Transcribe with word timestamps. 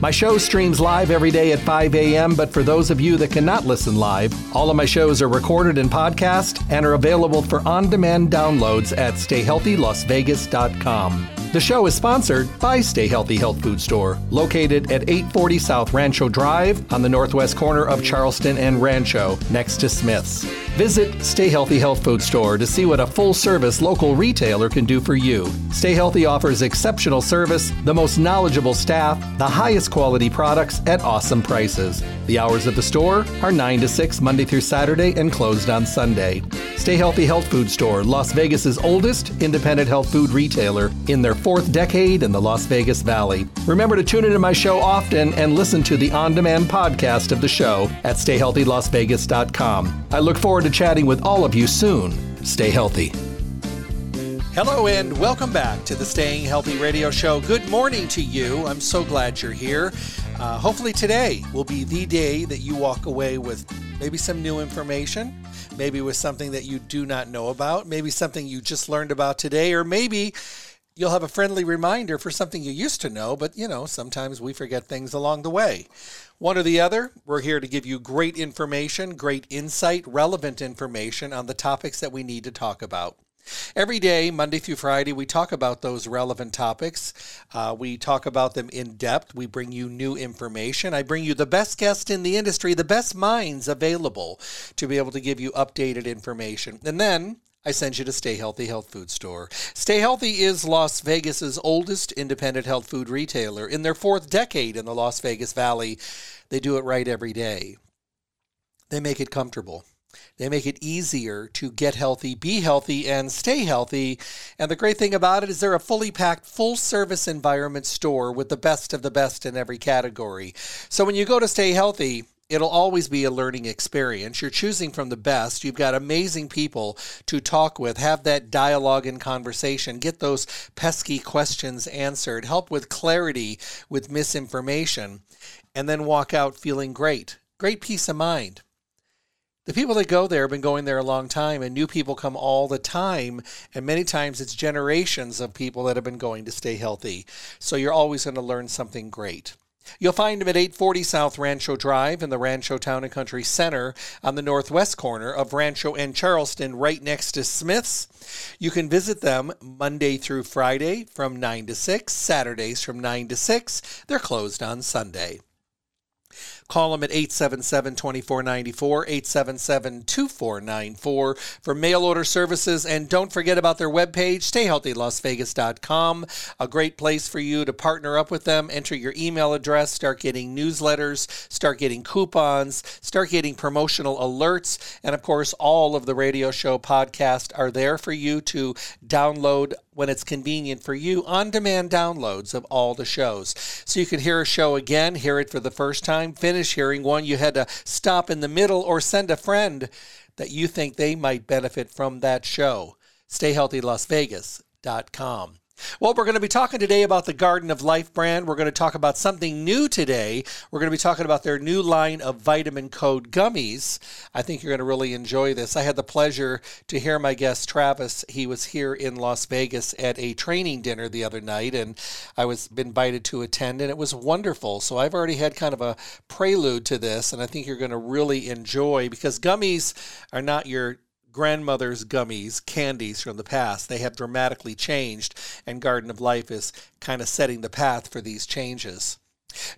My 0.00 0.12
show 0.12 0.38
streams 0.38 0.78
live 0.78 1.10
every 1.10 1.32
day 1.32 1.50
at 1.50 1.58
5 1.58 1.92
a.m., 1.96 2.36
but 2.36 2.52
for 2.52 2.62
those 2.62 2.92
of 2.92 3.00
you 3.00 3.16
that 3.16 3.32
cannot 3.32 3.66
listen 3.66 3.96
live, 3.96 4.32
all 4.54 4.70
of 4.70 4.76
my 4.76 4.84
shows 4.84 5.20
are 5.20 5.28
recorded 5.28 5.76
in 5.76 5.88
podcast 5.88 6.64
and 6.70 6.86
are 6.86 6.94
available 6.94 7.42
for 7.42 7.66
on 7.66 7.90
demand 7.90 8.30
downloads 8.30 8.96
at 8.96 9.14
stayhealthylasvegas.com. 9.14 11.28
The 11.50 11.60
show 11.60 11.86
is 11.86 11.94
sponsored 11.94 12.46
by 12.58 12.82
Stay 12.82 13.08
Healthy 13.08 13.38
Health 13.38 13.62
Food 13.62 13.80
Store, 13.80 14.18
located 14.30 14.92
at 14.92 15.08
840 15.08 15.58
South 15.58 15.94
Rancho 15.94 16.28
Drive 16.28 16.92
on 16.92 17.00
the 17.00 17.08
northwest 17.08 17.56
corner 17.56 17.86
of 17.86 18.04
Charleston 18.04 18.58
and 18.58 18.82
Rancho, 18.82 19.38
next 19.50 19.78
to 19.78 19.88
Smith's. 19.88 20.44
Visit 20.76 21.24
Stay 21.24 21.48
Healthy 21.48 21.78
Health 21.78 22.04
Food 22.04 22.20
Store 22.20 22.58
to 22.58 22.66
see 22.66 22.84
what 22.84 23.00
a 23.00 23.06
full 23.06 23.32
service 23.32 23.80
local 23.80 24.14
retailer 24.14 24.68
can 24.68 24.84
do 24.84 25.00
for 25.00 25.14
you. 25.14 25.50
Stay 25.72 25.94
Healthy 25.94 26.26
offers 26.26 26.60
exceptional 26.60 27.22
service, 27.22 27.72
the 27.84 27.94
most 27.94 28.18
knowledgeable 28.18 28.74
staff, 28.74 29.18
the 29.38 29.48
highest 29.48 29.87
quality 29.88 30.30
products 30.30 30.80
at 30.86 31.00
awesome 31.02 31.42
prices. 31.42 32.02
The 32.26 32.38
hours 32.38 32.66
of 32.66 32.76
the 32.76 32.82
store 32.82 33.24
are 33.42 33.52
9 33.52 33.80
to 33.80 33.88
6 33.88 34.20
Monday 34.20 34.44
through 34.44 34.60
Saturday 34.60 35.12
and 35.18 35.32
closed 35.32 35.70
on 35.70 35.86
Sunday. 35.86 36.42
Stay 36.76 36.96
Healthy 36.96 37.26
Health 37.26 37.48
Food 37.48 37.70
Store, 37.70 38.04
Las 38.04 38.32
Vegas's 38.32 38.78
oldest 38.78 39.30
independent 39.42 39.88
health 39.88 40.10
food 40.10 40.30
retailer 40.30 40.90
in 41.08 41.20
their 41.22 41.34
fourth 41.34 41.72
decade 41.72 42.22
in 42.22 42.32
the 42.32 42.40
Las 42.40 42.66
Vegas 42.66 43.02
Valley. 43.02 43.46
Remember 43.66 43.96
to 43.96 44.04
tune 44.04 44.24
into 44.24 44.38
my 44.38 44.52
show 44.52 44.78
often 44.78 45.34
and 45.34 45.54
listen 45.54 45.82
to 45.82 45.96
the 45.96 46.10
on 46.12 46.34
demand 46.34 46.66
podcast 46.66 47.32
of 47.32 47.40
the 47.40 47.48
show 47.48 47.90
at 48.04 48.16
stayhealthylasvegas.com. 48.16 50.06
I 50.12 50.18
look 50.18 50.38
forward 50.38 50.64
to 50.64 50.70
chatting 50.70 51.06
with 51.06 51.22
all 51.22 51.44
of 51.44 51.54
you 51.54 51.66
soon. 51.66 52.44
Stay 52.44 52.70
healthy. 52.70 53.12
Hello 54.60 54.88
and 54.88 55.16
welcome 55.20 55.52
back 55.52 55.84
to 55.84 55.94
the 55.94 56.04
Staying 56.04 56.44
Healthy 56.44 56.78
Radio 56.78 57.12
Show. 57.12 57.40
Good 57.42 57.68
morning 57.70 58.08
to 58.08 58.20
you. 58.20 58.66
I'm 58.66 58.80
so 58.80 59.04
glad 59.04 59.40
you're 59.40 59.52
here. 59.52 59.92
Uh, 60.40 60.58
hopefully, 60.58 60.92
today 60.92 61.44
will 61.54 61.62
be 61.62 61.84
the 61.84 62.06
day 62.06 62.44
that 62.44 62.58
you 62.58 62.74
walk 62.74 63.06
away 63.06 63.38
with 63.38 63.64
maybe 64.00 64.18
some 64.18 64.42
new 64.42 64.58
information, 64.58 65.32
maybe 65.76 66.00
with 66.00 66.16
something 66.16 66.50
that 66.50 66.64
you 66.64 66.80
do 66.80 67.06
not 67.06 67.28
know 67.28 67.50
about, 67.50 67.86
maybe 67.86 68.10
something 68.10 68.48
you 68.48 68.60
just 68.60 68.88
learned 68.88 69.12
about 69.12 69.38
today, 69.38 69.72
or 69.74 69.84
maybe 69.84 70.34
you'll 70.96 71.12
have 71.12 71.22
a 71.22 71.28
friendly 71.28 71.62
reminder 71.62 72.18
for 72.18 72.32
something 72.32 72.60
you 72.60 72.72
used 72.72 73.00
to 73.02 73.08
know, 73.08 73.36
but 73.36 73.56
you 73.56 73.68
know, 73.68 73.86
sometimes 73.86 74.40
we 74.40 74.52
forget 74.52 74.88
things 74.88 75.14
along 75.14 75.42
the 75.42 75.50
way. 75.50 75.86
One 76.38 76.58
or 76.58 76.64
the 76.64 76.80
other, 76.80 77.12
we're 77.24 77.42
here 77.42 77.60
to 77.60 77.68
give 77.68 77.86
you 77.86 78.00
great 78.00 78.36
information, 78.36 79.14
great 79.14 79.46
insight, 79.50 80.04
relevant 80.04 80.60
information 80.60 81.32
on 81.32 81.46
the 81.46 81.54
topics 81.54 82.00
that 82.00 82.10
we 82.10 82.24
need 82.24 82.42
to 82.42 82.50
talk 82.50 82.82
about. 82.82 83.18
Every 83.74 83.98
day, 83.98 84.30
Monday 84.30 84.58
through 84.58 84.76
Friday, 84.76 85.12
we 85.12 85.26
talk 85.26 85.52
about 85.52 85.82
those 85.82 86.06
relevant 86.06 86.52
topics. 86.52 87.14
Uh, 87.52 87.74
we 87.78 87.96
talk 87.96 88.26
about 88.26 88.54
them 88.54 88.68
in 88.70 88.94
depth. 88.94 89.34
We 89.34 89.46
bring 89.46 89.72
you 89.72 89.88
new 89.88 90.16
information. 90.16 90.94
I 90.94 91.02
bring 91.02 91.24
you 91.24 91.34
the 91.34 91.46
best 91.46 91.78
guests 91.78 92.10
in 92.10 92.22
the 92.22 92.36
industry, 92.36 92.74
the 92.74 92.84
best 92.84 93.14
minds 93.14 93.68
available 93.68 94.40
to 94.76 94.86
be 94.86 94.98
able 94.98 95.12
to 95.12 95.20
give 95.20 95.40
you 95.40 95.50
updated 95.52 96.06
information. 96.06 96.78
And 96.84 97.00
then 97.00 97.36
I 97.64 97.72
send 97.72 97.98
you 97.98 98.04
to 98.04 98.12
Stay 98.12 98.36
Healthy 98.36 98.66
Health 98.66 98.90
Food 98.90 99.10
Store. 99.10 99.48
Stay 99.74 99.98
Healthy 99.98 100.40
is 100.40 100.64
Las 100.64 101.00
Vegas's 101.00 101.58
oldest 101.62 102.12
independent 102.12 102.66
health 102.66 102.88
food 102.88 103.08
retailer. 103.08 103.66
In 103.66 103.82
their 103.82 103.94
fourth 103.94 104.30
decade 104.30 104.76
in 104.76 104.84
the 104.84 104.94
Las 104.94 105.20
Vegas 105.20 105.52
Valley, 105.52 105.98
they 106.48 106.60
do 106.60 106.78
it 106.78 106.84
right 106.84 107.06
every 107.06 107.32
day. 107.32 107.76
They 108.90 109.00
make 109.00 109.20
it 109.20 109.30
comfortable. 109.30 109.84
They 110.38 110.48
make 110.48 110.66
it 110.66 110.78
easier 110.80 111.48
to 111.54 111.70
get 111.70 111.94
healthy, 111.94 112.34
be 112.34 112.60
healthy, 112.60 113.08
and 113.08 113.30
stay 113.30 113.64
healthy. 113.64 114.18
And 114.58 114.70
the 114.70 114.76
great 114.76 114.96
thing 114.96 115.14
about 115.14 115.42
it 115.42 115.50
is 115.50 115.60
they're 115.60 115.74
a 115.74 115.80
fully 115.80 116.10
packed, 116.10 116.46
full 116.46 116.76
service 116.76 117.28
environment 117.28 117.86
store 117.86 118.32
with 118.32 118.48
the 118.48 118.56
best 118.56 118.94
of 118.94 119.02
the 119.02 119.10
best 119.10 119.44
in 119.44 119.56
every 119.56 119.78
category. 119.78 120.54
So 120.88 121.04
when 121.04 121.14
you 121.14 121.24
go 121.24 121.38
to 121.38 121.48
Stay 121.48 121.72
Healthy, 121.72 122.24
it'll 122.48 122.68
always 122.68 123.08
be 123.08 123.24
a 123.24 123.30
learning 123.30 123.66
experience. 123.66 124.40
You're 124.40 124.50
choosing 124.50 124.90
from 124.92 125.10
the 125.10 125.16
best. 125.16 125.64
You've 125.64 125.74
got 125.74 125.94
amazing 125.94 126.48
people 126.48 126.96
to 127.26 127.40
talk 127.40 127.78
with, 127.78 127.98
have 127.98 128.22
that 128.22 128.50
dialogue 128.50 129.06
and 129.06 129.20
conversation, 129.20 129.98
get 129.98 130.20
those 130.20 130.46
pesky 130.74 131.18
questions 131.18 131.86
answered, 131.88 132.44
help 132.46 132.70
with 132.70 132.88
clarity 132.88 133.58
with 133.90 134.10
misinformation, 134.10 135.20
and 135.74 135.88
then 135.88 136.04
walk 136.04 136.32
out 136.32 136.56
feeling 136.56 136.92
great. 136.92 137.38
Great 137.58 137.80
peace 137.80 138.08
of 138.08 138.16
mind. 138.16 138.62
The 139.68 139.74
people 139.74 139.96
that 139.96 140.08
go 140.08 140.26
there 140.26 140.44
have 140.44 140.50
been 140.50 140.62
going 140.62 140.86
there 140.86 140.96
a 140.96 141.02
long 141.02 141.28
time, 141.28 141.60
and 141.60 141.74
new 141.74 141.86
people 141.86 142.14
come 142.14 142.36
all 142.36 142.68
the 142.68 142.78
time. 142.78 143.42
And 143.74 143.84
many 143.84 144.02
times 144.02 144.40
it's 144.40 144.54
generations 144.54 145.42
of 145.42 145.52
people 145.52 145.84
that 145.84 145.96
have 145.96 146.04
been 146.06 146.16
going 146.16 146.46
to 146.46 146.50
stay 146.50 146.76
healthy. 146.76 147.26
So 147.58 147.76
you're 147.76 147.92
always 147.92 148.24
going 148.24 148.36
to 148.36 148.40
learn 148.40 148.68
something 148.68 149.10
great. 149.10 149.56
You'll 149.98 150.14
find 150.14 150.40
them 150.40 150.48
at 150.48 150.56
840 150.56 151.02
South 151.02 151.38
Rancho 151.38 151.76
Drive 151.76 152.22
in 152.22 152.30
the 152.30 152.38
Rancho 152.38 152.78
Town 152.78 153.04
and 153.04 153.12
Country 153.12 153.42
Center 153.42 153.92
on 154.22 154.36
the 154.36 154.42
northwest 154.42 154.96
corner 154.96 155.30
of 155.30 155.52
Rancho 155.52 155.94
and 155.94 156.16
Charleston, 156.16 156.74
right 156.74 157.02
next 157.02 157.32
to 157.32 157.44
Smith's. 157.44 158.56
You 158.58 158.70
can 158.70 158.88
visit 158.88 159.20
them 159.20 159.52
Monday 159.60 160.16
through 160.16 160.44
Friday 160.44 161.04
from 161.04 161.36
9 161.36 161.66
to 161.66 161.74
6, 161.74 162.10
Saturdays 162.10 162.82
from 162.82 163.00
9 163.00 163.28
to 163.28 163.36
6. 163.36 164.04
They're 164.06 164.18
closed 164.18 164.62
on 164.62 164.80
Sunday. 164.80 165.40
Call 166.68 166.92
them 166.92 167.02
at 167.02 167.10
877 167.10 167.94
2494, 167.94 169.06
877 169.06 170.02
2494 170.02 171.34
for 171.62 171.74
mail 171.74 172.04
order 172.04 172.24
services. 172.24 172.84
And 172.84 173.08
don't 173.08 173.32
forget 173.32 173.56
about 173.56 173.78
their 173.78 173.88
webpage, 173.88 174.42
stayhealthylasvegas.com. 174.42 176.26
A 176.60 176.68
great 176.68 176.98
place 176.98 177.26
for 177.26 177.40
you 177.40 177.64
to 177.64 177.72
partner 177.72 178.18
up 178.18 178.30
with 178.30 178.44
them. 178.44 178.68
Enter 178.70 178.94
your 178.94 179.14
email 179.16 179.54
address, 179.54 179.92
start 179.92 180.20
getting 180.20 180.54
newsletters, 180.54 181.26
start 181.50 181.78
getting 181.78 182.02
coupons, 182.02 182.82
start 183.00 183.30
getting 183.30 183.54
promotional 183.54 184.18
alerts. 184.18 184.98
And 185.02 185.14
of 185.14 185.22
course, 185.22 185.54
all 185.54 185.96
of 185.96 186.04
the 186.04 186.14
radio 186.14 186.50
show 186.50 186.78
podcasts 186.78 187.50
are 187.58 187.70
there 187.70 187.96
for 187.96 188.12
you 188.12 188.42
to 188.42 188.74
download 189.06 189.72
when 189.94 190.08
it's 190.08 190.22
convenient 190.22 190.80
for 190.80 190.94
you 190.94 191.24
on 191.26 191.50
demand 191.50 191.90
downloads 191.90 192.54
of 192.54 192.64
all 192.66 192.94
the 192.94 193.04
shows. 193.04 193.52
So 193.84 193.98
you 193.98 194.06
can 194.06 194.20
hear 194.20 194.40
a 194.40 194.46
show 194.46 194.76
again, 194.76 195.16
hear 195.16 195.40
it 195.40 195.50
for 195.50 195.58
the 195.58 195.72
first 195.72 196.04
time, 196.04 196.34
finish 196.34 196.57
hearing 196.64 197.02
one. 197.02 197.24
You 197.24 197.36
had 197.36 197.54
to 197.54 197.66
stop 197.84 198.30
in 198.30 198.40
the 198.40 198.48
middle 198.48 198.82
or 198.82 199.00
send 199.00 199.30
a 199.30 199.36
friend 199.36 199.88
that 200.36 200.50
you 200.50 200.66
think 200.66 200.96
they 200.96 201.14
might 201.14 201.46
benefit 201.46 201.90
from 201.90 202.20
that 202.20 202.44
show. 202.44 202.96
StayHealthyLasVegas.com. 203.28 205.54
Well, 206.00 206.14
we're 206.14 206.24
going 206.24 206.34
to 206.34 206.40
be 206.40 206.48
talking 206.48 206.80
today 206.80 207.02
about 207.02 207.24
the 207.24 207.32
Garden 207.32 207.70
of 207.70 207.82
Life 207.82 208.12
brand. 208.12 208.46
We're 208.46 208.54
going 208.54 208.66
to 208.66 208.72
talk 208.72 208.94
about 208.94 209.18
something 209.18 209.64
new 209.64 209.88
today. 209.88 210.44
We're 210.70 210.80
going 210.80 210.90
to 210.90 210.94
be 210.94 210.98
talking 210.98 211.24
about 211.24 211.42
their 211.42 211.58
new 211.58 211.82
line 211.82 212.20
of 212.20 212.36
vitamin 212.36 212.88
code 212.88 213.30
gummies. 213.30 213.98
I 214.34 214.42
think 214.42 214.62
you're 214.62 214.70
going 214.70 214.78
to 214.78 214.84
really 214.84 215.14
enjoy 215.14 215.54
this. 215.54 215.76
I 215.76 215.82
had 215.82 215.96
the 215.96 216.02
pleasure 216.02 216.60
to 216.86 216.98
hear 216.98 217.18
my 217.18 217.34
guest 217.34 217.68
Travis. 217.68 218.24
He 218.28 218.46
was 218.46 218.66
here 218.66 218.94
in 218.94 219.16
Las 219.16 219.46
Vegas 219.46 219.94
at 219.98 220.18
a 220.18 220.34
training 220.34 220.82
dinner 220.82 221.08
the 221.08 221.24
other 221.24 221.40
night, 221.40 221.74
and 221.74 221.98
I 222.36 222.44
was 222.44 222.68
invited 222.76 223.24
to 223.26 223.42
attend, 223.42 223.80
and 223.80 223.90
it 223.90 223.98
was 223.98 224.14
wonderful. 224.14 224.80
So 224.80 224.98
I've 224.98 225.14
already 225.14 225.36
had 225.36 225.56
kind 225.56 225.74
of 225.74 225.80
a 225.80 225.96
prelude 226.28 226.86
to 226.86 226.98
this, 226.98 227.32
and 227.32 227.42
I 227.42 227.46
think 227.46 227.66
you're 227.66 227.76
going 227.76 227.90
to 227.90 227.96
really 227.96 228.48
enjoy 228.48 229.08
because 229.08 229.40
gummies 229.40 229.94
are 230.32 230.42
not 230.42 230.66
your 230.66 230.98
grandmother's 231.38 232.04
gummies, 232.04 232.66
candies 232.66 233.22
from 233.22 233.36
the 233.36 233.44
past. 233.44 233.88
They 233.88 233.98
have 233.98 234.16
dramatically 234.16 234.74
changed, 234.74 235.38
and 235.64 235.80
Garden 235.80 236.10
of 236.10 236.20
Life 236.20 236.50
is 236.50 236.72
kind 237.00 237.22
of 237.22 237.28
setting 237.28 237.60
the 237.60 237.70
path 237.70 238.08
for 238.08 238.20
these 238.20 238.44
changes. 238.44 239.18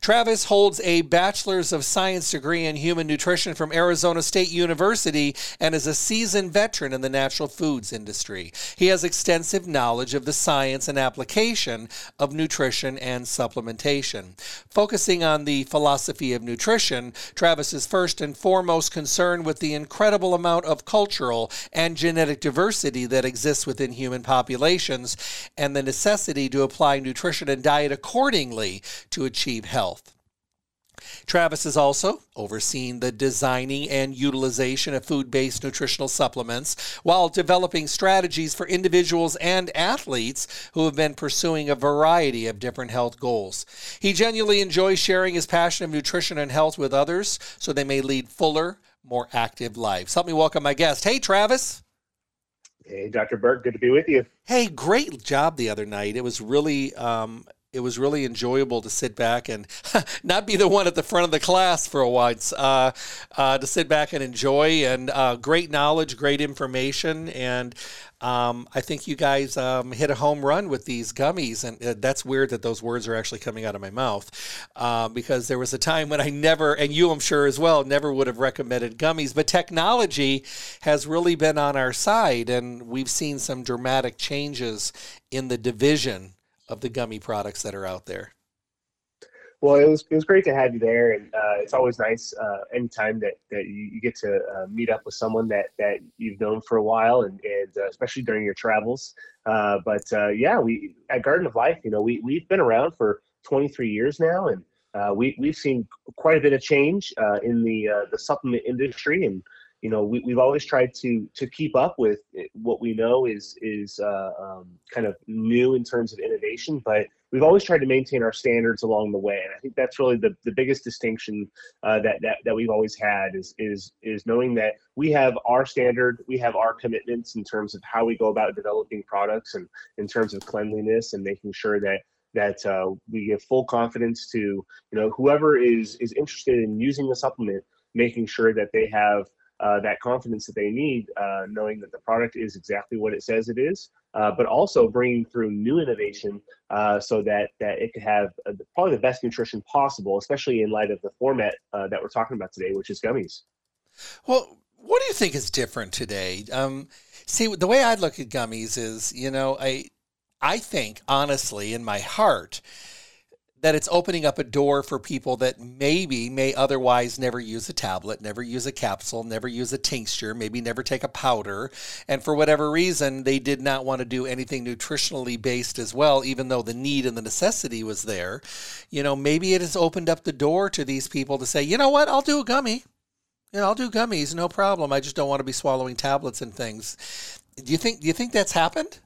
Travis 0.00 0.44
holds 0.44 0.80
a 0.80 1.02
Bachelor's 1.02 1.72
of 1.72 1.84
Science 1.84 2.30
degree 2.30 2.66
in 2.66 2.76
Human 2.76 3.06
Nutrition 3.06 3.54
from 3.54 3.72
Arizona 3.72 4.22
State 4.22 4.50
University 4.50 5.34
and 5.58 5.74
is 5.74 5.86
a 5.86 5.94
seasoned 5.94 6.52
veteran 6.52 6.92
in 6.92 7.00
the 7.00 7.08
natural 7.08 7.48
foods 7.48 7.92
industry. 7.92 8.52
He 8.76 8.86
has 8.86 9.04
extensive 9.04 9.66
knowledge 9.66 10.14
of 10.14 10.24
the 10.24 10.32
science 10.32 10.88
and 10.88 10.98
application 10.98 11.88
of 12.18 12.32
nutrition 12.32 12.98
and 12.98 13.24
supplementation. 13.24 14.38
Focusing 14.70 15.24
on 15.24 15.44
the 15.44 15.64
philosophy 15.64 16.32
of 16.32 16.42
nutrition, 16.42 17.12
Travis 17.34 17.72
is 17.72 17.86
first 17.86 18.20
and 18.20 18.36
foremost 18.36 18.92
concerned 18.92 19.44
with 19.44 19.58
the 19.60 19.74
incredible 19.74 20.34
amount 20.34 20.64
of 20.64 20.84
cultural 20.84 21.50
and 21.72 21.96
genetic 21.96 22.40
diversity 22.40 23.06
that 23.06 23.24
exists 23.24 23.66
within 23.66 23.92
human 23.92 24.22
populations 24.22 25.16
and 25.56 25.74
the 25.74 25.82
necessity 25.82 26.48
to 26.48 26.62
apply 26.62 26.98
nutrition 26.98 27.48
and 27.48 27.62
diet 27.62 27.92
accordingly 27.92 28.82
to 29.10 29.24
achieve 29.24 29.66
health. 29.70 30.14
Travis 31.26 31.66
is 31.66 31.76
also 31.76 32.22
overseeing 32.36 33.00
the 33.00 33.12
designing 33.12 33.88
and 33.88 34.14
utilization 34.14 34.94
of 34.94 35.04
food 35.04 35.30
based 35.30 35.64
nutritional 35.64 36.08
supplements 36.08 36.98
while 37.02 37.28
developing 37.28 37.86
strategies 37.86 38.54
for 38.54 38.66
individuals 38.66 39.36
and 39.36 39.74
athletes 39.76 40.70
who 40.74 40.84
have 40.84 40.96
been 40.96 41.14
pursuing 41.14 41.70
a 41.70 41.74
variety 41.74 42.46
of 42.46 42.58
different 42.58 42.90
health 42.90 43.18
goals. 43.18 43.66
He 44.00 44.12
genuinely 44.12 44.60
enjoys 44.60 44.98
sharing 44.98 45.34
his 45.34 45.46
passion 45.46 45.84
of 45.84 45.90
nutrition 45.90 46.38
and 46.38 46.50
health 46.50 46.78
with 46.78 46.92
others 46.92 47.38
so 47.58 47.72
they 47.72 47.84
may 47.84 48.00
lead 48.00 48.28
fuller, 48.28 48.78
more 49.04 49.28
active 49.32 49.76
lives. 49.76 50.14
Help 50.14 50.26
me 50.26 50.32
welcome 50.32 50.62
my 50.62 50.74
guest. 50.74 51.04
Hey, 51.04 51.18
Travis. 51.18 51.82
Hey, 52.84 53.08
Dr. 53.08 53.36
Burke, 53.36 53.62
good 53.62 53.74
to 53.74 53.78
be 53.78 53.90
with 53.90 54.08
you. 54.08 54.26
Hey, 54.44 54.66
great 54.66 55.22
job 55.22 55.56
the 55.56 55.70
other 55.70 55.86
night. 55.86 56.16
It 56.16 56.24
was 56.24 56.40
really 56.40 56.92
um, 56.94 57.44
it 57.72 57.80
was 57.80 57.98
really 57.98 58.24
enjoyable 58.24 58.82
to 58.82 58.90
sit 58.90 59.14
back 59.14 59.48
and 59.48 59.66
not 60.24 60.46
be 60.46 60.56
the 60.56 60.66
one 60.66 60.86
at 60.86 60.96
the 60.96 61.02
front 61.02 61.24
of 61.24 61.30
the 61.30 61.38
class 61.38 61.86
for 61.86 62.00
a 62.00 62.08
once, 62.08 62.52
uh, 62.52 62.90
uh, 63.36 63.58
to 63.58 63.66
sit 63.66 63.88
back 63.88 64.12
and 64.12 64.24
enjoy 64.24 64.84
and 64.84 65.08
uh, 65.10 65.36
great 65.36 65.70
knowledge, 65.70 66.16
great 66.16 66.40
information, 66.40 67.28
and 67.28 67.74
um, 68.22 68.68
I 68.74 68.80
think 68.80 69.06
you 69.06 69.16
guys 69.16 69.56
um, 69.56 69.92
hit 69.92 70.10
a 70.10 70.14
home 70.16 70.44
run 70.44 70.68
with 70.68 70.84
these 70.84 71.12
gummies, 71.12 71.64
and 71.64 71.82
uh, 71.82 71.94
that's 71.96 72.24
weird 72.24 72.50
that 72.50 72.60
those 72.60 72.82
words 72.82 73.08
are 73.08 73.14
actually 73.14 73.38
coming 73.38 73.64
out 73.64 73.74
of 73.74 73.80
my 73.80 73.90
mouth 73.90 74.68
uh, 74.76 75.08
because 75.08 75.48
there 75.48 75.58
was 75.58 75.72
a 75.72 75.78
time 75.78 76.08
when 76.08 76.20
I 76.20 76.28
never, 76.28 76.74
and 76.74 76.92
you, 76.92 77.10
I'm 77.10 77.20
sure 77.20 77.46
as 77.46 77.58
well, 77.58 77.84
never 77.84 78.12
would 78.12 78.26
have 78.26 78.38
recommended 78.38 78.98
gummies. 78.98 79.34
But 79.34 79.46
technology 79.46 80.44
has 80.82 81.06
really 81.06 81.34
been 81.34 81.56
on 81.56 81.76
our 81.76 81.92
side, 81.92 82.50
and 82.50 82.82
we've 82.82 83.08
seen 83.10 83.38
some 83.38 83.62
dramatic 83.62 84.18
changes 84.18 84.92
in 85.30 85.48
the 85.48 85.58
division 85.58 86.34
of 86.70 86.80
the 86.80 86.88
gummy 86.88 87.18
products 87.18 87.62
that 87.62 87.74
are 87.74 87.84
out 87.84 88.06
there. 88.06 88.34
Well, 89.62 89.74
it 89.74 89.86
was 89.86 90.06
it 90.10 90.14
was 90.14 90.24
great 90.24 90.44
to 90.44 90.54
have 90.54 90.72
you 90.72 90.80
there, 90.80 91.12
and 91.12 91.34
uh, 91.34 91.56
it's 91.58 91.74
always 91.74 91.98
nice 91.98 92.32
uh, 92.40 92.60
anytime 92.74 93.20
that, 93.20 93.34
that 93.50 93.66
you, 93.66 93.90
you 93.92 94.00
get 94.00 94.14
to 94.16 94.36
uh, 94.36 94.66
meet 94.70 94.88
up 94.88 95.02
with 95.04 95.14
someone 95.14 95.48
that, 95.48 95.66
that 95.78 95.98
you've 96.16 96.40
known 96.40 96.62
for 96.62 96.78
a 96.78 96.82
while, 96.82 97.22
and, 97.22 97.38
and 97.44 97.68
uh, 97.76 97.86
especially 97.90 98.22
during 98.22 98.42
your 98.42 98.54
travels. 98.54 99.14
Uh, 99.44 99.78
but 99.84 100.04
uh, 100.14 100.28
yeah, 100.28 100.58
we 100.58 100.94
at 101.10 101.22
Garden 101.22 101.46
of 101.46 101.56
Life, 101.56 101.78
you 101.84 101.90
know, 101.90 102.00
we 102.00 102.20
we've 102.24 102.48
been 102.48 102.60
around 102.60 102.92
for 102.92 103.20
23 103.44 103.90
years 103.90 104.18
now, 104.18 104.48
and 104.48 104.64
we 105.14 105.36
we've 105.38 105.56
seen 105.56 105.86
quite 106.16 106.38
a 106.38 106.40
bit 106.40 106.54
of 106.54 106.62
change 106.62 107.12
in 107.42 107.62
the 107.62 108.06
the 108.10 108.18
supplement 108.18 108.62
industry, 108.66 109.26
and 109.26 109.42
you 109.82 109.90
know 109.90 110.02
we, 110.02 110.20
we've 110.24 110.38
always 110.38 110.64
tried 110.64 110.94
to 110.94 111.28
to 111.34 111.46
keep 111.46 111.74
up 111.76 111.94
with 111.98 112.20
what 112.52 112.80
we 112.80 112.94
know 112.94 113.26
is 113.26 113.56
is 113.62 113.98
uh, 114.00 114.30
um, 114.40 114.66
kind 114.92 115.06
of 115.06 115.16
new 115.26 115.74
in 115.74 115.84
terms 115.84 116.12
of 116.12 116.18
innovation 116.18 116.80
but 116.84 117.06
we've 117.32 117.42
always 117.42 117.62
tried 117.64 117.78
to 117.78 117.86
maintain 117.86 118.22
our 118.22 118.32
standards 118.32 118.82
along 118.82 119.12
the 119.12 119.18
way. 119.18 119.40
And 119.44 119.54
i 119.54 119.58
think 119.60 119.74
that's 119.76 119.98
really 119.98 120.16
the, 120.16 120.34
the 120.44 120.52
biggest 120.52 120.84
distinction 120.84 121.48
uh, 121.82 122.00
that, 122.00 122.16
that 122.22 122.36
that 122.44 122.54
we've 122.54 122.70
always 122.70 122.96
had 122.96 123.34
is 123.34 123.54
is 123.58 123.92
is 124.02 124.26
knowing 124.26 124.54
that 124.56 124.74
we 124.96 125.10
have 125.12 125.34
our 125.46 125.64
standard 125.64 126.22
we 126.28 126.38
have 126.38 126.56
our 126.56 126.74
commitments 126.74 127.34
in 127.36 127.44
terms 127.44 127.74
of 127.74 127.82
how 127.84 128.04
we 128.04 128.16
go 128.16 128.28
about 128.28 128.54
developing 128.54 129.02
products 129.04 129.54
and 129.54 129.68
in 129.98 130.06
terms 130.06 130.34
of 130.34 130.44
cleanliness 130.44 131.12
and 131.12 131.22
making 131.22 131.52
sure 131.52 131.80
that 131.80 132.00
that 132.32 132.64
uh, 132.64 132.90
we 133.10 133.26
give 133.26 133.42
full 133.42 133.64
confidence 133.64 134.28
to 134.30 134.38
you 134.38 134.64
know 134.92 135.10
whoever 135.10 135.56
is 135.56 135.96
is 135.96 136.12
interested 136.12 136.58
in 136.58 136.78
using 136.78 137.08
the 137.08 137.16
supplement 137.16 137.64
making 137.94 138.24
sure 138.24 138.54
that 138.54 138.68
they 138.72 138.88
have 138.88 139.26
uh, 139.60 139.80
that 139.80 140.00
confidence 140.00 140.46
that 140.46 140.54
they 140.54 140.70
need, 140.70 141.06
uh, 141.16 141.42
knowing 141.48 141.80
that 141.80 141.92
the 141.92 141.98
product 141.98 142.36
is 142.36 142.56
exactly 142.56 142.98
what 142.98 143.12
it 143.12 143.22
says 143.22 143.48
it 143.48 143.58
is, 143.58 143.90
uh, 144.14 144.30
but 144.30 144.46
also 144.46 144.88
bringing 144.88 145.24
through 145.24 145.50
new 145.50 145.80
innovation 145.80 146.40
uh, 146.70 146.98
so 146.98 147.22
that 147.22 147.50
that 147.60 147.78
it 147.78 147.92
could 147.92 148.02
have 148.02 148.30
uh, 148.46 148.52
probably 148.74 148.94
the 148.94 149.00
best 149.00 149.22
nutrition 149.22 149.62
possible, 149.62 150.18
especially 150.18 150.62
in 150.62 150.70
light 150.70 150.90
of 150.90 151.00
the 151.02 151.10
format 151.18 151.54
uh, 151.72 151.86
that 151.88 152.00
we're 152.02 152.08
talking 152.08 152.36
about 152.36 152.52
today, 152.52 152.72
which 152.72 152.90
is 152.90 153.00
gummies. 153.00 153.42
Well, 154.26 154.58
what 154.76 155.00
do 155.00 155.06
you 155.06 155.12
think 155.12 155.34
is 155.34 155.50
different 155.50 155.92
today? 155.92 156.44
Um, 156.52 156.88
see, 157.26 157.54
the 157.54 157.66
way 157.66 157.82
I 157.82 157.94
look 157.94 158.18
at 158.18 158.28
gummies 158.28 158.78
is, 158.78 159.12
you 159.12 159.30
know, 159.30 159.58
I 159.60 159.84
I 160.40 160.58
think 160.58 161.02
honestly 161.06 161.74
in 161.74 161.84
my 161.84 161.98
heart 161.98 162.62
that 163.62 163.74
it's 163.74 163.88
opening 163.90 164.24
up 164.24 164.38
a 164.38 164.44
door 164.44 164.82
for 164.82 164.98
people 164.98 165.36
that 165.38 165.60
maybe 165.60 166.30
may 166.30 166.54
otherwise 166.54 167.18
never 167.18 167.38
use 167.38 167.68
a 167.68 167.72
tablet, 167.72 168.20
never 168.20 168.42
use 168.42 168.66
a 168.66 168.72
capsule, 168.72 169.24
never 169.24 169.48
use 169.48 169.72
a 169.72 169.78
tincture, 169.78 170.34
maybe 170.34 170.60
never 170.60 170.82
take 170.82 171.04
a 171.04 171.08
powder. 171.08 171.70
And 172.08 172.22
for 172.22 172.34
whatever 172.34 172.70
reason, 172.70 173.24
they 173.24 173.38
did 173.38 173.60
not 173.60 173.84
want 173.84 173.98
to 173.98 174.04
do 174.04 174.26
anything 174.26 174.64
nutritionally 174.64 175.40
based 175.40 175.78
as 175.78 175.94
well, 175.94 176.24
even 176.24 176.48
though 176.48 176.62
the 176.62 176.74
need 176.74 177.06
and 177.06 177.16
the 177.16 177.22
necessity 177.22 177.84
was 177.84 178.04
there. 178.04 178.40
You 178.88 179.02
know, 179.02 179.14
maybe 179.14 179.54
it 179.54 179.60
has 179.60 179.76
opened 179.76 180.08
up 180.08 180.24
the 180.24 180.32
door 180.32 180.70
to 180.70 180.84
these 180.84 181.08
people 181.08 181.38
to 181.38 181.46
say, 181.46 181.62
you 181.62 181.76
know 181.76 181.90
what, 181.90 182.08
I'll 182.08 182.22
do 182.22 182.40
a 182.40 182.44
gummy. 182.44 182.84
You 183.52 183.60
know, 183.60 183.66
I'll 183.66 183.74
do 183.74 183.90
gummies, 183.90 184.34
no 184.34 184.48
problem. 184.48 184.92
I 184.92 185.00
just 185.00 185.16
don't 185.16 185.28
want 185.28 185.40
to 185.40 185.44
be 185.44 185.52
swallowing 185.52 185.96
tablets 185.96 186.40
and 186.40 186.54
things. 186.54 186.96
Do 187.56 187.72
you 187.72 187.78
think 187.78 188.00
do 188.00 188.06
you 188.06 188.12
think 188.12 188.32
that's 188.32 188.52
happened? 188.52 189.00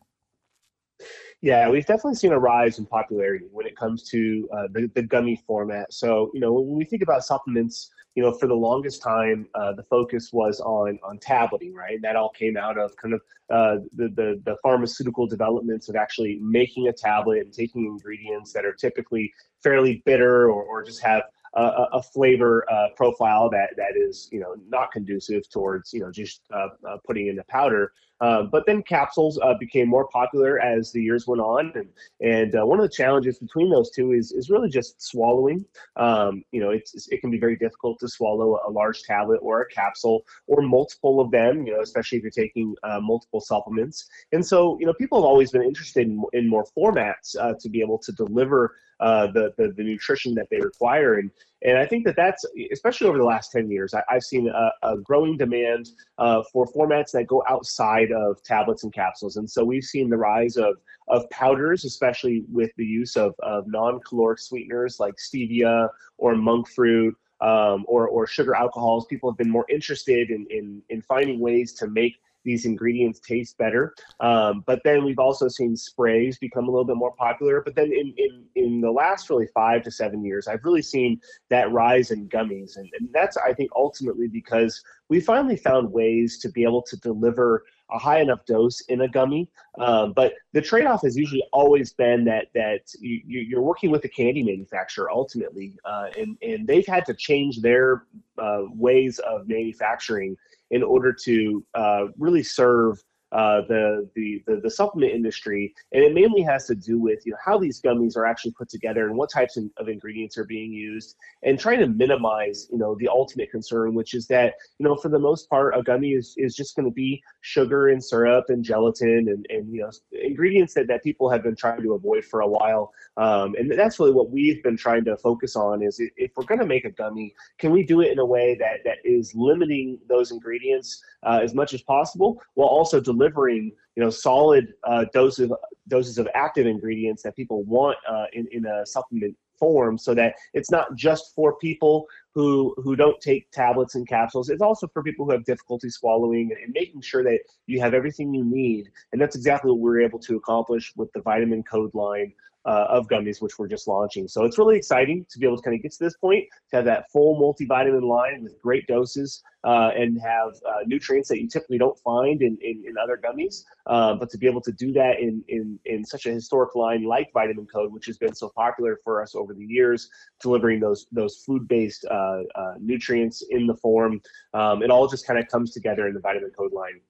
Yeah, 1.44 1.68
we've 1.68 1.84
definitely 1.84 2.14
seen 2.14 2.32
a 2.32 2.38
rise 2.38 2.78
in 2.78 2.86
popularity 2.86 3.48
when 3.52 3.66
it 3.66 3.76
comes 3.76 4.02
to 4.04 4.48
uh, 4.50 4.66
the, 4.72 4.90
the 4.94 5.02
gummy 5.02 5.36
format. 5.46 5.92
So, 5.92 6.30
you 6.32 6.40
know, 6.40 6.54
when 6.54 6.74
we 6.74 6.86
think 6.86 7.02
about 7.02 7.22
supplements, 7.22 7.90
you 8.14 8.22
know, 8.22 8.32
for 8.32 8.46
the 8.46 8.54
longest 8.54 9.02
time, 9.02 9.46
uh, 9.54 9.74
the 9.74 9.82
focus 9.82 10.32
was 10.32 10.60
on 10.60 10.98
on 11.04 11.18
tableting, 11.18 11.74
right? 11.74 12.00
That 12.00 12.16
all 12.16 12.30
came 12.30 12.56
out 12.56 12.78
of 12.78 12.96
kind 12.96 13.12
of 13.12 13.20
uh, 13.50 13.84
the, 13.92 14.08
the 14.08 14.40
the 14.46 14.56
pharmaceutical 14.62 15.26
developments 15.26 15.90
of 15.90 15.96
actually 15.96 16.38
making 16.40 16.88
a 16.88 16.94
tablet 16.94 17.40
and 17.40 17.52
taking 17.52 17.84
ingredients 17.84 18.54
that 18.54 18.64
are 18.64 18.72
typically 18.72 19.30
fairly 19.62 20.02
bitter 20.06 20.50
or, 20.50 20.62
or 20.62 20.82
just 20.82 21.02
have 21.02 21.24
a, 21.56 21.86
a 21.92 22.02
flavor 22.02 22.64
uh, 22.70 22.88
profile 22.96 23.48
that 23.50 23.70
that 23.76 23.96
is 23.96 24.28
you 24.32 24.40
know 24.40 24.56
not 24.68 24.90
conducive 24.92 25.48
towards 25.50 25.92
you 25.92 26.00
know 26.00 26.10
just 26.10 26.42
uh, 26.52 26.68
uh, 26.88 26.96
putting 27.06 27.28
in 27.28 27.36
the 27.36 27.44
powder. 27.44 27.92
Uh, 28.24 28.42
but 28.42 28.64
then 28.64 28.82
capsules 28.82 29.38
uh, 29.42 29.52
became 29.60 29.86
more 29.86 30.08
popular 30.08 30.58
as 30.58 30.90
the 30.92 31.02
years 31.02 31.26
went 31.26 31.42
on, 31.42 31.70
and 31.74 31.88
and 32.22 32.56
uh, 32.56 32.64
one 32.64 32.78
of 32.80 32.82
the 32.82 32.96
challenges 32.96 33.38
between 33.38 33.68
those 33.68 33.90
two 33.90 34.12
is 34.12 34.32
is 34.32 34.48
really 34.48 34.70
just 34.70 35.02
swallowing. 35.02 35.62
Um, 35.96 36.42
you 36.50 36.60
know, 36.62 36.70
it's 36.70 37.06
it 37.08 37.20
can 37.20 37.30
be 37.30 37.38
very 37.38 37.56
difficult 37.56 37.98
to 38.00 38.08
swallow 38.08 38.58
a 38.66 38.70
large 38.70 39.02
tablet 39.02 39.40
or 39.42 39.60
a 39.60 39.68
capsule 39.68 40.24
or 40.46 40.62
multiple 40.62 41.20
of 41.20 41.30
them. 41.30 41.66
You 41.66 41.74
know, 41.74 41.82
especially 41.82 42.16
if 42.16 42.22
you're 42.24 42.30
taking 42.44 42.74
multiple 43.02 43.42
supplements. 43.42 44.08
And 44.32 44.44
so, 44.44 44.78
you 44.80 44.86
know, 44.86 44.94
people 44.94 45.18
have 45.18 45.26
always 45.26 45.50
been 45.50 45.62
interested 45.62 46.06
in, 46.06 46.22
in 46.32 46.48
more 46.48 46.64
formats 46.76 47.32
to 47.60 47.68
be 47.68 47.82
able 47.82 47.98
to 47.98 48.12
deliver 48.12 48.74
uh, 49.04 49.26
the, 49.26 49.52
the, 49.58 49.68
the 49.76 49.84
nutrition 49.84 50.34
that 50.34 50.48
they 50.50 50.58
require. 50.58 51.14
And 51.14 51.30
and 51.60 51.76
I 51.76 51.86
think 51.86 52.06
that 52.06 52.16
that's 52.16 52.42
especially 52.72 53.06
over 53.06 53.18
the 53.18 53.24
last 53.24 53.52
ten 53.52 53.70
years, 53.70 53.92
I, 53.92 54.02
have 54.08 54.22
seen 54.22 54.48
a, 54.48 54.70
a, 54.82 54.96
growing 54.98 55.36
demand 55.36 55.90
uh, 56.18 56.42
for 56.50 56.66
formats 56.66 57.10
that 57.12 57.26
go 57.26 57.42
outside 57.46 58.12
of 58.12 58.42
tablets 58.44 58.82
and 58.82 58.92
capsules. 58.92 59.36
And 59.36 59.48
so 59.48 59.62
we've 59.62 59.84
seen 59.84 60.08
the 60.08 60.16
rise 60.16 60.56
of 60.56 60.76
of 61.08 61.28
powders, 61.28 61.84
especially 61.84 62.44
with 62.50 62.70
the 62.78 62.86
use 62.86 63.14
of, 63.16 63.34
of 63.40 63.66
non-caloric 63.66 64.38
sweeteners 64.38 64.98
like 64.98 65.14
stevia 65.16 65.88
or 66.16 66.34
monk 66.34 66.66
fruit. 66.68 67.14
Um, 67.40 67.84
or, 67.88 68.08
or 68.08 68.26
sugar 68.26 68.54
alcohols, 68.54 69.04
people 69.06 69.30
have 69.30 69.36
been 69.36 69.50
more 69.50 69.66
interested 69.68 70.30
in, 70.30 70.46
in, 70.48 70.80
in 70.88 71.02
finding 71.02 71.40
ways 71.40 71.74
to 71.74 71.88
make 71.88 72.16
these 72.44 72.66
ingredients 72.66 73.20
taste 73.20 73.56
better. 73.58 73.94
Um, 74.20 74.62
but 74.66 74.80
then 74.84 75.04
we've 75.04 75.18
also 75.18 75.48
seen 75.48 75.76
sprays 75.76 76.38
become 76.38 76.68
a 76.68 76.70
little 76.70 76.84
bit 76.84 76.96
more 76.96 77.12
popular. 77.12 77.62
But 77.62 77.74
then 77.74 77.92
in, 77.92 78.14
in, 78.16 78.44
in 78.54 78.80
the 78.80 78.90
last 78.90 79.30
really 79.30 79.48
five 79.54 79.82
to 79.84 79.90
seven 79.90 80.24
years, 80.24 80.46
I've 80.46 80.64
really 80.64 80.82
seen 80.82 81.20
that 81.50 81.72
rise 81.72 82.10
in 82.10 82.28
gummies. 82.28 82.76
And, 82.76 82.90
and 82.98 83.08
that's, 83.12 83.36
I 83.36 83.52
think, 83.52 83.70
ultimately 83.74 84.28
because 84.28 84.82
we 85.08 85.20
finally 85.20 85.56
found 85.56 85.92
ways 85.92 86.38
to 86.38 86.48
be 86.50 86.62
able 86.62 86.82
to 86.82 86.96
deliver 87.00 87.64
a 87.90 87.98
high 87.98 88.20
enough 88.20 88.44
dose 88.46 88.80
in 88.82 89.02
a 89.02 89.08
gummy. 89.08 89.48
Um, 89.78 90.12
but 90.12 90.34
the 90.52 90.60
trade-off 90.60 91.02
has 91.02 91.16
usually 91.16 91.44
always 91.52 91.92
been 91.92 92.24
that 92.24 92.46
that 92.54 92.82
you, 93.00 93.58
are 93.58 93.62
working 93.62 93.90
with 93.90 94.04
a 94.04 94.08
candy 94.08 94.42
manufacturer 94.42 95.10
ultimately, 95.10 95.76
uh, 95.84 96.08
and 96.18 96.36
and 96.42 96.66
they've 96.66 96.86
had 96.86 97.04
to 97.06 97.14
change 97.14 97.60
their 97.60 98.04
uh, 98.38 98.62
ways 98.70 99.18
of 99.20 99.48
manufacturing 99.48 100.36
in 100.70 100.82
order 100.82 101.12
to 101.12 101.64
uh, 101.74 102.06
really 102.18 102.42
serve 102.42 103.02
uh, 103.34 103.62
the, 103.62 104.08
the, 104.14 104.40
the 104.46 104.60
the 104.60 104.70
supplement 104.70 105.12
industry, 105.12 105.74
and 105.90 106.04
it 106.04 106.14
mainly 106.14 106.40
has 106.40 106.66
to 106.68 106.74
do 106.74 107.00
with 107.00 107.26
you 107.26 107.32
know 107.32 107.38
how 107.44 107.58
these 107.58 107.82
gummies 107.82 108.16
are 108.16 108.24
actually 108.24 108.52
put 108.52 108.68
together 108.68 109.08
and 109.08 109.16
what 109.16 109.28
types 109.28 109.56
of 109.56 109.88
ingredients 109.88 110.38
are 110.38 110.44
being 110.44 110.72
used, 110.72 111.16
and 111.42 111.58
trying 111.58 111.80
to 111.80 111.88
minimize 111.88 112.68
you 112.70 112.78
know 112.78 112.94
the 113.00 113.08
ultimate 113.08 113.50
concern, 113.50 113.92
which 113.92 114.14
is 114.14 114.28
that 114.28 114.54
you 114.78 114.86
know 114.86 114.94
for 114.94 115.08
the 115.08 115.18
most 115.18 115.50
part 115.50 115.76
a 115.76 115.82
gummy 115.82 116.12
is 116.12 116.34
is 116.36 116.54
just 116.54 116.76
going 116.76 116.86
to 116.86 116.94
be 116.94 117.20
sugar 117.40 117.88
and 117.88 118.02
syrup 118.02 118.44
and 118.50 118.62
gelatin 118.62 119.28
and 119.28 119.44
and 119.50 119.74
you 119.74 119.80
know 119.80 119.90
ingredients 120.12 120.72
that 120.74 120.86
that 120.86 121.02
people 121.02 121.28
have 121.28 121.42
been 121.42 121.56
trying 121.56 121.82
to 121.82 121.94
avoid 121.94 122.24
for 122.24 122.40
a 122.40 122.48
while, 122.48 122.92
um, 123.16 123.56
and 123.58 123.72
that's 123.76 123.98
really 123.98 124.12
what 124.12 124.30
we've 124.30 124.62
been 124.62 124.76
trying 124.76 125.04
to 125.04 125.16
focus 125.16 125.56
on 125.56 125.82
is 125.82 126.00
if 126.16 126.30
we're 126.36 126.44
going 126.44 126.60
to 126.60 126.66
make 126.66 126.84
a 126.84 126.90
gummy, 126.90 127.34
can 127.58 127.72
we 127.72 127.82
do 127.82 128.00
it 128.00 128.12
in 128.12 128.20
a 128.20 128.24
way 128.24 128.56
that 128.60 128.84
that 128.84 128.98
is 129.04 129.34
limiting 129.34 129.98
those 130.08 130.30
ingredients 130.30 131.02
uh, 131.24 131.40
as 131.42 131.52
much 131.52 131.74
as 131.74 131.82
possible 131.82 132.40
while 132.54 132.68
also 132.68 133.00
delivering 133.00 133.23
you 133.30 134.02
know 134.02 134.10
solid 134.10 134.74
uh, 134.84 135.04
doses 135.12 135.50
doses 135.88 136.18
of 136.18 136.28
active 136.34 136.66
ingredients 136.66 137.22
that 137.22 137.36
people 137.36 137.62
want 137.64 137.96
uh, 138.08 138.26
in, 138.32 138.46
in 138.52 138.66
a 138.66 138.86
supplement 138.86 139.36
form 139.58 139.96
so 139.96 140.14
that 140.14 140.34
it's 140.52 140.70
not 140.70 140.94
just 140.96 141.34
for 141.34 141.56
people 141.58 142.06
who 142.34 142.74
who 142.78 142.96
don't 142.96 143.20
take 143.20 143.50
tablets 143.50 143.94
and 143.94 144.08
capsules. 144.08 144.50
It's 144.50 144.62
also 144.62 144.88
for 144.88 145.02
people 145.02 145.24
who 145.24 145.32
have 145.32 145.44
difficulty 145.44 145.88
swallowing 145.90 146.50
and 146.62 146.72
making 146.72 147.00
sure 147.02 147.22
that 147.22 147.40
you 147.66 147.80
have 147.80 147.94
everything 147.94 148.34
you 148.34 148.44
need. 148.44 148.90
And 149.12 149.20
that's 149.20 149.36
exactly 149.36 149.70
what 149.70 149.80
we're 149.80 150.00
able 150.00 150.18
to 150.20 150.36
accomplish 150.36 150.92
with 150.96 151.12
the 151.12 151.22
vitamin 151.22 151.62
code 151.62 151.94
line 151.94 152.32
uh, 152.66 152.86
of 152.88 153.06
gummies, 153.08 153.42
which 153.42 153.58
we're 153.58 153.68
just 153.68 153.86
launching. 153.86 154.26
So 154.28 154.44
it's 154.44 154.58
really 154.58 154.76
exciting 154.76 155.26
to 155.30 155.38
be 155.38 155.46
able 155.46 155.56
to 155.56 155.62
kind 155.62 155.76
of 155.76 155.82
get 155.82 155.92
to 155.92 156.04
this 156.04 156.16
point, 156.16 156.44
to 156.70 156.76
have 156.76 156.84
that 156.86 157.10
full 157.12 157.38
multivitamin 157.40 158.02
line 158.02 158.42
with 158.42 158.60
great 158.60 158.86
doses 158.86 159.42
uh, 159.64 159.90
and 159.96 160.20
have 160.20 160.52
uh, 160.68 160.80
nutrients 160.86 161.28
that 161.28 161.40
you 161.40 161.48
typically 161.48 161.78
don't 161.78 161.98
find 161.98 162.42
in, 162.42 162.56
in, 162.62 162.84
in 162.86 162.94
other 163.02 163.20
gummies. 163.22 163.64
Uh, 163.86 164.14
but 164.14 164.30
to 164.30 164.38
be 164.38 164.46
able 164.46 164.60
to 164.62 164.72
do 164.72 164.92
that 164.92 165.20
in, 165.20 165.44
in, 165.48 165.78
in 165.84 166.04
such 166.04 166.26
a 166.26 166.30
historic 166.30 166.74
line 166.74 167.04
like 167.04 167.30
Vitamin 167.32 167.66
Code, 167.66 167.92
which 167.92 168.06
has 168.06 168.18
been 168.18 168.34
so 168.34 168.50
popular 168.56 168.98
for 169.04 169.22
us 169.22 169.34
over 169.34 169.54
the 169.54 169.64
years, 169.64 170.08
delivering 170.40 170.80
those, 170.80 171.06
those 171.12 171.36
food-based 171.46 172.04
uh, 172.10 172.40
uh, 172.54 172.74
nutrients 172.80 173.42
in 173.50 173.66
the 173.66 173.74
form, 173.74 174.20
um, 174.54 174.82
it 174.82 174.90
all 174.90 175.06
just 175.06 175.26
kind 175.26 175.38
of 175.38 175.46
comes 175.48 175.72
together 175.72 176.08
in 176.08 176.14
the 176.14 176.20
Vitamin 176.20 176.50
Code 176.56 176.72
line. 176.72 177.00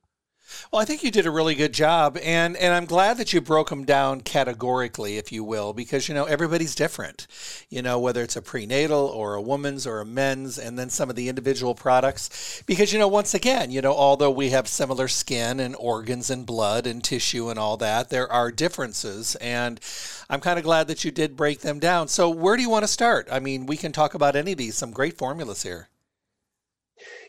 Well, 0.70 0.82
I 0.82 0.84
think 0.84 1.02
you 1.02 1.10
did 1.10 1.26
a 1.26 1.30
really 1.30 1.54
good 1.54 1.72
job, 1.72 2.18
and 2.22 2.56
and 2.56 2.74
I'm 2.74 2.84
glad 2.84 3.16
that 3.18 3.32
you 3.32 3.40
broke 3.40 3.70
them 3.70 3.84
down 3.84 4.20
categorically, 4.20 5.16
if 5.16 5.32
you 5.32 5.44
will, 5.44 5.72
because 5.72 6.08
you 6.08 6.14
know 6.14 6.24
everybody's 6.24 6.74
different. 6.74 7.26
You 7.70 7.82
know 7.82 7.98
whether 7.98 8.22
it's 8.22 8.36
a 8.36 8.42
prenatal 8.42 9.06
or 9.06 9.34
a 9.34 9.42
woman's 9.42 9.86
or 9.86 10.00
a 10.00 10.04
men's, 10.04 10.58
and 10.58 10.78
then 10.78 10.90
some 10.90 11.10
of 11.10 11.16
the 11.16 11.28
individual 11.28 11.74
products. 11.74 12.62
Because 12.66 12.92
you 12.92 12.98
know 12.98 13.08
once 13.08 13.34
again, 13.34 13.70
you 13.70 13.80
know 13.80 13.94
although 13.94 14.30
we 14.30 14.50
have 14.50 14.68
similar 14.68 15.08
skin 15.08 15.60
and 15.60 15.76
organs 15.78 16.28
and 16.30 16.46
blood 16.46 16.86
and 16.86 17.02
tissue 17.02 17.48
and 17.48 17.58
all 17.58 17.76
that, 17.78 18.10
there 18.10 18.30
are 18.30 18.50
differences, 18.50 19.36
and 19.36 19.80
I'm 20.28 20.40
kind 20.40 20.58
of 20.58 20.64
glad 20.64 20.88
that 20.88 21.04
you 21.04 21.10
did 21.10 21.36
break 21.36 21.60
them 21.60 21.78
down. 21.78 22.08
So 22.08 22.28
where 22.28 22.56
do 22.56 22.62
you 22.62 22.70
want 22.70 22.84
to 22.84 22.88
start? 22.88 23.28
I 23.30 23.38
mean, 23.40 23.66
we 23.66 23.76
can 23.76 23.92
talk 23.92 24.14
about 24.14 24.36
any 24.36 24.52
of 24.52 24.58
these. 24.58 24.76
Some 24.76 24.90
great 24.90 25.18
formulas 25.18 25.62
here. 25.62 25.88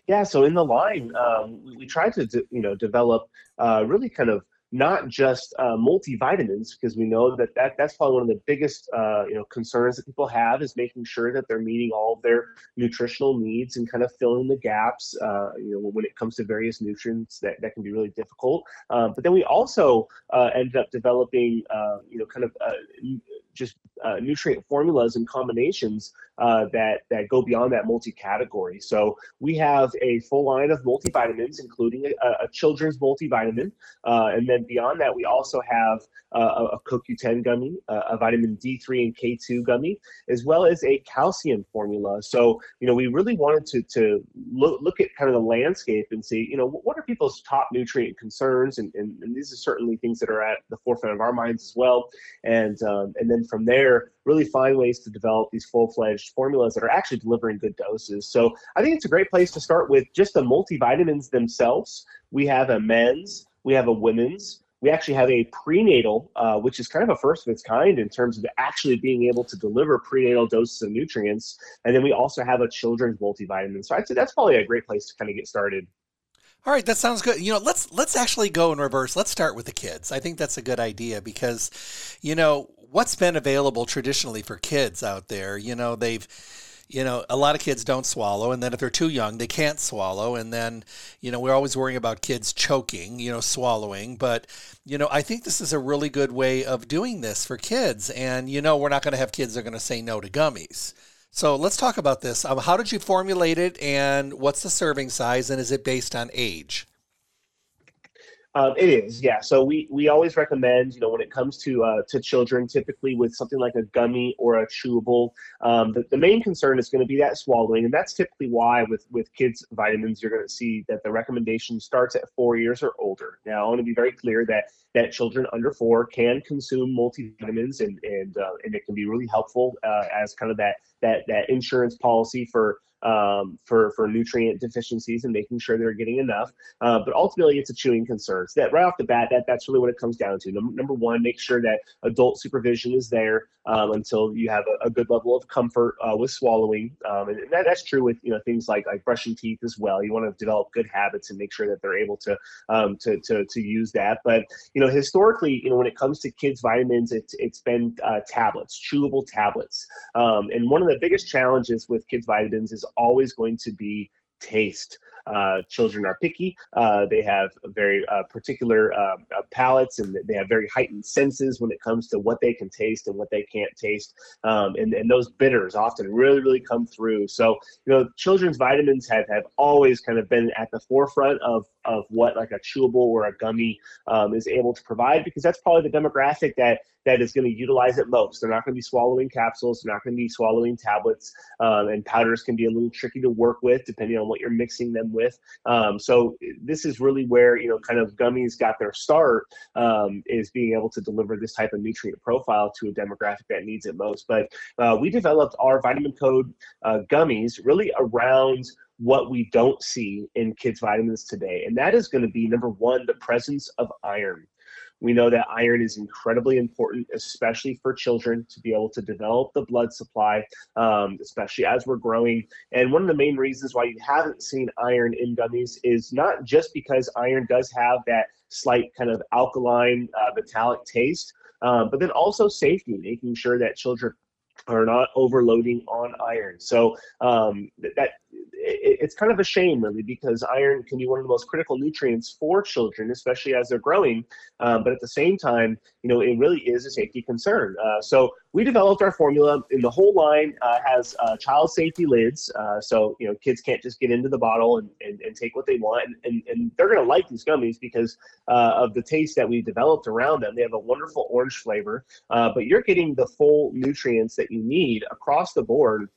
Yeah, 0.07 0.23
so 0.23 0.43
in 0.43 0.53
the 0.53 0.63
line, 0.63 1.11
um, 1.15 1.63
we, 1.65 1.77
we 1.77 1.85
tried 1.87 2.13
to, 2.13 2.25
de- 2.25 2.43
you 2.51 2.61
know, 2.61 2.75
develop 2.75 3.27
uh, 3.57 3.83
really 3.87 4.09
kind 4.09 4.29
of 4.29 4.43
not 4.71 5.07
just 5.07 5.55
uh, 5.57 5.77
multivitamins, 5.77 6.69
because 6.71 6.97
we 6.97 7.05
know 7.05 7.35
that, 7.35 7.55
that 7.55 7.75
that's 7.77 7.95
probably 7.95 8.15
one 8.15 8.23
of 8.23 8.27
the 8.27 8.41
biggest 8.45 8.89
uh, 8.93 9.25
you 9.25 9.35
know 9.35 9.45
concerns 9.45 9.95
that 9.95 10.05
people 10.05 10.27
have 10.27 10.61
is 10.61 10.75
making 10.75 11.05
sure 11.05 11.31
that 11.31 11.47
they're 11.47 11.61
meeting 11.61 11.91
all 11.93 12.13
of 12.13 12.21
their 12.21 12.47
nutritional 12.75 13.37
needs 13.37 13.77
and 13.77 13.89
kind 13.89 14.03
of 14.03 14.11
filling 14.19 14.47
the 14.47 14.57
gaps. 14.57 15.15
Uh, 15.21 15.51
you 15.57 15.71
know, 15.71 15.89
when 15.89 16.03
it 16.03 16.15
comes 16.17 16.35
to 16.35 16.43
various 16.43 16.81
nutrients, 16.81 17.39
that, 17.39 17.61
that 17.61 17.73
can 17.73 17.83
be 17.83 17.91
really 17.91 18.09
difficult. 18.17 18.63
Um, 18.89 19.13
but 19.15 19.23
then 19.23 19.33
we 19.33 19.43
also 19.45 20.07
uh, 20.33 20.49
ended 20.53 20.75
up 20.75 20.91
developing 20.91 21.63
uh, 21.73 21.99
you 22.09 22.17
know 22.17 22.25
kind 22.25 22.43
of 22.43 22.51
uh, 24.03 24.15
just 24.15 24.23
nutrient 24.23 24.65
formulas 24.67 25.15
and 25.15 25.27
combinations 25.27 26.13
uh, 26.37 26.65
that 26.73 27.01
that 27.09 27.29
go 27.29 27.41
beyond 27.41 27.71
that 27.71 27.87
multi-category. 27.87 28.79
So 28.79 29.17
we 29.39 29.55
have 29.55 29.91
a 30.01 30.19
full 30.21 30.43
line 30.43 30.69
of 30.71 30.81
multivitamins, 30.83 31.59
including 31.61 32.05
a, 32.05 32.43
a 32.43 32.47
children's 32.51 32.97
multivitamin, 32.97 33.71
uh, 34.03 34.31
and 34.33 34.47
then 34.47 34.65
beyond 34.67 34.99
that, 34.99 35.15
we 35.15 35.23
also 35.23 35.61
have 35.61 36.01
uh, 36.35 36.67
a 36.73 36.79
CoQ10 36.79 37.43
gummy, 37.43 37.77
a 37.87 38.17
vitamin 38.17 38.57
D3 38.57 39.05
and 39.05 39.15
K2 39.15 39.63
gummy, 39.63 39.97
as 40.27 40.43
well 40.43 40.65
as 40.65 40.83
a 40.83 41.01
calcium 41.11 41.65
formula. 41.71 42.21
So 42.21 42.59
you 42.81 42.87
know, 42.87 42.93
we 42.93 43.07
really 43.07 43.37
wanted 43.37 43.65
to 43.67 43.81
to 43.93 44.21
look 44.51 44.81
look 44.81 44.99
at 44.99 45.15
kind 45.17 45.29
of 45.29 45.35
the 45.35 45.47
landscape 45.47 46.07
and 46.11 46.23
see, 46.23 46.45
you 46.49 46.57
know, 46.57 46.67
what 46.67 46.97
are 46.97 47.03
people's 47.03 47.41
top 47.43 47.69
nutrient 47.71 48.17
concerns, 48.17 48.77
and, 48.77 48.93
and, 48.95 49.17
and 49.23 49.33
these 49.33 49.53
are 49.53 49.57
certainly 49.57 49.95
things 49.97 50.19
that 50.19 50.29
are 50.29 50.41
at 50.41 50.57
the 50.69 50.77
forefront 50.83 51.15
of 51.15 51.21
our 51.21 51.31
minds 51.31 51.63
as 51.63 51.73
well. 51.77 52.09
And 52.43 52.81
um, 52.83 53.13
and 53.17 53.31
then 53.31 53.44
from 53.45 53.65
there, 53.65 54.11
really 54.25 54.45
find 54.45 54.77
ways 54.77 54.99
to 54.99 55.09
develop 55.09 55.49
these 55.51 55.65
full-fledged 55.65 56.33
formulas 56.33 56.73
that 56.73 56.83
are 56.83 56.89
actually 56.89 57.17
delivering 57.17 57.57
good 57.57 57.75
doses. 57.75 58.27
So 58.27 58.55
I 58.75 58.81
think 58.81 58.95
it's 58.95 59.05
a 59.05 59.09
great 59.09 59.29
place 59.29 59.51
to 59.51 59.59
start 59.59 59.89
with 59.89 60.05
just 60.13 60.33
the 60.33 60.41
multivitamins 60.41 61.29
themselves. 61.29 62.05
We 62.31 62.45
have 62.47 62.69
a 62.69 62.79
men's, 62.79 63.45
we 63.63 63.73
have 63.73 63.87
a 63.87 63.93
women's, 63.93 64.61
we 64.81 64.89
actually 64.89 65.15
have 65.15 65.31
a 65.31 65.45
prenatal, 65.45 66.29
uh, 66.35 66.59
which 66.59 66.79
is 66.79 66.87
kind 66.87 67.01
of 67.01 67.09
a 67.09 67.15
first 67.15 67.47
of 67.47 67.51
its 67.51 67.63
kind 67.63 67.97
in 67.97 68.09
terms 68.09 68.37
of 68.37 68.45
actually 68.57 68.97
being 68.97 69.23
able 69.23 69.43
to 69.43 69.57
deliver 69.57 69.97
prenatal 69.97 70.45
doses 70.45 70.81
of 70.83 70.91
nutrients. 70.91 71.57
And 71.85 71.95
then 71.95 72.03
we 72.03 72.11
also 72.11 72.43
have 72.43 72.61
a 72.61 72.69
children's 72.69 73.17
multivitamin. 73.17 73.83
So 73.83 73.95
I'd 73.95 74.07
say 74.07 74.13
that's 74.13 74.33
probably 74.33 74.57
a 74.57 74.65
great 74.65 74.85
place 74.85 75.07
to 75.07 75.15
kind 75.15 75.29
of 75.29 75.35
get 75.37 75.47
started. 75.47 75.87
All 76.65 76.73
right, 76.73 76.85
that 76.85 76.97
sounds 76.97 77.21
good. 77.21 77.39
You 77.39 77.53
know, 77.53 77.59
let's 77.59 77.91
let's 77.91 78.15
actually 78.15 78.49
go 78.49 78.71
in 78.71 78.79
reverse. 78.79 79.15
Let's 79.15 79.29
start 79.29 79.55
with 79.55 79.67
the 79.67 79.71
kids. 79.71 80.11
I 80.11 80.19
think 80.19 80.37
that's 80.37 80.57
a 80.57 80.63
good 80.63 80.79
idea 80.79 81.21
because, 81.21 81.69
you 82.21 82.33
know, 82.33 82.69
what's 82.91 83.15
been 83.15 83.35
available 83.35 83.85
traditionally 83.85 84.41
for 84.41 84.57
kids 84.57 85.03
out 85.03 85.27
there. 85.27 85.57
You 85.57 85.75
know, 85.75 85.95
they've 85.95 86.27
you 86.87 87.03
know, 87.03 87.25
a 87.29 87.35
lot 87.35 87.55
of 87.55 87.61
kids 87.61 87.83
don't 87.83 88.05
swallow, 88.05 88.51
and 88.51 88.61
then 88.61 88.71
if 88.73 88.79
they're 88.79 88.91
too 88.91 89.09
young, 89.09 89.37
they 89.39 89.47
can't 89.47 89.79
swallow. 89.79 90.35
And 90.35 90.53
then, 90.53 90.83
you 91.19 91.31
know, 91.31 91.39
we're 91.39 91.53
always 91.53 91.75
worrying 91.75 91.97
about 91.97 92.21
kids 92.21 92.53
choking, 92.53 93.19
you 93.19 93.31
know, 93.31 93.41
swallowing. 93.41 94.17
But, 94.17 94.45
you 94.85 94.97
know, 94.99 95.07
I 95.11 95.21
think 95.23 95.43
this 95.43 95.61
is 95.61 95.73
a 95.73 95.79
really 95.79 96.09
good 96.09 96.31
way 96.31 96.63
of 96.63 96.87
doing 96.87 97.21
this 97.21 97.43
for 97.45 97.57
kids. 97.57 98.11
And, 98.11 98.49
you 98.51 98.61
know, 98.61 98.77
we're 98.77 98.89
not 98.89 99.01
going 99.01 99.13
to 99.13 99.17
have 99.17 99.31
kids 99.31 99.55
that 99.55 99.61
are 99.61 99.63
going 99.63 99.73
to 99.73 99.79
say 99.79 100.01
no 100.01 100.21
to 100.21 100.29
gummies. 100.29 100.93
So 101.35 101.57
let's 101.57 101.75
talk 101.75 101.97
about 101.97 102.21
this. 102.21 102.45
Um, 102.45 102.59
how 102.59 102.77
did 102.77 102.93
you 102.93 102.97
formulate 102.97 103.57
it, 103.57 103.77
and 103.81 104.35
what's 104.35 104.63
the 104.63 104.69
serving 104.69 105.09
size, 105.09 105.49
and 105.49 105.59
is 105.59 105.69
it 105.69 105.83
based 105.83 106.15
on 106.15 106.29
age? 106.33 106.87
Um, 108.57 108.73
it 108.77 108.87
is, 108.87 109.21
yeah. 109.21 109.41
So 109.41 109.65
we 109.65 109.85
we 109.91 110.07
always 110.07 110.37
recommend, 110.37 110.93
you 110.93 111.01
know, 111.01 111.09
when 111.09 111.19
it 111.19 111.29
comes 111.29 111.57
to 111.63 111.83
uh, 111.83 112.01
to 112.07 112.21
children, 112.21 112.67
typically 112.67 113.13
with 113.13 113.35
something 113.35 113.59
like 113.59 113.75
a 113.75 113.83
gummy 113.83 114.33
or 114.39 114.59
a 114.59 114.67
chewable, 114.67 115.31
um, 115.59 115.91
the, 115.91 116.05
the 116.09 116.17
main 116.17 116.41
concern 116.41 116.79
is 116.79 116.87
going 116.87 117.01
to 117.01 117.05
be 117.05 117.17
that 117.17 117.37
swallowing, 117.37 117.83
and 117.83 117.93
that's 117.93 118.13
typically 118.13 118.47
why 118.47 118.83
with 118.83 119.05
with 119.11 119.33
kids 119.33 119.65
vitamins, 119.73 120.21
you're 120.21 120.31
going 120.31 120.47
to 120.47 120.53
see 120.53 120.85
that 120.87 121.03
the 121.03 121.11
recommendation 121.11 121.81
starts 121.81 122.15
at 122.15 122.23
four 122.33 122.55
years 122.55 122.81
or 122.81 122.93
older. 122.97 123.39
Now, 123.45 123.65
I 123.65 123.67
want 123.67 123.79
to 123.79 123.83
be 123.83 123.93
very 123.93 124.13
clear 124.13 124.45
that 124.45 124.71
that 124.93 125.11
children 125.11 125.45
under 125.51 125.73
four 125.73 126.05
can 126.05 126.39
consume 126.47 126.95
multivitamins, 126.95 127.81
and 127.81 127.99
and 128.03 128.37
uh, 128.37 128.51
and 128.63 128.73
it 128.73 128.85
can 128.85 128.95
be 128.95 129.05
really 129.05 129.27
helpful 129.27 129.73
uh, 129.83 130.05
as 130.15 130.33
kind 130.33 130.49
of 130.49 130.55
that 130.55 130.75
that 131.01 131.25
that 131.27 131.49
insurance 131.49 131.97
policy 131.97 132.45
for 132.45 132.79
um, 133.05 133.57
for 133.63 133.91
for 133.91 134.07
nutrient 134.07 134.59
deficiencies 134.59 135.23
and 135.23 135.31
making 135.31 135.59
sure 135.59 135.77
they're 135.77 135.93
getting 135.93 136.17
enough. 136.17 136.51
Uh, 136.81 136.99
but 137.05 137.13
ultimately, 137.13 137.59
it's 137.59 137.69
a 137.69 137.73
chewing 137.73 138.05
concern. 138.05 138.47
So 138.47 138.61
that 138.61 138.73
right 138.73 138.83
off 138.83 138.97
the 138.97 139.03
bat, 139.03 139.29
that 139.31 139.45
that's 139.47 139.67
really 139.67 139.79
what 139.79 139.89
it 139.89 139.97
comes 139.97 140.17
down 140.17 140.39
to. 140.39 140.51
Number, 140.51 140.73
number 140.73 140.93
one, 140.93 141.21
make 141.21 141.39
sure 141.39 141.61
that 141.61 141.79
adult 142.03 142.39
supervision 142.39 142.93
is 142.93 143.09
there 143.09 143.47
um, 143.67 143.91
until 143.93 144.35
you 144.35 144.49
have 144.49 144.63
a, 144.67 144.87
a, 144.87 144.89
good 144.89 145.09
level 145.09 145.35
of 145.35 145.47
comfort 145.47 145.95
uh, 146.01 146.15
with 146.15 146.31
swallowing. 146.31 146.95
Um, 147.09 147.29
and 147.29 147.39
that, 147.51 147.65
that's 147.65 147.83
true 147.83 148.03
with 148.03 148.17
you 148.21 148.31
know 148.31 148.39
things 148.45 148.67
like 148.67 148.85
like 148.85 149.03
brushing 149.03 149.35
teeth 149.35 149.59
as 149.63 149.77
well. 149.77 150.03
You 150.03 150.13
want 150.13 150.25
to 150.25 150.43
develop 150.43 150.71
good 150.71 150.87
habits 150.91 151.29
and 151.29 151.39
make 151.39 151.53
sure 151.53 151.67
that 151.67 151.81
they're 151.81 151.97
able 151.97 152.17
to 152.17 152.37
um, 152.69 152.97
to, 153.01 153.19
to 153.21 153.45
to 153.45 153.61
use 153.61 153.91
that. 153.93 154.19
But 154.23 154.45
you 154.73 154.81
know 154.81 154.87
historically, 154.87 155.61
you 155.63 155.69
know 155.69 155.77
when 155.77 155.87
it 155.87 155.95
comes 155.95 156.19
to 156.19 156.31
kids 156.31 156.61
vitamins, 156.61 157.11
it's 157.11 157.33
it's 157.39 157.59
been 157.59 157.95
uh, 158.03 158.21
tablets, 158.27 158.79
chewable 158.79 159.25
tablets. 159.27 159.85
Um, 160.13 160.49
and 160.51 160.69
one 160.69 160.81
of 160.81 160.87
the 160.87 160.97
biggest 160.99 161.27
challenges 161.27 161.89
with 161.89 162.07
kids 162.07 162.25
vitamins 162.25 162.71
is 162.71 162.85
always 162.97 163.33
going 163.33 163.57
to 163.57 163.71
be 163.71 164.09
taste. 164.39 164.97
Uh, 165.27 165.61
children 165.69 166.05
are 166.05 166.17
picky. 166.21 166.55
Uh, 166.73 167.05
they 167.09 167.21
have 167.23 167.49
very 167.65 168.05
uh, 168.09 168.21
particular 168.29 168.93
um, 168.93 169.25
uh, 169.35 169.41
palates 169.51 169.97
and 169.97 170.15
they 170.27 170.35
have 170.35 170.47
very 170.47 170.67
heightened 170.67 171.03
senses 171.03 171.59
when 171.59 171.71
it 171.71 171.81
comes 171.81 172.07
to 172.07 172.19
what 172.19 172.37
they 172.41 172.53
can 172.53 172.69
taste 172.69 173.07
and 173.07 173.15
what 173.15 173.27
they 173.31 173.43
can't 173.51 173.71
taste. 173.75 174.13
Um, 174.43 174.75
and, 174.75 174.93
and 174.93 175.09
those 175.09 175.31
bitters 175.31 175.73
often 175.73 176.13
really, 176.13 176.41
really 176.41 176.59
come 176.59 176.85
through. 176.85 177.27
So, 177.27 177.57
you 177.87 177.93
know, 177.93 178.07
children's 178.17 178.57
vitamins 178.57 179.09
have, 179.09 179.25
have 179.29 179.45
always 179.57 179.99
kind 179.99 180.19
of 180.19 180.29
been 180.29 180.51
at 180.57 180.69
the 180.71 180.79
forefront 180.79 181.41
of, 181.41 181.65
of 181.85 182.05
what 182.09 182.35
like 182.35 182.51
a 182.51 182.59
chewable 182.59 182.95
or 182.95 183.25
a 183.25 183.37
gummy 183.37 183.79
um, 184.07 184.33
is 184.33 184.47
able 184.47 184.73
to 184.73 184.83
provide 184.83 185.23
because 185.23 185.43
that's 185.43 185.59
probably 185.59 185.89
the 185.89 185.97
demographic 185.97 186.55
that 186.57 186.79
that 187.05 187.21
is 187.21 187.31
going 187.31 187.45
to 187.45 187.55
utilize 187.55 187.99
it 187.99 188.09
most. 188.09 188.41
They're 188.41 188.49
not 188.49 188.65
going 188.65 188.73
to 188.73 188.77
be 188.77 188.81
swallowing 188.81 189.29
capsules, 189.29 189.81
they're 189.81 189.93
not 189.93 190.03
going 190.03 190.15
to 190.15 190.17
be 190.17 190.27
swallowing 190.27 190.75
tablets, 190.75 191.33
um, 191.59 191.89
and 191.89 192.03
powders 192.03 192.41
can 192.41 192.55
be 192.55 192.65
a 192.65 192.69
little 192.69 192.89
tricky 192.89 193.21
to 193.21 193.29
work 193.29 193.57
with 193.61 193.85
depending 193.85 194.17
on 194.17 194.27
what 194.27 194.39
you're 194.39 194.49
mixing 194.49 194.91
them 194.91 195.13
with. 195.13 195.37
Um, 195.65 195.99
so 195.99 196.35
this 196.61 196.85
is 196.85 196.99
really 196.99 197.25
where 197.25 197.57
you 197.57 197.69
know 197.69 197.79
kind 197.79 197.99
of 197.99 198.15
gummies 198.15 198.57
got 198.57 198.79
their 198.79 198.93
start 198.93 199.45
um, 199.75 200.23
is 200.25 200.49
being 200.49 200.73
able 200.73 200.89
to 200.89 201.01
deliver 201.01 201.37
this 201.37 201.53
type 201.53 201.73
of 201.73 201.81
nutrient 201.81 202.21
profile 202.21 202.71
to 202.79 202.89
a 202.89 202.91
demographic 202.91 203.45
that 203.49 203.65
needs 203.65 203.85
it 203.85 203.95
most. 203.95 204.25
But 204.27 204.51
uh, 204.77 204.97
we 204.99 205.09
developed 205.09 205.55
our 205.59 205.81
vitamin 205.81 206.13
code 206.13 206.53
uh, 206.83 206.99
gummies 207.09 207.59
really 207.63 207.91
around 207.99 208.65
what 208.97 209.29
we 209.29 209.49
don't 209.51 209.81
see 209.83 210.25
in 210.35 210.53
kids 210.55 210.79
vitamins 210.79 211.25
today 211.25 211.63
and 211.65 211.75
that 211.75 211.93
is 211.93 212.07
going 212.07 212.21
to 212.21 212.31
be 212.31 212.47
number 212.47 212.69
one 212.69 213.05
the 213.05 213.13
presence 213.15 213.69
of 213.77 213.91
iron 214.03 214.47
we 215.01 215.13
know 215.13 215.29
that 215.29 215.47
iron 215.49 215.81
is 215.81 215.97
incredibly 215.97 216.57
important, 216.57 217.07
especially 217.13 217.75
for 217.81 217.93
children, 217.93 218.45
to 218.49 218.59
be 218.61 218.71
able 218.71 218.89
to 218.89 219.01
develop 219.01 219.51
the 219.53 219.63
blood 219.63 219.93
supply, 219.93 220.43
um, 220.75 221.17
especially 221.21 221.65
as 221.65 221.85
we're 221.85 221.97
growing. 221.97 222.47
And 222.71 222.91
one 222.91 223.01
of 223.01 223.07
the 223.07 223.13
main 223.13 223.35
reasons 223.35 223.75
why 223.75 223.85
you 223.85 223.97
haven't 224.05 224.41
seen 224.41 224.69
iron 224.77 225.13
in 225.13 225.35
gummies 225.35 225.77
is 225.83 226.13
not 226.13 226.43
just 226.43 226.73
because 226.73 227.09
iron 227.15 227.45
does 227.49 227.71
have 227.71 227.99
that 228.07 228.27
slight 228.49 228.91
kind 228.97 229.09
of 229.09 229.21
alkaline, 229.33 230.07
uh, 230.19 230.31
metallic 230.35 230.83
taste, 230.85 231.33
um, 231.61 231.89
but 231.89 231.99
then 231.99 232.11
also 232.11 232.47
safety, 232.47 232.97
making 232.97 233.35
sure 233.35 233.59
that 233.59 233.75
children 233.75 234.13
are 234.67 234.85
not 234.85 235.09
overloading 235.15 235.83
on 235.87 236.13
iron. 236.25 236.59
So 236.59 236.95
um, 237.21 237.69
that 237.95 238.11
it, 238.65 238.97
it's 239.01 239.15
kind 239.15 239.31
of 239.31 239.39
a 239.39 239.43
shame, 239.43 239.83
really, 239.83 240.01
because 240.01 240.43
iron 240.43 240.83
can 240.83 240.97
be 240.97 241.07
one 241.07 241.19
of 241.19 241.25
the 241.25 241.29
most 241.29 241.47
critical 241.47 241.77
nutrients 241.77 242.35
for 242.39 242.61
children, 242.61 243.11
especially 243.11 243.55
as 243.55 243.69
they're 243.69 243.79
growing. 243.79 244.25
Um, 244.59 244.83
but 244.83 244.93
at 244.93 244.99
the 244.99 245.07
same 245.07 245.37
time, 245.37 245.77
you 246.03 246.09
know, 246.09 246.21
it 246.21 246.37
really 246.37 246.59
is 246.59 246.85
a 246.85 246.91
safety 246.91 247.21
concern. 247.21 247.75
Uh, 247.83 248.01
so 248.01 248.31
we 248.53 248.63
developed 248.63 249.01
our 249.01 249.11
formula, 249.11 249.61
and 249.71 249.83
the 249.83 249.89
whole 249.89 250.13
line 250.13 250.55
uh, 250.61 250.79
has 250.85 251.15
uh, 251.19 251.37
child 251.37 251.71
safety 251.71 252.05
lids. 252.05 252.51
Uh, 252.57 252.81
so 252.81 253.15
you 253.19 253.27
know, 253.27 253.35
kids 253.43 253.61
can't 253.61 253.81
just 253.81 253.99
get 253.99 254.11
into 254.11 254.29
the 254.29 254.37
bottle 254.37 254.77
and, 254.79 254.89
and, 255.01 255.21
and 255.21 255.35
take 255.35 255.55
what 255.55 255.65
they 255.65 255.77
want, 255.77 256.05
and, 256.05 256.15
and, 256.23 256.43
and 256.47 256.71
they're 256.77 256.87
going 256.87 256.99
to 256.99 257.07
like 257.07 257.27
these 257.29 257.45
gummies 257.45 257.79
because 257.79 258.17
of 258.47 258.93
the 258.93 259.01
taste 259.01 259.35
that 259.35 259.47
we 259.47 259.61
developed 259.61 260.07
around 260.07 260.41
them. 260.41 260.55
They 260.55 260.61
have 260.61 260.73
a 260.73 260.79
wonderful 260.79 261.27
orange 261.29 261.57
flavor, 261.57 262.05
but 262.29 262.65
you're 262.65 262.81
getting 262.81 263.13
the 263.15 263.27
full 263.27 263.71
nutrients 263.73 264.35
that 264.35 264.51
you 264.51 264.63
need 264.63 265.03
across 265.11 265.53
the 265.53 265.63
board 265.63 266.09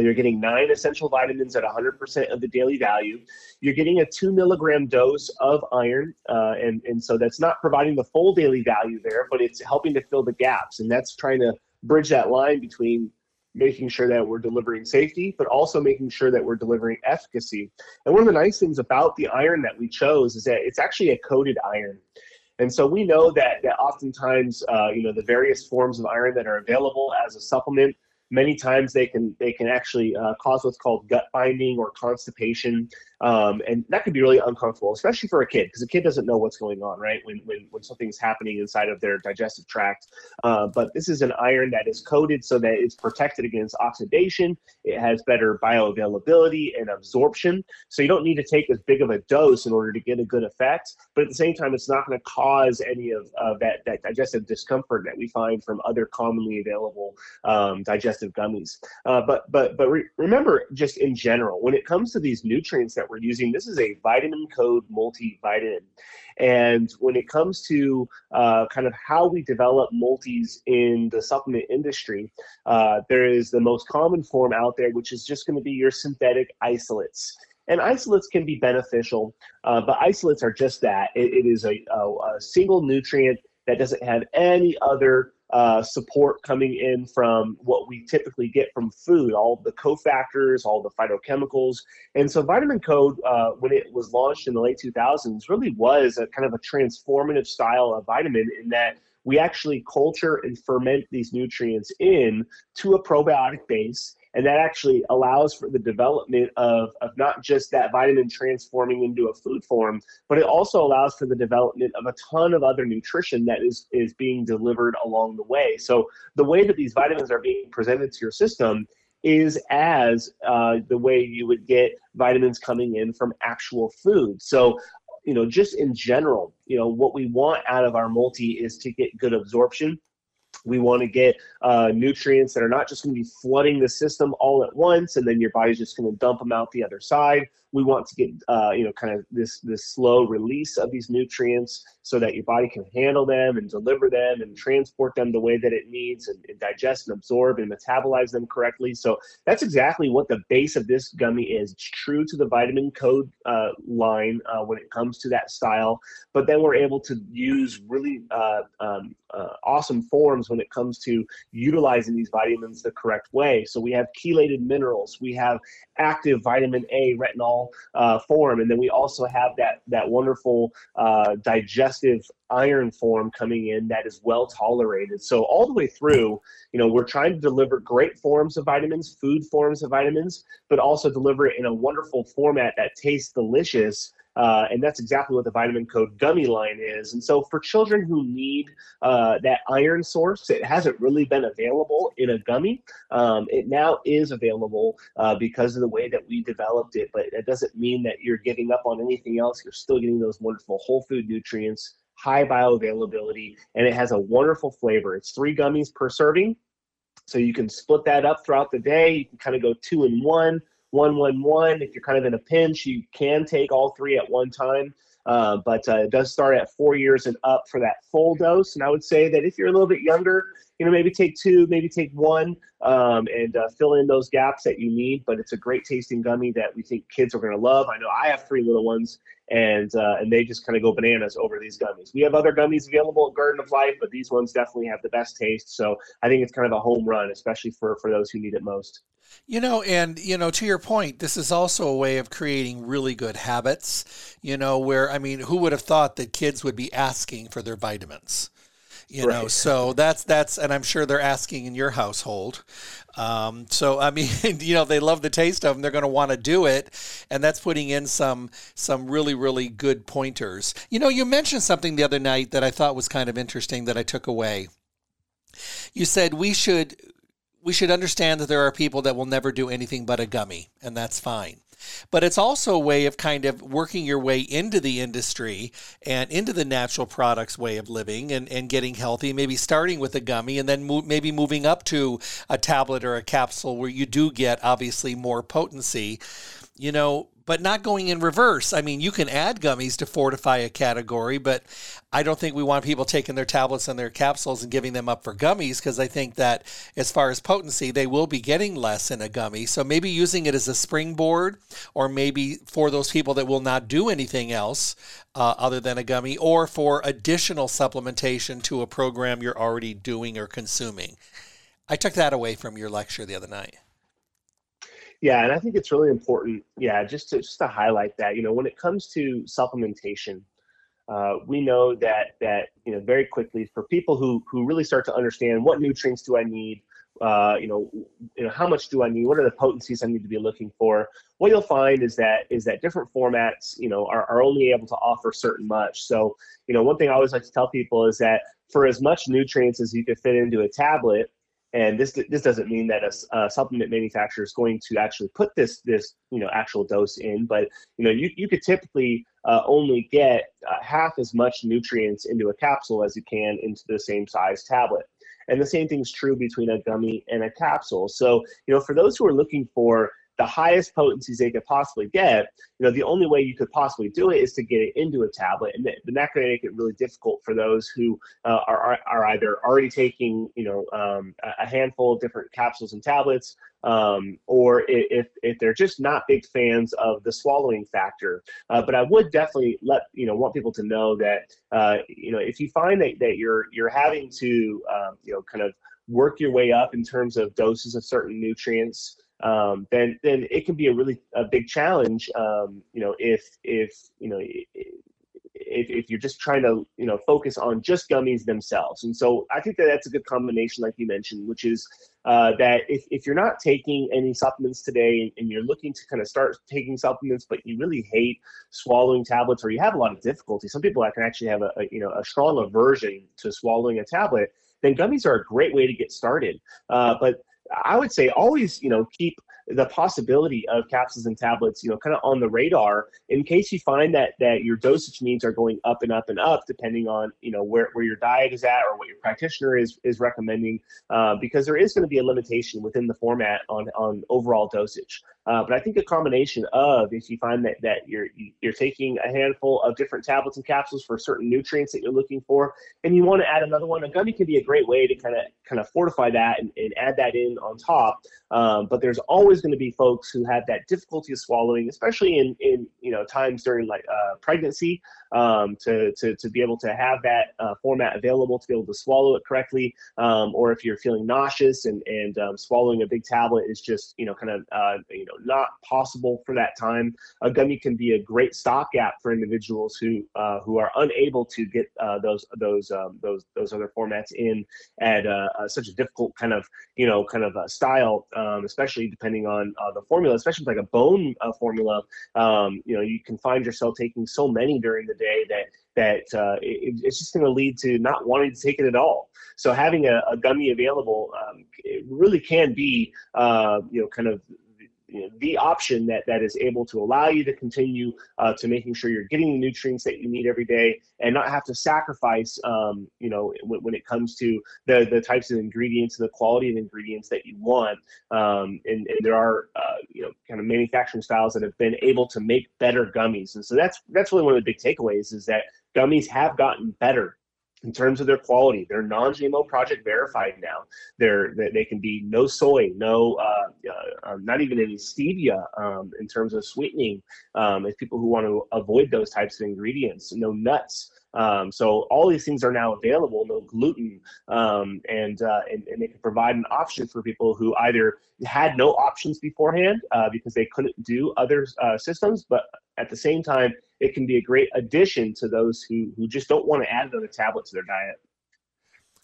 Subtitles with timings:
[0.00, 3.20] you're getting nine essential vitamins at 100% of the daily value.
[3.60, 6.14] You're getting a two milligram dose of iron.
[6.28, 9.92] Uh, and, and so that's not providing the full daily value there, but it's helping
[9.94, 10.80] to fill the gaps.
[10.80, 13.10] And that's trying to bridge that line between
[13.54, 17.70] making sure that we're delivering safety, but also making sure that we're delivering efficacy.
[18.06, 20.78] And one of the nice things about the iron that we chose is that it's
[20.78, 21.98] actually a coated iron.
[22.58, 26.34] And so we know that, that oftentimes, uh, you know, the various forms of iron
[26.34, 27.94] that are available as a supplement
[28.32, 32.88] many times they can they can actually uh, cause what's called gut binding or constipation
[33.22, 36.26] um, and that can be really uncomfortable, especially for a kid, because a kid doesn't
[36.26, 37.20] know what's going on, right?
[37.24, 40.08] When when, when something's happening inside of their digestive tract.
[40.42, 44.56] Uh, but this is an iron that is coated so that it's protected against oxidation.
[44.84, 47.64] It has better bioavailability and absorption.
[47.88, 50.18] So you don't need to take as big of a dose in order to get
[50.18, 50.94] a good effect.
[51.14, 54.02] But at the same time, it's not going to cause any of uh, that that
[54.02, 57.14] digestive discomfort that we find from other commonly available
[57.44, 58.78] um, digestive gummies.
[59.06, 62.94] Uh, but but but re- remember, just in general, when it comes to these nutrients
[62.94, 63.52] that we're using.
[63.52, 65.82] This is a vitamin code multivitamin.
[66.38, 71.66] And when it comes to uh, kind of how we develop multis in the supplement
[71.70, 72.32] industry,
[72.64, 75.72] uh, there is the most common form out there, which is just going to be
[75.72, 77.36] your synthetic isolates.
[77.68, 81.10] And isolates can be beneficial, uh, but isolates are just that.
[81.14, 86.42] it, it is a, a, a single nutrient that doesn't have any other uh, support
[86.42, 91.76] coming in from what we typically get from food, all the cofactors, all the phytochemicals.
[92.14, 96.18] And so Vitamin Code, uh, when it was launched in the late 2000s, really was
[96.18, 101.04] a kind of a transformative style of vitamin in that we actually culture and ferment
[101.10, 106.90] these nutrients in to a probiotic base and that actually allows for the development of,
[107.00, 111.26] of not just that vitamin transforming into a food form, but it also allows for
[111.26, 115.42] the development of a ton of other nutrition that is, is being delivered along the
[115.44, 115.76] way.
[115.76, 118.86] So the way that these vitamins are being presented to your system
[119.22, 124.42] is as uh, the way you would get vitamins coming in from actual food.
[124.42, 124.78] So
[125.24, 128.76] you know, just in general, you know, what we want out of our multi is
[128.78, 130.00] to get good absorption,
[130.64, 133.88] we want to get uh, nutrients that are not just going to be flooding the
[133.88, 136.84] system all at once, and then your body's just going to dump them out the
[136.84, 137.48] other side.
[137.72, 141.08] We want to get, uh, you know, kind of this this slow release of these
[141.08, 145.40] nutrients so that your body can handle them and deliver them and transport them the
[145.40, 148.94] way that it needs and, and digest and absorb and metabolize them correctly.
[148.94, 151.72] So that's exactly what the base of this gummy is.
[151.72, 156.00] It's true to the vitamin code uh, line uh, when it comes to that style,
[156.32, 160.98] but then we're able to use really uh, um, uh, awesome forms when it comes
[160.98, 163.64] to utilizing these vitamins the correct way.
[163.64, 165.58] So we have chelated minerals, we have
[165.98, 167.61] active vitamin A retinol
[167.94, 172.20] uh, form, and then we also have that that wonderful uh, digestive
[172.50, 175.22] iron form coming in that is well tolerated.
[175.22, 176.40] So all the way through,
[176.72, 180.78] you know, we're trying to deliver great forms of vitamins, food forms of vitamins, but
[180.78, 185.44] also deliver it in a wonderful format that tastes delicious uh, and that's exactly what
[185.44, 187.12] the vitamin code gummy line is.
[187.12, 188.66] And so for children who need
[189.02, 192.82] uh, that iron source, it hasn't really been available in a gummy.
[193.10, 197.26] Um, it now is available uh, because of the way that we developed it, but
[197.32, 199.62] it doesn't mean that you're giving up on anything else.
[199.64, 204.70] You're still getting those wonderful whole food nutrients, high bioavailability, and it has a wonderful
[204.70, 205.16] flavor.
[205.16, 206.56] It's three gummies per serving.
[207.26, 209.14] So you can split that up throughout the day.
[209.14, 210.60] You can kind of go two and one
[210.92, 211.82] one one one.
[211.82, 214.94] If you're kind of in a pinch, you can take all three at one time.
[215.24, 218.74] Uh, but uh, it does start at four years and up for that full dose.
[218.74, 220.46] And I would say that if you're a little bit younger,
[220.78, 224.64] you know, maybe take two, maybe take one, um, and uh, fill in those gaps
[224.64, 225.24] that you need.
[225.24, 227.86] But it's a great tasting gummy that we think kids are going to love.
[227.88, 230.92] I know I have three little ones, and uh, and they just kind of go
[230.92, 232.12] bananas over these gummies.
[232.12, 235.10] We have other gummies available at Garden of Life, but these ones definitely have the
[235.10, 235.76] best taste.
[235.76, 238.54] So I think it's kind of a home run, especially for for those who need
[238.54, 239.02] it most.
[239.46, 242.86] You know, and you know, to your point, this is also a way of creating
[242.86, 244.36] really good habits.
[244.40, 247.62] You know, where I mean, who would have thought that kids would be asking for
[247.62, 248.50] their vitamins?
[249.12, 249.42] You right.
[249.42, 252.64] know, so that's that's, and I'm sure they're asking in your household.
[253.14, 255.82] Um, so I mean, you know, they love the taste of them.
[255.82, 256.88] They're going to want to do it,
[257.30, 260.74] and that's putting in some some really really good pointers.
[260.88, 263.84] You know, you mentioned something the other night that I thought was kind of interesting
[263.84, 264.68] that I took away.
[265.92, 266.96] You said we should
[267.62, 270.68] we should understand that there are people that will never do anything but a gummy,
[270.82, 271.60] and that's fine.
[272.10, 275.72] But it's also a way of kind of working your way into the industry
[276.06, 280.14] and into the natural products way of living and, and getting healthy, maybe starting with
[280.14, 283.90] a gummy and then mo- maybe moving up to a tablet or a capsule where
[283.90, 286.20] you do get obviously more potency.
[286.76, 288.72] You know, but not going in reverse.
[288.72, 291.62] I mean, you can add gummies to fortify a category, but
[292.12, 295.08] I don't think we want people taking their tablets and their capsules and giving them
[295.08, 296.64] up for gummies because I think that
[296.96, 299.66] as far as potency, they will be getting less in a gummy.
[299.66, 301.58] So maybe using it as a springboard,
[301.94, 304.94] or maybe for those people that will not do anything else
[305.34, 310.38] uh, other than a gummy, or for additional supplementation to a program you're already doing
[310.38, 311.16] or consuming.
[311.88, 313.76] I took that away from your lecture the other night.
[315.22, 316.64] Yeah, and I think it's really important.
[316.76, 320.42] Yeah, just to just to highlight that, you know, when it comes to supplementation,
[321.08, 325.04] uh, we know that that you know very quickly for people who who really start
[325.06, 326.82] to understand what nutrients do I need,
[327.20, 327.88] uh, you know,
[328.36, 330.38] you know how much do I need, what are the potencies I need to be
[330.38, 331.08] looking for.
[331.38, 334.88] What you'll find is that is that different formats, you know, are, are only able
[334.88, 336.02] to offer certain much.
[336.02, 338.40] So, you know, one thing I always like to tell people is that
[338.72, 341.30] for as much nutrients as you could fit into a tablet,
[341.74, 345.54] and this this doesn't mean that a, a, supplement manufacturer is going to actually put
[345.56, 349.62] this this you know actual dose in, but you know you, you could typically uh,
[349.66, 353.98] only get uh, half as much nutrients into a capsule as you can into the
[353.98, 355.06] same size tablet.
[355.48, 358.08] And the same thing is true between a gummy and a capsule.
[358.08, 362.08] So you know for those who are looking for the highest potencies they could possibly
[362.08, 362.46] get,
[362.78, 365.22] you know, the only way you could possibly do it is to get it into
[365.22, 368.98] a tablet, and then that could make it really difficult for those who uh, are
[369.06, 374.38] are either already taking, you know, um, a handful of different capsules and tablets, um,
[374.46, 378.42] or if if they're just not big fans of the swallowing factor.
[378.70, 382.32] Uh, but I would definitely let you know want people to know that uh, you
[382.32, 385.72] know if you find that that you're you're having to um, you know kind of
[386.08, 390.66] work your way up in terms of doses of certain nutrients um, then then it
[390.66, 392.30] can be a really a big challenge.
[392.34, 394.40] Um, you know, if if you know.
[395.64, 399.46] If, if you're just trying to you know focus on just gummies themselves and so
[399.50, 401.88] i think that that's a good combination like you mentioned which is
[402.24, 406.20] uh, that if, if you're not taking any supplements today and, you're looking to kind
[406.20, 410.12] of start taking supplements but you really hate swallowing tablets or you have a lot
[410.12, 413.52] of difficulty some people can actually have a, a you know a strong aversion to
[413.52, 414.52] swallowing a tablet
[414.82, 417.42] then gummies are a great way to get started uh, but
[417.84, 421.96] I would say always, you know, keep the possibility of capsules and tablets, you know,
[421.98, 425.52] kind of on the radar in case you find that that your dosage needs are
[425.52, 428.64] going up and up and up, depending on you know where, where your diet is
[428.64, 432.18] at or what your practitioner is is recommending, uh, because there is going to be
[432.18, 435.22] a limitation within the format on on overall dosage.
[435.44, 438.28] Uh, but I think a combination of if you find that that you're
[438.60, 442.40] you're taking a handful of different tablets and capsules for certain nutrients that you're looking
[442.46, 445.06] for, and you want to add another one, a gummy can be a great way
[445.06, 448.20] to kind of kind of fortify that and, and add that in on top.
[448.52, 452.38] Um, but there's always going to be folks who have that difficulty of swallowing, especially
[452.38, 455.00] in in you know times during like uh, pregnancy
[455.32, 458.86] um, to, to, to be able to have that uh, format available to be able
[458.86, 459.94] to swallow it correctly.
[460.18, 464.14] Um, or if you're feeling nauseous and, and um, swallowing a big tablet is just,
[464.16, 467.96] you know, kind of, uh, you know, not possible for that time, a gummy can
[467.96, 472.44] be a great stopgap for individuals who, uh, who are unable to get uh, those,
[472.58, 474.64] those, um, those, those other formats in
[475.00, 479.08] at uh, uh, such a difficult kind of, you know, kind of style, um, especially
[479.08, 482.02] depending on the formula, especially like a bone formula.
[482.34, 485.14] Um, you know, you can find yourself taking so many during the
[485.48, 488.86] that that uh, it, it's just going to lead to not wanting to take it
[488.86, 489.30] at all.
[489.56, 491.64] So having a, a gummy available um,
[492.08, 494.40] really can be uh, you know kind of
[495.12, 498.66] you know, the option that that is able to allow you to continue uh, to
[498.66, 501.74] making sure you're getting the nutrients that you need every day and not have to
[501.74, 506.26] sacrifice um, you know when, when, it comes to the the types of ingredients and
[506.26, 507.98] the quality of ingredients that you want.
[508.30, 511.96] Um, and, and, there are uh, you know kind of manufacturing styles that have been
[512.00, 513.54] able to make better gummies.
[513.54, 516.94] And so that's that's really one of the big takeaways is that gummies have gotten
[517.00, 517.36] better
[517.84, 518.86] in terms of their quality.
[518.88, 520.84] They're non-GMO project verified now.
[521.18, 526.10] They're they can be no soy, no uh, uh, um, not even any stevia um,
[526.20, 527.22] in terms of sweetening.
[527.54, 531.10] Um, if people who want to avoid those types of ingredients, no nuts.
[531.34, 536.02] Um, so all these things are now available, no gluten, um, and, uh, and, and
[536.02, 540.52] they can provide an option for people who either had no options beforehand uh, because
[540.52, 542.64] they couldn't do other uh, systems, but
[542.98, 546.48] at the same time, it can be a great addition to those who who just
[546.48, 548.16] don't want to add another tablet to their diet.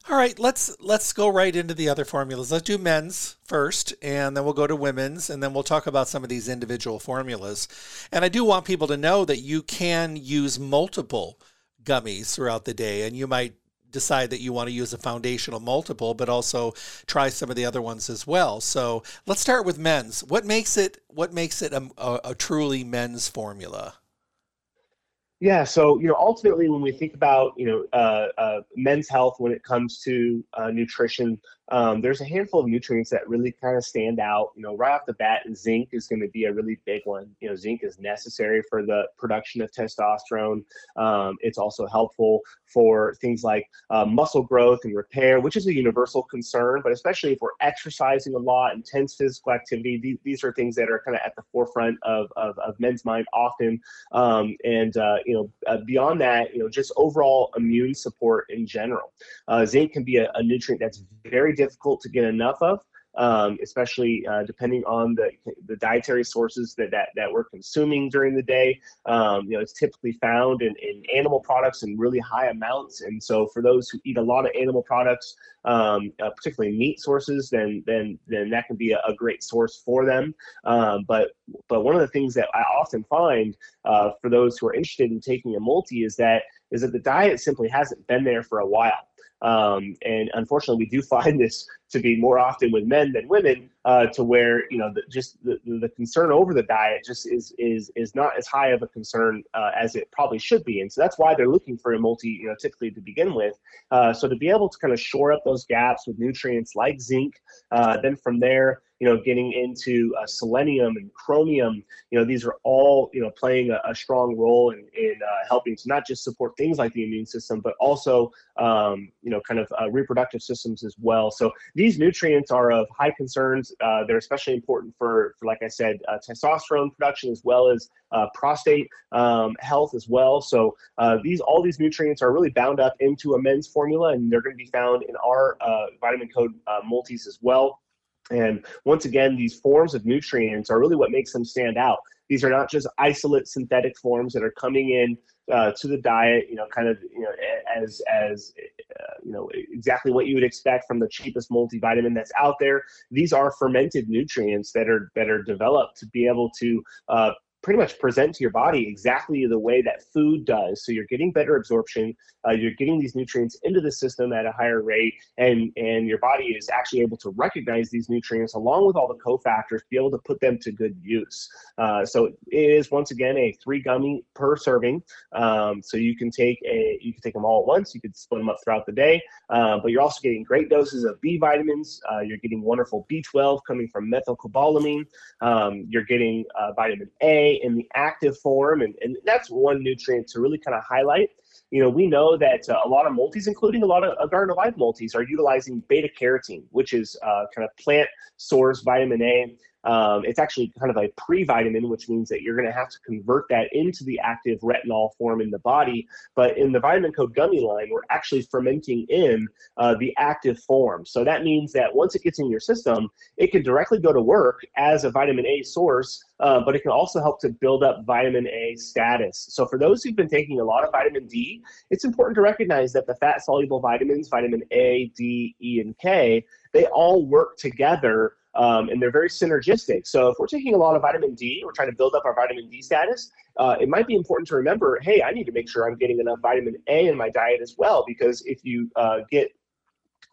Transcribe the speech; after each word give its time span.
All 0.08 0.16
right, 0.16 0.38
let's 0.38 0.76
let's 0.80 1.12
go 1.12 1.28
right 1.28 1.54
into 1.54 1.74
the 1.74 1.88
other 1.88 2.04
formulas. 2.04 2.52
Let's 2.52 2.64
do 2.64 2.78
men's 2.78 3.36
first, 3.44 3.92
and 4.00 4.36
then 4.36 4.44
we'll 4.44 4.54
go 4.54 4.68
to 4.68 4.76
women's, 4.76 5.28
and 5.28 5.42
then 5.42 5.52
we'll 5.52 5.64
talk 5.64 5.88
about 5.88 6.06
some 6.06 6.22
of 6.22 6.30
these 6.30 6.48
individual 6.48 7.00
formulas. 7.00 7.66
And 8.12 8.24
I 8.24 8.28
do 8.28 8.44
want 8.44 8.64
people 8.64 8.86
to 8.86 8.96
know 8.96 9.24
that 9.24 9.40
you 9.40 9.62
can 9.62 10.16
use 10.16 10.60
multiple 10.60 11.40
gummies 11.82 12.34
throughout 12.34 12.64
the 12.64 12.72
day, 12.72 13.06
and 13.06 13.16
you 13.16 13.26
might 13.26 13.54
decide 13.90 14.30
that 14.30 14.40
you 14.40 14.52
want 14.52 14.68
to 14.68 14.74
use 14.74 14.92
a 14.92 14.98
foundational 14.98 15.60
multiple, 15.60 16.14
but 16.14 16.28
also 16.28 16.72
try 17.06 17.28
some 17.30 17.50
of 17.50 17.56
the 17.56 17.64
other 17.64 17.82
ones 17.82 18.08
as 18.08 18.26
well. 18.26 18.60
So 18.60 19.02
let's 19.26 19.40
start 19.40 19.66
with 19.66 19.78
men's. 19.78 20.22
What 20.22 20.44
makes 20.44 20.76
it 20.76 20.98
what 21.08 21.32
makes 21.32 21.62
it 21.62 21.72
a, 21.72 21.90
a, 21.98 22.20
a 22.24 22.34
truly 22.36 22.84
men's 22.84 23.28
formula? 23.28 23.94
Yeah, 25.40 25.62
so 25.62 26.00
you 26.00 26.08
know, 26.08 26.16
ultimately, 26.18 26.68
when 26.68 26.80
we 26.80 26.90
think 26.90 27.14
about 27.14 27.52
you 27.56 27.66
know 27.66 27.84
uh, 27.92 28.28
uh, 28.36 28.60
men's 28.76 29.08
health 29.08 29.36
when 29.38 29.52
it 29.52 29.62
comes 29.62 30.00
to 30.00 30.44
uh, 30.54 30.70
nutrition, 30.70 31.40
um, 31.70 32.00
there's 32.00 32.20
a 32.20 32.24
handful 32.24 32.60
of 32.60 32.66
nutrients 32.66 33.10
that 33.10 33.28
really 33.28 33.52
kind 33.52 33.76
of 33.76 33.84
stand 33.84 34.20
out. 34.20 34.50
You 34.56 34.62
know, 34.62 34.76
right 34.76 34.92
off 34.92 35.02
the 35.06 35.12
bat, 35.14 35.42
zinc 35.54 35.90
is 35.92 36.06
going 36.06 36.20
to 36.20 36.28
be 36.28 36.44
a 36.44 36.52
really 36.52 36.78
big 36.84 37.02
one. 37.04 37.30
You 37.40 37.50
know, 37.50 37.56
zinc 37.56 37.80
is 37.82 37.98
necessary 37.98 38.62
for 38.68 38.84
the 38.84 39.08
production 39.18 39.60
of 39.60 39.70
testosterone. 39.72 40.64
Um, 40.96 41.36
it's 41.40 41.58
also 41.58 41.86
helpful 41.86 42.40
for 42.66 43.14
things 43.20 43.44
like 43.44 43.66
uh, 43.90 44.04
muscle 44.04 44.42
growth 44.42 44.80
and 44.84 44.96
repair, 44.96 45.40
which 45.40 45.56
is 45.56 45.66
a 45.66 45.74
universal 45.74 46.22
concern. 46.22 46.80
But 46.82 46.92
especially 46.92 47.32
if 47.32 47.38
we're 47.40 47.50
exercising 47.60 48.34
a 48.34 48.38
lot, 48.38 48.74
intense 48.74 49.14
physical 49.14 49.52
activity, 49.52 49.98
these, 50.02 50.18
these 50.24 50.44
are 50.44 50.52
things 50.52 50.74
that 50.76 50.90
are 50.90 51.02
kind 51.04 51.16
of 51.16 51.22
at 51.24 51.34
the 51.36 51.42
forefront 51.52 51.98
of, 52.02 52.32
of, 52.36 52.58
of 52.58 52.78
men's 52.78 53.04
mind 53.04 53.26
often. 53.32 53.80
Um, 54.12 54.56
and 54.64 54.96
uh, 54.96 55.16
you 55.26 55.34
know, 55.34 55.52
uh, 55.66 55.78
beyond 55.84 56.20
that, 56.20 56.54
you 56.54 56.60
know, 56.60 56.68
just 56.68 56.92
overall 56.96 57.52
immune 57.56 57.94
support 57.94 58.46
in 58.48 58.66
general. 58.66 59.12
Uh, 59.48 59.66
zinc 59.66 59.92
can 59.92 60.04
be 60.04 60.16
a, 60.16 60.30
a 60.34 60.42
nutrient 60.42 60.80
that's 60.80 61.02
very 61.24 61.54
difficult 61.62 61.98
to 62.02 62.08
get 62.16 62.24
enough 62.24 62.60
of. 62.62 62.78
Um, 63.16 63.58
especially 63.68 64.14
uh, 64.30 64.44
depending 64.44 64.84
on 64.84 65.06
the, 65.18 65.28
the 65.66 65.76
dietary 65.76 66.22
sources 66.22 66.76
that, 66.78 66.90
that, 66.92 67.08
that 67.16 67.28
we're 67.32 67.48
consuming 67.56 68.10
during 68.10 68.36
the 68.36 68.48
day. 68.58 68.68
Um, 69.06 69.46
you 69.46 69.54
know, 69.54 69.60
it's 69.60 69.72
typically 69.72 70.14
found 70.28 70.62
in, 70.62 70.74
in 70.88 71.02
animal 71.18 71.40
products 71.40 71.82
in 71.82 71.98
really 71.98 72.20
high 72.20 72.48
amounts. 72.56 73.00
And 73.00 73.20
so 73.20 73.36
for 73.52 73.60
those 73.68 73.88
who 73.88 73.98
eat 74.04 74.18
a 74.18 74.22
lot 74.32 74.44
of 74.46 74.52
animal 74.54 74.84
products, 74.92 75.28
um, 75.64 76.12
uh, 76.22 76.30
particularly 76.36 76.76
meat 76.82 77.00
sources, 77.00 77.50
then 77.50 77.82
then 77.90 78.18
then 78.32 78.50
that 78.50 78.66
can 78.68 78.76
be 78.76 78.92
a, 78.92 79.00
a 79.12 79.14
great 79.22 79.42
source 79.42 79.82
for 79.84 80.00
them. 80.12 80.24
Um, 80.72 81.04
but 81.12 81.24
but 81.68 81.82
one 81.82 81.96
of 81.96 82.02
the 82.06 82.14
things 82.16 82.34
that 82.34 82.48
I 82.54 82.62
often 82.80 83.02
find 83.04 83.56
uh, 83.84 84.10
for 84.20 84.30
those 84.30 84.52
who 84.58 84.68
are 84.68 84.74
interested 84.74 85.10
in 85.10 85.20
taking 85.20 85.56
a 85.56 85.60
multi 85.60 86.04
is 86.04 86.14
that 86.16 86.42
is 86.70 86.82
that 86.82 86.92
the 86.92 87.06
diet 87.14 87.40
simply 87.40 87.68
hasn't 87.68 88.06
been 88.06 88.22
there 88.22 88.44
for 88.44 88.58
a 88.60 88.70
while. 88.76 89.02
Um, 89.42 89.94
and 90.04 90.30
unfortunately, 90.34 90.84
we 90.84 90.90
do 90.90 91.02
find 91.02 91.40
this 91.40 91.68
to 91.90 92.00
be 92.00 92.16
more 92.16 92.38
often 92.38 92.70
with 92.70 92.84
men 92.84 93.12
than 93.12 93.28
women, 93.28 93.70
uh, 93.84 94.06
to 94.06 94.24
where 94.24 94.70
you 94.70 94.78
know 94.78 94.92
the, 94.92 95.02
just 95.10 95.42
the, 95.44 95.58
the 95.64 95.88
concern 95.90 96.32
over 96.32 96.52
the 96.52 96.62
diet 96.62 97.02
just 97.06 97.30
is 97.30 97.54
is 97.58 97.90
is 97.96 98.14
not 98.14 98.36
as 98.36 98.46
high 98.46 98.68
of 98.68 98.82
a 98.82 98.88
concern 98.88 99.42
uh, 99.54 99.70
as 99.76 99.94
it 99.94 100.10
probably 100.10 100.38
should 100.38 100.64
be, 100.64 100.80
and 100.80 100.92
so 100.92 101.00
that's 101.00 101.18
why 101.18 101.34
they're 101.34 101.48
looking 101.48 101.78
for 101.78 101.94
a 101.94 101.98
multi, 101.98 102.28
you 102.28 102.48
know, 102.48 102.54
typically 102.60 102.90
to 102.90 103.00
begin 103.00 103.34
with. 103.34 103.58
Uh, 103.90 104.12
so 104.12 104.28
to 104.28 104.36
be 104.36 104.50
able 104.50 104.68
to 104.68 104.78
kind 104.78 104.92
of 104.92 105.00
shore 105.00 105.32
up 105.32 105.42
those 105.44 105.64
gaps 105.64 106.06
with 106.06 106.18
nutrients 106.18 106.74
like 106.74 107.00
zinc, 107.00 107.34
uh, 107.70 107.96
then 108.02 108.16
from 108.16 108.40
there 108.40 108.82
you 109.00 109.08
know, 109.08 109.16
getting 109.16 109.52
into 109.52 110.14
uh, 110.20 110.26
selenium 110.26 110.96
and 110.96 111.12
chromium. 111.14 111.84
You 112.10 112.18
know, 112.18 112.24
these 112.24 112.44
are 112.44 112.56
all, 112.64 113.10
you 113.12 113.20
know, 113.20 113.30
playing 113.30 113.70
a, 113.70 113.80
a 113.88 113.94
strong 113.94 114.36
role 114.36 114.70
in, 114.70 114.86
in 114.96 115.14
uh, 115.22 115.46
helping 115.48 115.76
to 115.76 115.82
not 115.86 116.06
just 116.06 116.24
support 116.24 116.56
things 116.56 116.78
like 116.78 116.92
the 116.94 117.04
immune 117.04 117.26
system, 117.26 117.60
but 117.60 117.74
also, 117.78 118.32
um, 118.56 119.10
you 119.22 119.30
know, 119.30 119.40
kind 119.46 119.60
of 119.60 119.72
uh, 119.80 119.88
reproductive 119.90 120.42
systems 120.42 120.82
as 120.82 120.96
well. 121.00 121.30
So 121.30 121.52
these 121.74 121.98
nutrients 121.98 122.50
are 122.50 122.72
of 122.72 122.86
high 122.96 123.12
concerns. 123.16 123.72
Uh, 123.80 124.04
they're 124.04 124.18
especially 124.18 124.54
important 124.54 124.94
for, 124.98 125.34
for 125.38 125.46
like 125.46 125.62
I 125.62 125.68
said, 125.68 125.98
uh, 126.08 126.18
testosterone 126.28 126.92
production 126.96 127.30
as 127.30 127.42
well 127.44 127.68
as 127.68 127.90
uh, 128.10 128.26
prostate 128.34 128.88
um, 129.12 129.54
health 129.60 129.94
as 129.94 130.08
well. 130.08 130.40
So 130.40 130.76
these 131.22 131.40
all 131.40 131.62
these 131.62 131.78
nutrients 131.78 132.22
are 132.22 132.32
really 132.32 132.50
bound 132.50 132.80
up 132.80 132.94
into 133.00 133.34
a 133.34 133.42
men's 133.42 133.68
formula, 133.68 134.12
and 134.12 134.30
they're 134.30 134.40
going 134.40 134.54
to 134.54 134.64
be 134.64 134.70
found 134.70 135.02
in 135.04 135.14
our 135.24 135.56
vitamin 136.00 136.28
code 136.28 136.52
multis 136.84 137.26
as 137.26 137.38
well. 137.42 137.80
And 138.30 138.64
once 138.84 139.04
again, 139.04 139.36
these 139.36 139.58
forms 139.58 139.94
of 139.94 140.04
nutrients 140.04 140.70
are 140.70 140.80
really 140.80 140.96
what 140.96 141.10
makes 141.10 141.32
them 141.32 141.44
stand 141.44 141.76
out. 141.76 141.98
These 142.28 142.44
are 142.44 142.50
not 142.50 142.70
just 142.70 142.86
isolate 142.98 143.48
synthetic 143.48 143.96
forms 143.98 144.34
that 144.34 144.42
are 144.42 144.50
coming 144.50 144.90
in 144.90 145.16
uh, 145.52 145.72
to 145.80 145.88
the 145.88 145.96
diet, 145.96 146.44
you 146.50 146.56
know, 146.56 146.66
kind 146.74 146.88
of, 146.88 146.98
you 147.14 147.22
know, 147.22 147.30
as 147.74 148.02
as 148.12 148.52
uh, 149.00 149.14
you 149.24 149.32
know, 149.32 149.48
exactly 149.72 150.12
what 150.12 150.26
you 150.26 150.34
would 150.34 150.44
expect 150.44 150.84
from 150.86 150.98
the 150.98 151.08
cheapest 151.08 151.50
multivitamin 151.50 152.14
that's 152.14 152.32
out 152.38 152.56
there. 152.60 152.82
These 153.10 153.32
are 153.32 153.52
fermented 153.52 154.08
nutrients 154.08 154.72
that 154.72 154.88
are 154.88 155.10
that 155.14 155.30
are 155.30 155.42
developed 155.42 155.96
to 156.00 156.06
be 156.06 156.26
able 156.26 156.50
to 156.60 156.82
uh, 157.08 157.32
pretty 157.62 157.78
much 157.78 157.98
present 157.98 158.34
to 158.34 158.42
your 158.42 158.50
body 158.50 158.86
exactly 158.88 159.46
the 159.46 159.58
way 159.58 159.82
that 159.82 160.02
food 160.12 160.44
does. 160.44 160.84
So 160.84 160.92
you're 160.92 161.06
getting 161.06 161.32
better 161.32 161.56
absorption, 161.56 162.14
uh, 162.46 162.52
you're 162.52 162.72
getting 162.72 162.98
these 163.00 163.14
nutrients 163.16 163.58
into 163.62 163.80
the 163.80 163.90
system 163.90 164.32
at 164.32 164.46
a 164.46 164.52
higher 164.52 164.82
rate, 164.82 165.14
and 165.38 165.72
and 165.76 166.06
your 166.06 166.18
body 166.18 166.46
is 166.46 166.68
actually 166.70 167.00
able 167.00 167.16
to 167.18 167.30
recognize 167.30 167.90
these 167.90 168.08
nutrients 168.08 168.54
along 168.54 168.86
with 168.86 168.96
all 168.96 169.08
the 169.08 169.14
cofactors, 169.14 169.80
be 169.90 169.96
able 169.96 170.10
to 170.10 170.18
put 170.18 170.40
them 170.40 170.58
to 170.58 170.72
good 170.72 170.96
use. 171.02 171.48
Uh, 171.78 172.04
so 172.04 172.26
it 172.26 172.36
is 172.50 172.90
once 172.90 173.10
again 173.10 173.36
a 173.36 173.56
three 173.62 173.80
gummy 173.82 174.24
per 174.34 174.56
serving. 174.56 175.02
Um, 175.32 175.82
so 175.82 175.96
you 175.96 176.16
can 176.16 176.30
take 176.30 176.60
a 176.64 176.98
you 177.02 177.12
can 177.12 177.22
take 177.22 177.34
them 177.34 177.44
all 177.44 177.62
at 177.62 177.66
once. 177.66 177.94
You 177.94 178.00
could 178.00 178.16
split 178.16 178.40
them 178.40 178.48
up 178.48 178.58
throughout 178.62 178.86
the 178.86 178.92
day, 178.92 179.20
uh, 179.50 179.78
but 179.82 179.90
you're 179.90 180.02
also 180.02 180.20
getting 180.22 180.44
great 180.44 180.70
doses 180.70 181.04
of 181.04 181.20
B 181.20 181.38
vitamins. 181.38 182.00
Uh, 182.10 182.20
you're 182.20 182.38
getting 182.38 182.62
wonderful 182.62 183.06
B12 183.10 183.60
coming 183.66 183.88
from 183.88 184.10
methylcobalamin. 184.10 185.04
Um, 185.40 185.86
you're 185.88 186.04
getting 186.04 186.44
uh, 186.58 186.72
vitamin 186.72 187.10
A 187.20 187.47
in 187.54 187.74
the 187.74 187.88
active 187.94 188.38
form, 188.38 188.82
and, 188.82 188.94
and 189.00 189.16
that's 189.24 189.50
one 189.50 189.82
nutrient 189.82 190.28
to 190.28 190.40
really 190.40 190.58
kind 190.58 190.76
of 190.76 190.82
highlight. 190.84 191.30
You 191.70 191.82
know, 191.82 191.90
we 191.90 192.06
know 192.06 192.36
that 192.36 192.68
uh, 192.68 192.80
a 192.84 192.88
lot 192.88 193.06
of 193.06 193.12
multis, 193.12 193.46
including 193.46 193.82
a 193.82 193.86
lot 193.86 194.02
of 194.02 194.16
uh, 194.18 194.26
Garden 194.26 194.52
of 194.52 194.56
Life 194.56 194.74
multis, 194.76 195.14
are 195.14 195.22
utilizing 195.22 195.82
beta 195.88 196.08
carotene, 196.18 196.64
which 196.70 196.94
is 196.94 197.16
uh, 197.22 197.44
kind 197.54 197.68
of 197.68 197.76
plant 197.76 198.08
source 198.36 198.80
vitamin 198.80 199.20
A. 199.20 199.54
Um, 199.88 200.22
it's 200.26 200.38
actually 200.38 200.70
kind 200.78 200.90
of 200.90 200.98
a 200.98 201.08
pre-vitamin, 201.16 201.88
which 201.88 202.10
means 202.10 202.28
that 202.28 202.42
you're 202.42 202.54
going 202.54 202.68
to 202.68 202.78
have 202.80 202.90
to 202.90 202.98
convert 203.06 203.46
that 203.48 203.68
into 203.72 204.04
the 204.04 204.18
active 204.20 204.60
retinol 204.60 205.16
form 205.16 205.40
in 205.40 205.50
the 205.50 205.60
body. 205.60 206.06
But 206.36 206.58
in 206.58 206.72
the 206.72 206.78
vitamin 206.78 207.12
code 207.12 207.34
gummy 207.34 207.60
line, 207.60 207.88
we're 207.90 208.02
actually 208.10 208.42
fermenting 208.42 209.06
in 209.08 209.48
uh, 209.78 209.94
the 209.98 210.14
active 210.18 210.58
form. 210.60 211.06
So 211.06 211.24
that 211.24 211.42
means 211.42 211.72
that 211.72 211.94
once 211.94 212.14
it 212.14 212.22
gets 212.22 212.38
in 212.38 212.50
your 212.50 212.60
system, 212.60 213.08
it 213.38 213.50
can 213.50 213.62
directly 213.62 213.98
go 213.98 214.12
to 214.12 214.20
work 214.20 214.60
as 214.76 215.04
a 215.04 215.10
vitamin 215.10 215.46
A 215.46 215.62
source, 215.62 216.22
uh, 216.40 216.60
but 216.60 216.76
it 216.76 216.82
can 216.82 216.92
also 216.92 217.20
help 217.20 217.40
to 217.40 217.48
build 217.48 217.82
up 217.82 218.04
vitamin 218.04 218.46
A 218.46 218.76
status. 218.76 219.46
So 219.48 219.64
for 219.64 219.78
those 219.78 220.02
who've 220.02 220.14
been 220.14 220.28
taking 220.28 220.60
a 220.60 220.64
lot 220.64 220.84
of 220.84 220.92
vitamin 220.92 221.26
D, 221.26 221.62
it's 221.88 222.04
important 222.04 222.34
to 222.34 222.42
recognize 222.42 222.92
that 222.92 223.06
the 223.06 223.14
fat 223.14 223.42
soluble 223.42 223.80
vitamins, 223.80 224.28
vitamin 224.28 224.62
A, 224.70 225.10
D, 225.16 225.56
E, 225.62 225.80
and 225.80 225.96
K, 225.96 226.44
they 226.74 226.84
all 226.86 227.24
work 227.24 227.56
together 227.56 228.34
um, 228.58 228.88
and 228.88 229.00
they're 229.00 229.12
very 229.12 229.28
synergistic. 229.28 230.06
So 230.06 230.28
if 230.28 230.36
we're 230.38 230.48
taking 230.48 230.74
a 230.74 230.76
lot 230.76 230.96
of 230.96 231.02
vitamin 231.02 231.34
D, 231.34 231.62
we're 231.64 231.72
trying 231.72 231.90
to 231.90 231.96
build 231.96 232.14
up 232.14 232.24
our 232.24 232.34
vitamin 232.34 232.68
D 232.68 232.82
status, 232.82 233.30
uh, 233.56 233.76
it 233.80 233.88
might 233.88 234.06
be 234.06 234.16
important 234.16 234.48
to 234.48 234.56
remember, 234.56 234.98
hey, 235.00 235.22
I 235.22 235.30
need 235.30 235.44
to 235.44 235.52
make 235.52 235.68
sure 235.68 235.88
I'm 235.88 235.96
getting 235.96 236.18
enough 236.18 236.40
vitamin 236.40 236.76
A 236.88 237.06
in 237.06 237.16
my 237.16 237.30
diet 237.30 237.60
as 237.62 237.76
well, 237.78 238.04
because 238.06 238.42
if 238.46 238.64
you 238.64 238.90
uh, 238.96 239.20
get 239.30 239.52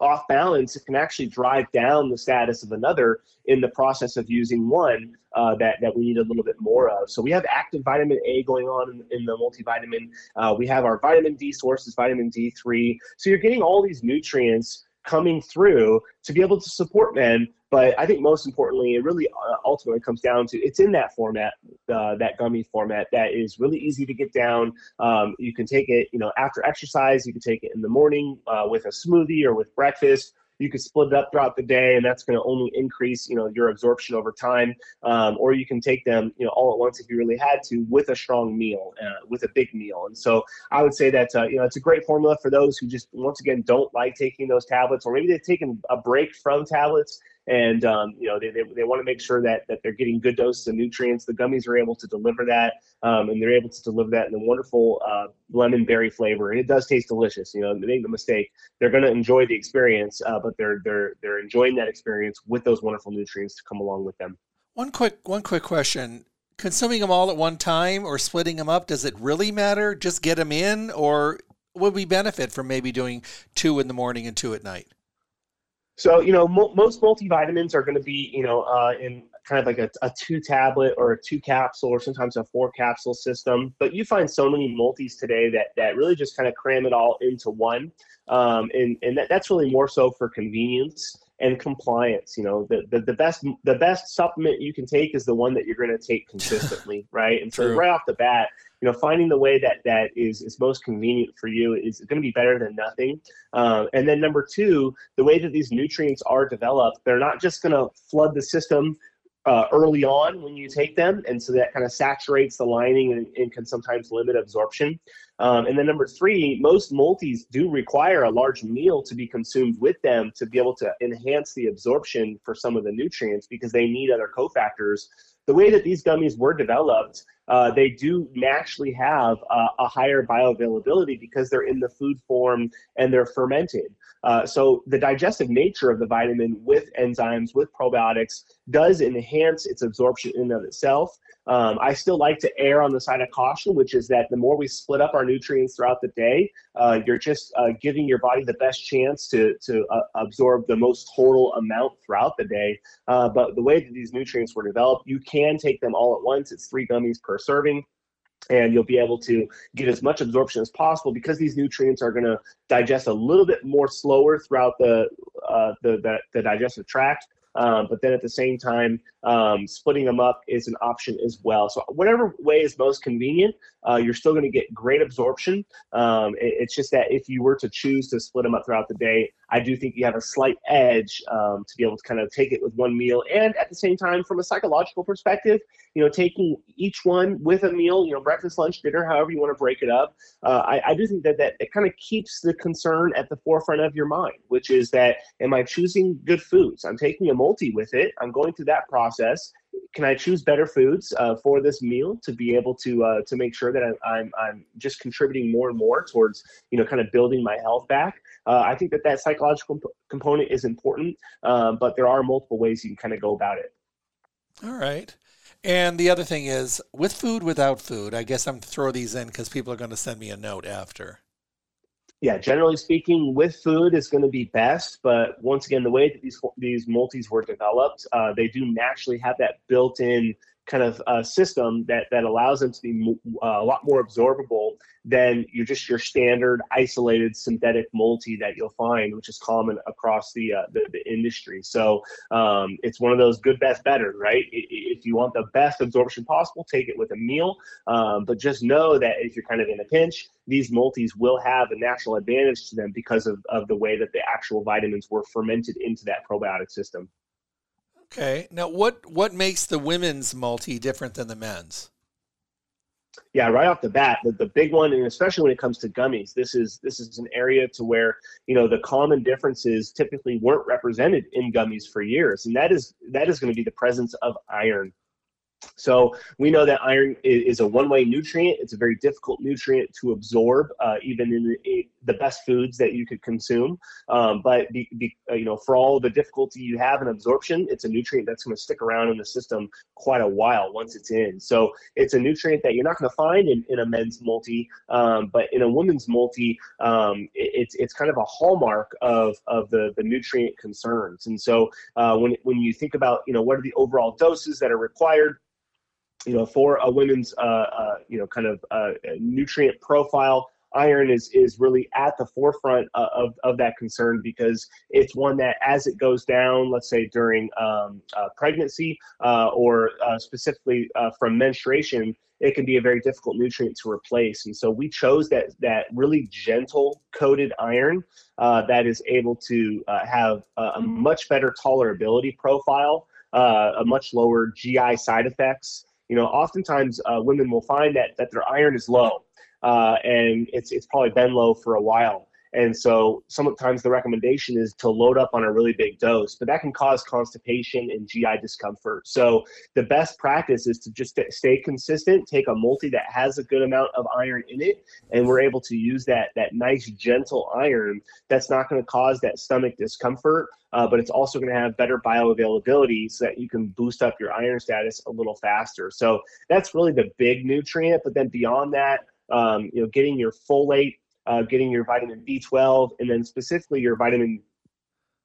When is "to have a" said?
329.48-330.62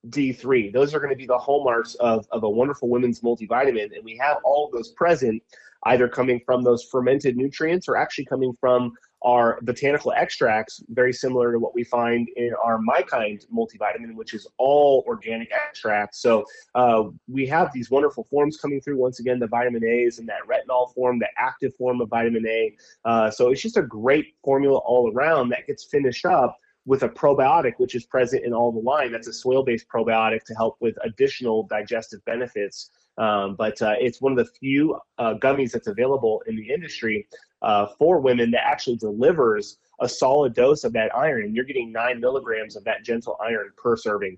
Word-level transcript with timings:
D3. 0.09 0.73
Those 0.73 0.93
are 0.93 0.99
going 0.99 1.11
to 1.11 1.15
be 1.15 1.27
the 1.27 1.37
hallmarks 1.37 1.95
of, 1.95 2.25
of 2.31 2.43
a 2.43 2.49
wonderful 2.49 2.89
women's 2.89 3.21
multivitamin. 3.21 3.95
And 3.95 4.03
we 4.03 4.17
have 4.17 4.37
all 4.43 4.65
of 4.65 4.71
those 4.71 4.89
present, 4.89 5.41
either 5.85 6.07
coming 6.07 6.41
from 6.45 6.63
those 6.63 6.83
fermented 6.83 7.37
nutrients 7.37 7.87
or 7.87 7.97
actually 7.97 8.25
coming 8.25 8.53
from 8.59 8.93
our 9.23 9.59
botanical 9.61 10.11
extracts, 10.13 10.83
very 10.89 11.13
similar 11.13 11.51
to 11.51 11.59
what 11.59 11.75
we 11.75 11.83
find 11.83 12.27
in 12.35 12.53
our 12.63 12.79
MyKind 12.79 13.45
multivitamin, 13.53 14.15
which 14.15 14.33
is 14.33 14.47
all 14.57 15.03
organic 15.07 15.51
extracts. 15.51 16.21
So 16.21 16.43
uh, 16.75 17.03
we 17.27 17.45
have 17.47 17.71
these 17.71 17.91
wonderful 17.91 18.27
forms 18.31 18.57
coming 18.57 18.81
through. 18.81 18.97
Once 18.97 19.19
again, 19.19 19.39
the 19.39 19.47
vitamin 19.47 19.83
A 19.83 20.03
is 20.03 20.19
in 20.19 20.25
that 20.27 20.41
retinol 20.47 20.93
form, 20.93 21.19
the 21.19 21.29
active 21.37 21.75
form 21.75 22.01
of 22.01 22.09
vitamin 22.09 22.45
A. 22.47 22.75
Uh, 23.05 23.29
so 23.29 23.49
it's 23.51 23.61
just 23.61 23.77
a 23.77 23.83
great 23.83 24.33
formula 24.43 24.77
all 24.79 25.11
around 25.13 25.49
that 25.49 25.67
gets 25.67 25.83
finished 25.83 26.25
up 26.25 26.57
with 26.85 27.03
a 27.03 27.09
probiotic, 27.09 27.73
which 27.77 27.93
is 27.93 28.05
present 28.05 28.43
in 28.43 28.53
all 28.53 28.71
the 28.71 28.79
line. 28.79 29.11
That's 29.11 29.27
a 29.27 29.33
soil 29.33 29.63
based 29.63 29.87
probiotic 29.87 30.43
to 30.45 30.55
help 30.55 30.77
with 30.79 30.95
additional 31.03 31.67
digestive 31.67 32.25
benefits. 32.25 32.89
Um, 33.17 33.55
but 33.55 33.79
uh, 33.81 33.95
it's 33.99 34.21
one 34.21 34.31
of 34.31 34.37
the 34.37 34.51
few 34.59 34.97
uh, 35.19 35.35
gummies 35.35 35.71
that's 35.71 35.87
available 35.87 36.41
in 36.47 36.55
the 36.55 36.71
industry 36.71 37.27
uh, 37.61 37.87
for 37.97 38.19
women 38.19 38.51
that 38.51 38.65
actually 38.65 38.97
delivers 38.97 39.77
a 39.99 40.09
solid 40.09 40.53
dose 40.53 40.83
of 40.83 40.93
that 40.93 41.15
iron, 41.15 41.43
and 41.43 41.55
you're 41.55 41.65
getting 41.65 41.91
nine 41.91 42.19
milligrams 42.19 42.75
of 42.75 42.83
that 42.83 43.03
gentle 43.03 43.37
iron 43.39 43.71
per 43.77 43.95
serving. 43.95 44.37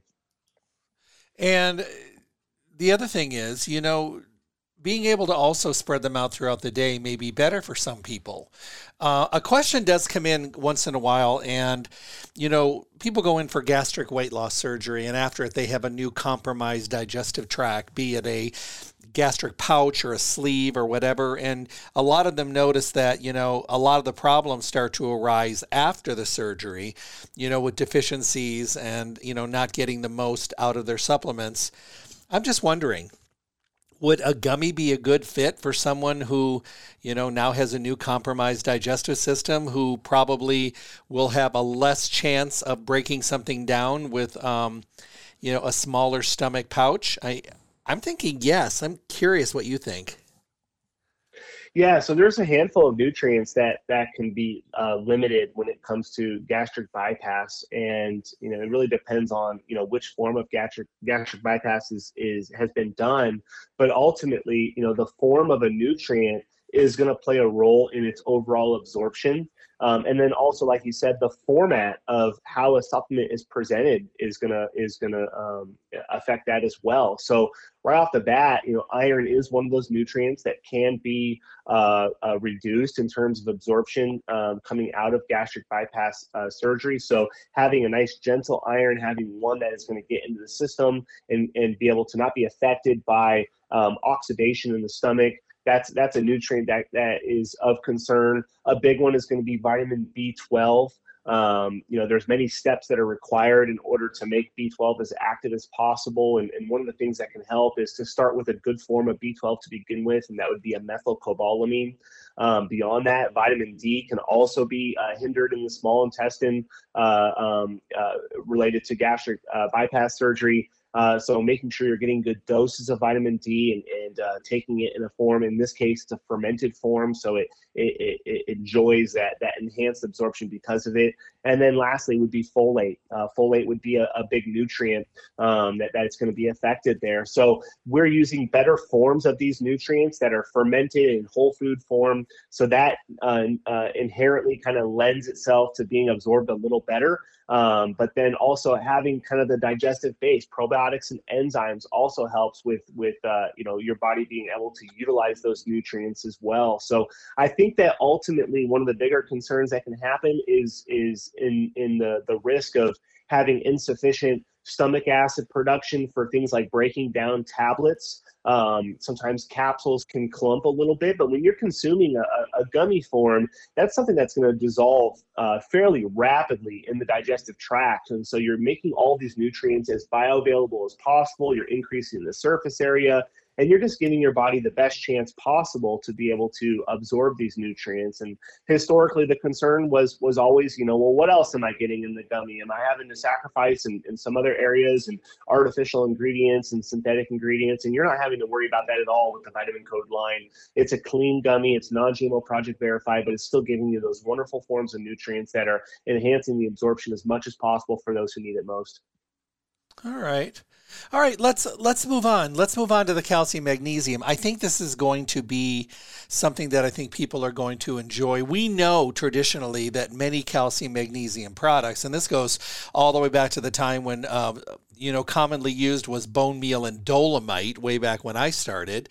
And 1.39 1.85
the 2.77 2.91
other 2.91 3.07
thing 3.07 3.31
is, 3.31 3.67
you 3.67 3.81
know, 3.81 4.21
being 4.81 5.05
able 5.05 5.25
to 5.25 5.33
also 5.33 5.71
spread 5.71 6.01
them 6.01 6.17
out 6.17 6.33
throughout 6.33 6.61
the 6.61 6.69
day 6.69 6.99
may 6.99 7.15
be 7.15 7.31
better 7.31 7.61
for 7.61 7.73
some 7.73 8.01
people. 8.01 8.51
Uh, 8.99 9.27
a 9.31 9.39
question 9.39 9.85
does 9.85 10.07
come 10.07 10.25
in 10.25 10.51
once 10.57 10.85
in 10.85 10.93
a 10.93 10.99
while, 10.99 11.41
and 11.45 11.87
you 12.35 12.49
know, 12.49 12.85
people 12.99 13.23
go 13.23 13.37
in 13.37 13.47
for 13.47 13.61
gastric 13.61 14.11
weight 14.11 14.33
loss 14.33 14.53
surgery, 14.53 15.05
and 15.05 15.15
after 15.15 15.45
it, 15.45 15.53
they 15.53 15.67
have 15.67 15.85
a 15.85 15.89
new 15.89 16.11
compromised 16.11 16.91
digestive 16.91 17.47
tract, 17.47 17.95
be 17.95 18.15
it 18.15 18.27
a 18.27 18.51
gastric 19.13 19.57
pouch 19.57 20.03
or 20.03 20.13
a 20.13 20.19
sleeve 20.19 20.75
or 20.75 20.85
whatever. 20.85 21.37
And 21.37 21.69
a 21.95 22.01
lot 22.01 22.27
of 22.27 22.35
them 22.35 22.51
notice 22.51 22.91
that, 22.91 23.21
you 23.21 23.31
know, 23.31 23.65
a 23.69 23.77
lot 23.77 23.99
of 23.99 24.05
the 24.05 24.13
problems 24.13 24.65
start 24.65 24.93
to 24.93 25.11
arise 25.11 25.63
after 25.71 26.13
the 26.15 26.25
surgery, 26.25 26.95
you 27.35 27.49
know, 27.49 27.59
with 27.59 27.75
deficiencies 27.75 28.75
and, 28.75 29.19
you 29.21 29.33
know, 29.33 29.45
not 29.45 29.73
getting 29.73 30.01
the 30.01 30.09
most 30.09 30.53
out 30.57 30.75
of 30.75 30.85
their 30.85 30.97
supplements. 30.97 31.71
I'm 32.29 32.43
just 32.43 32.63
wondering, 32.63 33.11
would 33.99 34.21
a 34.25 34.33
gummy 34.33 34.73
be 34.73 34.91
a 34.91 34.97
good 34.97 35.25
fit 35.25 35.59
for 35.59 35.71
someone 35.71 36.21
who, 36.21 36.61
you 37.01 37.15
know, 37.15 37.29
now 37.29 37.53
has 37.53 37.73
a 37.73 37.79
new 37.79 37.95
compromised 37.95 38.65
digestive 38.65 39.17
system, 39.17 39.67
who 39.67 39.95
probably 39.97 40.75
will 41.07 41.29
have 41.29 41.55
a 41.55 41.61
less 41.61 42.09
chance 42.09 42.61
of 42.61 42.85
breaking 42.85 43.21
something 43.21 43.65
down 43.65 44.09
with, 44.09 44.43
um, 44.43 44.83
you 45.39 45.53
know, 45.53 45.63
a 45.63 45.71
smaller 45.71 46.21
stomach 46.21 46.67
pouch? 46.69 47.17
I 47.23 47.43
I'm 47.85 47.99
thinking 47.99 48.39
yes. 48.41 48.81
I'm 48.81 48.99
curious 49.09 49.53
what 49.53 49.65
you 49.65 49.77
think. 49.77 50.17
Yeah, 51.75 51.99
so 51.99 52.13
there's 52.13 52.37
a 52.37 52.45
handful 52.45 52.87
of 52.87 52.97
nutrients 52.97 53.53
that 53.53 53.79
that 53.87 54.09
can 54.15 54.31
be 54.31 54.63
uh, 54.79 54.97
limited 54.97 55.49
when 55.55 55.67
it 55.67 55.81
comes 55.81 56.11
to 56.11 56.39
gastric 56.41 56.91
bypass, 56.91 57.65
and 57.71 58.23
you 58.39 58.51
know 58.51 58.61
it 58.61 58.69
really 58.69 58.85
depends 58.87 59.31
on 59.31 59.59
you 59.65 59.75
know 59.75 59.85
which 59.85 60.09
form 60.09 60.37
of 60.37 60.47
gastric 60.51 60.87
gastric 61.03 61.41
bypass 61.41 61.91
is 61.91 62.13
is 62.15 62.51
has 62.55 62.69
been 62.75 62.93
done, 62.93 63.41
but 63.79 63.89
ultimately 63.89 64.73
you 64.77 64.83
know 64.83 64.93
the 64.93 65.07
form 65.19 65.49
of 65.49 65.63
a 65.63 65.69
nutrient 65.69 66.43
is 66.73 66.95
going 66.95 67.07
to 67.07 67.15
play 67.15 67.37
a 67.37 67.47
role 67.47 67.87
in 67.89 68.05
its 68.05 68.21
overall 68.27 68.75
absorption. 68.75 69.49
Um, 69.83 70.05
and 70.05 70.17
then 70.17 70.31
also, 70.31 70.65
like 70.65 70.85
you 70.85 70.93
said, 70.93 71.17
the 71.19 71.29
format 71.45 71.99
of 72.07 72.39
how 72.45 72.77
a 72.77 72.81
supplement 72.81 73.33
is 73.33 73.43
presented 73.43 74.07
is 74.17 74.37
gonna 74.37 74.67
is 74.75 74.97
gonna 74.97 75.25
um, 75.37 75.77
affect 76.09 76.45
that 76.45 76.63
as 76.63 76.77
well. 76.83 77.17
So 77.17 77.49
right 77.83 77.97
off 77.97 78.13
the 78.13 78.21
bat, 78.21 78.61
you 78.65 78.75
know, 78.75 78.85
iron 78.93 79.27
is 79.27 79.51
one 79.51 79.65
of 79.65 79.71
those 79.71 79.91
nutrients 79.91 80.41
that 80.43 80.63
can 80.63 81.01
be 81.03 81.41
uh, 81.67 82.07
uh, 82.25 82.39
reduced 82.39 82.97
in 82.97 83.09
terms 83.09 83.41
of 83.41 83.53
absorption 83.53 84.23
um, 84.29 84.61
coming 84.63 84.89
out 84.95 85.13
of 85.13 85.21
gastric 85.27 85.67
bypass 85.67 86.29
uh, 86.33 86.49
surgery. 86.49 86.97
So 86.97 87.27
having 87.51 87.83
a 87.83 87.89
nice 87.89 88.19
gentle 88.19 88.63
iron, 88.65 88.97
having 88.97 89.37
one 89.41 89.59
that 89.59 89.73
is 89.73 89.83
going 89.83 90.01
to 90.01 90.07
get 90.07 90.23
into 90.25 90.39
the 90.39 90.47
system 90.47 91.05
and 91.29 91.49
and 91.55 91.77
be 91.77 91.89
able 91.89 92.05
to 92.05 92.17
not 92.17 92.33
be 92.35 92.45
affected 92.45 93.03
by 93.03 93.45
um, 93.71 93.97
oxidation 94.05 94.73
in 94.75 94.81
the 94.81 94.87
stomach 94.87 95.33
that's 95.65 95.91
that's 95.91 96.15
a 96.15 96.21
nutrient 96.21 96.67
that 96.67 96.85
that 96.93 97.19
is 97.25 97.55
of 97.61 97.81
concern. 97.83 98.43
A 98.65 98.75
big 98.75 98.99
one 98.99 99.15
is 99.15 99.25
going 99.25 99.41
to 99.41 99.45
be 99.45 99.57
vitamin 99.57 100.07
B12. 100.17 100.91
Um, 101.25 101.81
you 101.87 101.97
know, 101.97 102.05
there's 102.05 102.27
many 102.27 102.47
steps 102.47 102.87
that 102.87 102.99
are 102.99 103.05
required 103.05 103.69
in 103.69 103.79
order 103.83 104.09
to 104.09 104.25
make 104.25 104.51
B12 104.59 104.99
as 104.99 105.13
active 105.21 105.53
as 105.53 105.69
possible. 105.75 106.39
And, 106.39 106.49
and 106.51 106.69
one 106.69 106.81
of 106.81 106.87
the 106.87 106.93
things 106.93 107.17
that 107.17 107.31
can 107.31 107.43
help 107.49 107.79
is 107.79 107.93
to 107.93 108.05
start 108.05 108.35
with 108.35 108.49
a 108.49 108.55
good 108.55 108.81
form 108.81 109.07
of 109.07 109.17
B12 109.19 109.61
to 109.61 109.69
begin 109.69 110.03
with, 110.03 110.25
and 110.29 110.37
that 110.39 110.49
would 110.49 110.61
be 110.61 110.73
a 110.73 110.81
methylcobalamin. 110.81 111.95
Um, 112.37 112.67
beyond 112.67 113.05
that, 113.05 113.33
vitamin 113.33 113.77
D 113.77 114.05
can 114.09 114.19
also 114.19 114.65
be 114.65 114.97
uh, 114.99 115.17
hindered 115.17 115.53
in 115.53 115.63
the 115.63 115.69
small 115.69 116.03
intestine 116.03 116.65
uh, 116.95 117.31
um, 117.37 117.79
uh, 117.97 118.15
related 118.45 118.83
to 118.85 118.95
gastric 118.95 119.39
uh, 119.53 119.67
bypass 119.71 120.17
surgery. 120.17 120.69
Uh, 120.93 121.17
so 121.19 121.41
making 121.41 121.69
sure 121.69 121.87
you're 121.87 121.97
getting 121.97 122.21
good 122.21 122.43
doses 122.45 122.89
of 122.89 122.99
vitamin 122.99 123.37
D 123.37 123.73
and, 123.73 124.03
and 124.05 124.19
uh, 124.19 124.39
taking 124.43 124.81
it 124.81 124.93
in 124.95 125.03
a 125.03 125.09
form, 125.09 125.43
in 125.43 125.57
this 125.57 125.73
case, 125.73 126.03
it's 126.03 126.11
a 126.11 126.19
fermented 126.27 126.75
form, 126.75 127.13
so 127.13 127.37
it, 127.37 127.47
it, 127.75 128.21
it, 128.25 128.43
enjoys 128.47 129.13
that, 129.13 129.37
that 129.41 129.53
enhanced 129.59 130.03
absorption 130.03 130.47
because 130.47 130.85
of 130.85 130.95
it. 130.95 131.15
And 131.45 131.61
then 131.61 131.75
lastly 131.75 132.19
would 132.19 132.31
be 132.31 132.43
folate. 132.43 132.99
Uh, 133.11 133.27
folate 133.37 133.65
would 133.65 133.81
be 133.81 133.95
a, 133.95 134.03
a 134.15 134.23
big 134.29 134.47
nutrient 134.47 135.07
um, 135.39 135.77
that, 135.79 135.91
that 135.93 136.05
it's 136.05 136.15
going 136.15 136.31
to 136.31 136.35
be 136.35 136.47
affected 136.47 136.99
there. 137.01 137.25
So 137.25 137.63
we're 137.85 138.05
using 138.05 138.47
better 138.47 138.77
forms 138.77 139.25
of 139.25 139.37
these 139.37 139.61
nutrients 139.61 140.19
that 140.19 140.33
are 140.33 140.45
fermented 140.53 141.09
in 141.09 141.27
whole 141.33 141.53
food 141.53 141.81
form. 141.83 142.27
So 142.49 142.67
that 142.67 142.97
uh, 143.21 143.45
uh, 143.65 143.87
inherently 143.95 144.57
kind 144.57 144.77
of 144.77 144.89
lends 144.89 145.27
itself 145.27 145.73
to 145.75 145.85
being 145.85 146.09
absorbed 146.09 146.49
a 146.49 146.55
little 146.55 146.81
better. 146.81 147.21
Um, 147.49 147.93
but 147.97 148.15
then 148.15 148.35
also 148.35 148.75
having 148.75 149.19
kind 149.19 149.41
of 149.41 149.47
the 149.47 149.57
digestive 149.57 150.17
base, 150.19 150.45
probiotics 150.45 150.82
and 150.91 151.21
enzymes 151.31 151.85
also 151.91 152.25
helps 152.25 152.65
with 152.65 152.81
with 152.95 153.15
uh, 153.23 153.47
you 153.57 153.63
know 153.63 153.77
your 153.77 153.95
body 153.95 154.25
being 154.25 154.49
able 154.55 154.71
to 154.71 154.85
utilize 154.95 155.41
those 155.41 155.65
nutrients 155.65 156.25
as 156.25 156.37
well. 156.41 156.79
So 156.79 157.07
I 157.37 157.47
think 157.47 157.77
that 157.77 157.95
ultimately 158.01 158.65
one 158.65 158.81
of 158.81 158.87
the 158.87 158.93
bigger 158.93 159.21
concerns 159.21 159.69
that 159.69 159.85
can 159.85 159.93
happen 159.93 160.41
is 160.47 160.83
is 160.87 161.31
in 161.37 161.71
in 161.75 161.97
the 161.97 162.23
the 162.27 162.39
risk 162.39 162.75
of 162.75 162.95
having 163.27 163.61
insufficient 163.63 164.43
stomach 164.63 165.07
acid 165.07 165.49
production 165.49 166.07
for 166.07 166.29
things 166.29 166.53
like 166.53 166.71
breaking 166.71 167.11
down 167.11 167.43
tablets. 167.43 168.23
Um, 168.45 168.97
sometimes 168.99 169.45
capsules 169.45 170.03
can 170.03 170.29
clump 170.29 170.65
a 170.65 170.69
little 170.69 170.95
bit, 170.95 171.17
but 171.17 171.31
when 171.31 171.43
you're 171.43 171.55
consuming 171.55 172.17
a, 172.17 172.59
a 172.59 172.65
gummy 172.73 173.01
form, 173.01 173.47
that's 173.75 173.95
something 173.95 174.15
that's 174.15 174.33
going 174.33 174.51
to 174.51 174.57
dissolve 174.57 175.21
uh, 175.37 175.59
fairly 175.71 176.05
rapidly 176.13 176.85
in 176.87 176.99
the 176.99 177.05
digestive 177.05 177.57
tract. 177.57 178.11
And 178.11 178.25
so 178.25 178.37
you're 178.37 178.57
making 178.57 178.91
all 178.93 179.17
these 179.17 179.37
nutrients 179.37 179.89
as 179.89 180.07
bioavailable 180.11 180.85
as 180.85 180.95
possible. 180.95 181.55
You're 181.55 181.65
increasing 181.65 182.23
the 182.23 182.33
surface 182.33 182.81
area 182.81 183.23
and 183.57 183.69
you're 183.69 183.79
just 183.79 183.99
giving 183.99 184.19
your 184.19 184.33
body 184.33 184.59
the 184.59 184.71
best 184.71 185.01
chance 185.01 185.33
possible 185.33 185.99
to 186.03 186.13
be 186.13 186.31
able 186.31 186.49
to 186.59 186.83
absorb 186.87 187.37
these 187.37 187.57
nutrients. 187.57 188.21
And 188.21 188.37
historically 188.67 189.25
the 189.25 189.35
concern 189.37 189.89
was 189.89 190.17
was 190.21 190.37
always 190.37 190.77
you 190.77 190.85
know 190.85 190.97
well 190.97 191.13
what 191.13 191.29
else 191.29 191.55
am 191.55 191.63
i 191.63 191.71
getting 191.73 192.03
in 192.03 192.13
the 192.13 192.23
gummy? 192.23 192.61
Am 192.61 192.71
i 192.71 192.79
having 192.89 193.09
to 193.09 193.15
sacrifice 193.15 193.85
in, 193.85 194.01
in 194.07 194.17
some 194.17 194.37
other 194.37 194.55
areas 194.57 195.07
and 195.07 195.19
artificial 195.47 196.05
ingredients 196.05 196.73
and 196.73 196.83
synthetic 196.83 197.27
ingredients? 197.31 197.85
And 197.85 197.93
you're 197.93 198.05
not 198.05 198.17
having 198.21 198.39
to 198.39 198.45
worry 198.45 198.67
about 198.67 198.87
that 198.87 198.99
at 198.99 199.07
all 199.07 199.31
with 199.33 199.43
the 199.43 199.51
vitamin 199.51 199.83
code 199.83 200.09
line. 200.09 200.49
It's 200.75 200.93
a 200.93 200.99
clean 200.99 201.41
gummy. 201.41 201.75
It's 201.75 201.91
non-gmo 201.91 202.43
project 202.45 202.79
verified 202.79 203.25
but 203.25 203.33
it's 203.33 203.43
still 203.43 203.61
giving 203.61 203.89
you 203.89 203.99
those 203.99 204.23
wonderful 204.23 204.61
forms 204.61 204.93
of 204.93 205.01
nutrients 205.01 205.51
that 205.51 205.67
are 205.67 205.83
enhancing 206.07 206.57
the 206.57 206.67
absorption 206.67 207.13
as 207.13 207.25
much 207.25 207.47
as 207.47 207.55
possible 207.55 207.97
for 208.03 208.13
those 208.13 208.33
who 208.33 208.41
need 208.41 208.55
it 208.55 208.65
most 208.65 209.01
all 210.05 210.17
right 210.17 210.61
all 211.11 211.19
right, 211.19 211.39
let's 211.39 211.67
let's 211.79 212.05
move 212.05 212.25
on. 212.25 212.53
Let's 212.53 212.77
move 212.77 212.91
on 212.91 213.05
to 213.07 213.13
the 213.13 213.21
calcium 213.21 213.63
magnesium. 213.63 214.23
I 214.25 214.35
think 214.35 214.59
this 214.59 214.79
is 214.79 214.95
going 214.95 215.25
to 215.27 215.41
be 215.41 215.89
something 216.27 216.69
that 216.69 216.85
I 216.85 216.89
think 216.89 217.11
people 217.11 217.43
are 217.43 217.51
going 217.51 217.77
to 217.79 217.97
enjoy. 217.97 218.43
We 218.43 218.69
know 218.69 219.11
traditionally 219.11 219.89
that 219.89 220.11
many 220.11 220.43
calcium 220.43 220.93
magnesium 220.93 221.53
products, 221.53 222.05
and 222.05 222.13
this 222.13 222.27
goes 222.27 222.59
all 222.93 223.11
the 223.11 223.19
way 223.19 223.29
back 223.29 223.51
to 223.51 223.61
the 223.61 223.71
time 223.71 224.03
when 224.03 224.25
uh, 224.25 224.53
you 224.95 225.11
know 225.11 225.23
commonly 225.23 225.71
used 225.71 226.07
was 226.07 226.27
bone 226.27 226.59
meal 226.59 226.85
and 226.85 227.03
dolomite 227.03 227.79
way 227.79 227.97
back 227.97 228.23
when 228.23 228.37
I 228.37 228.49
started. 228.49 229.09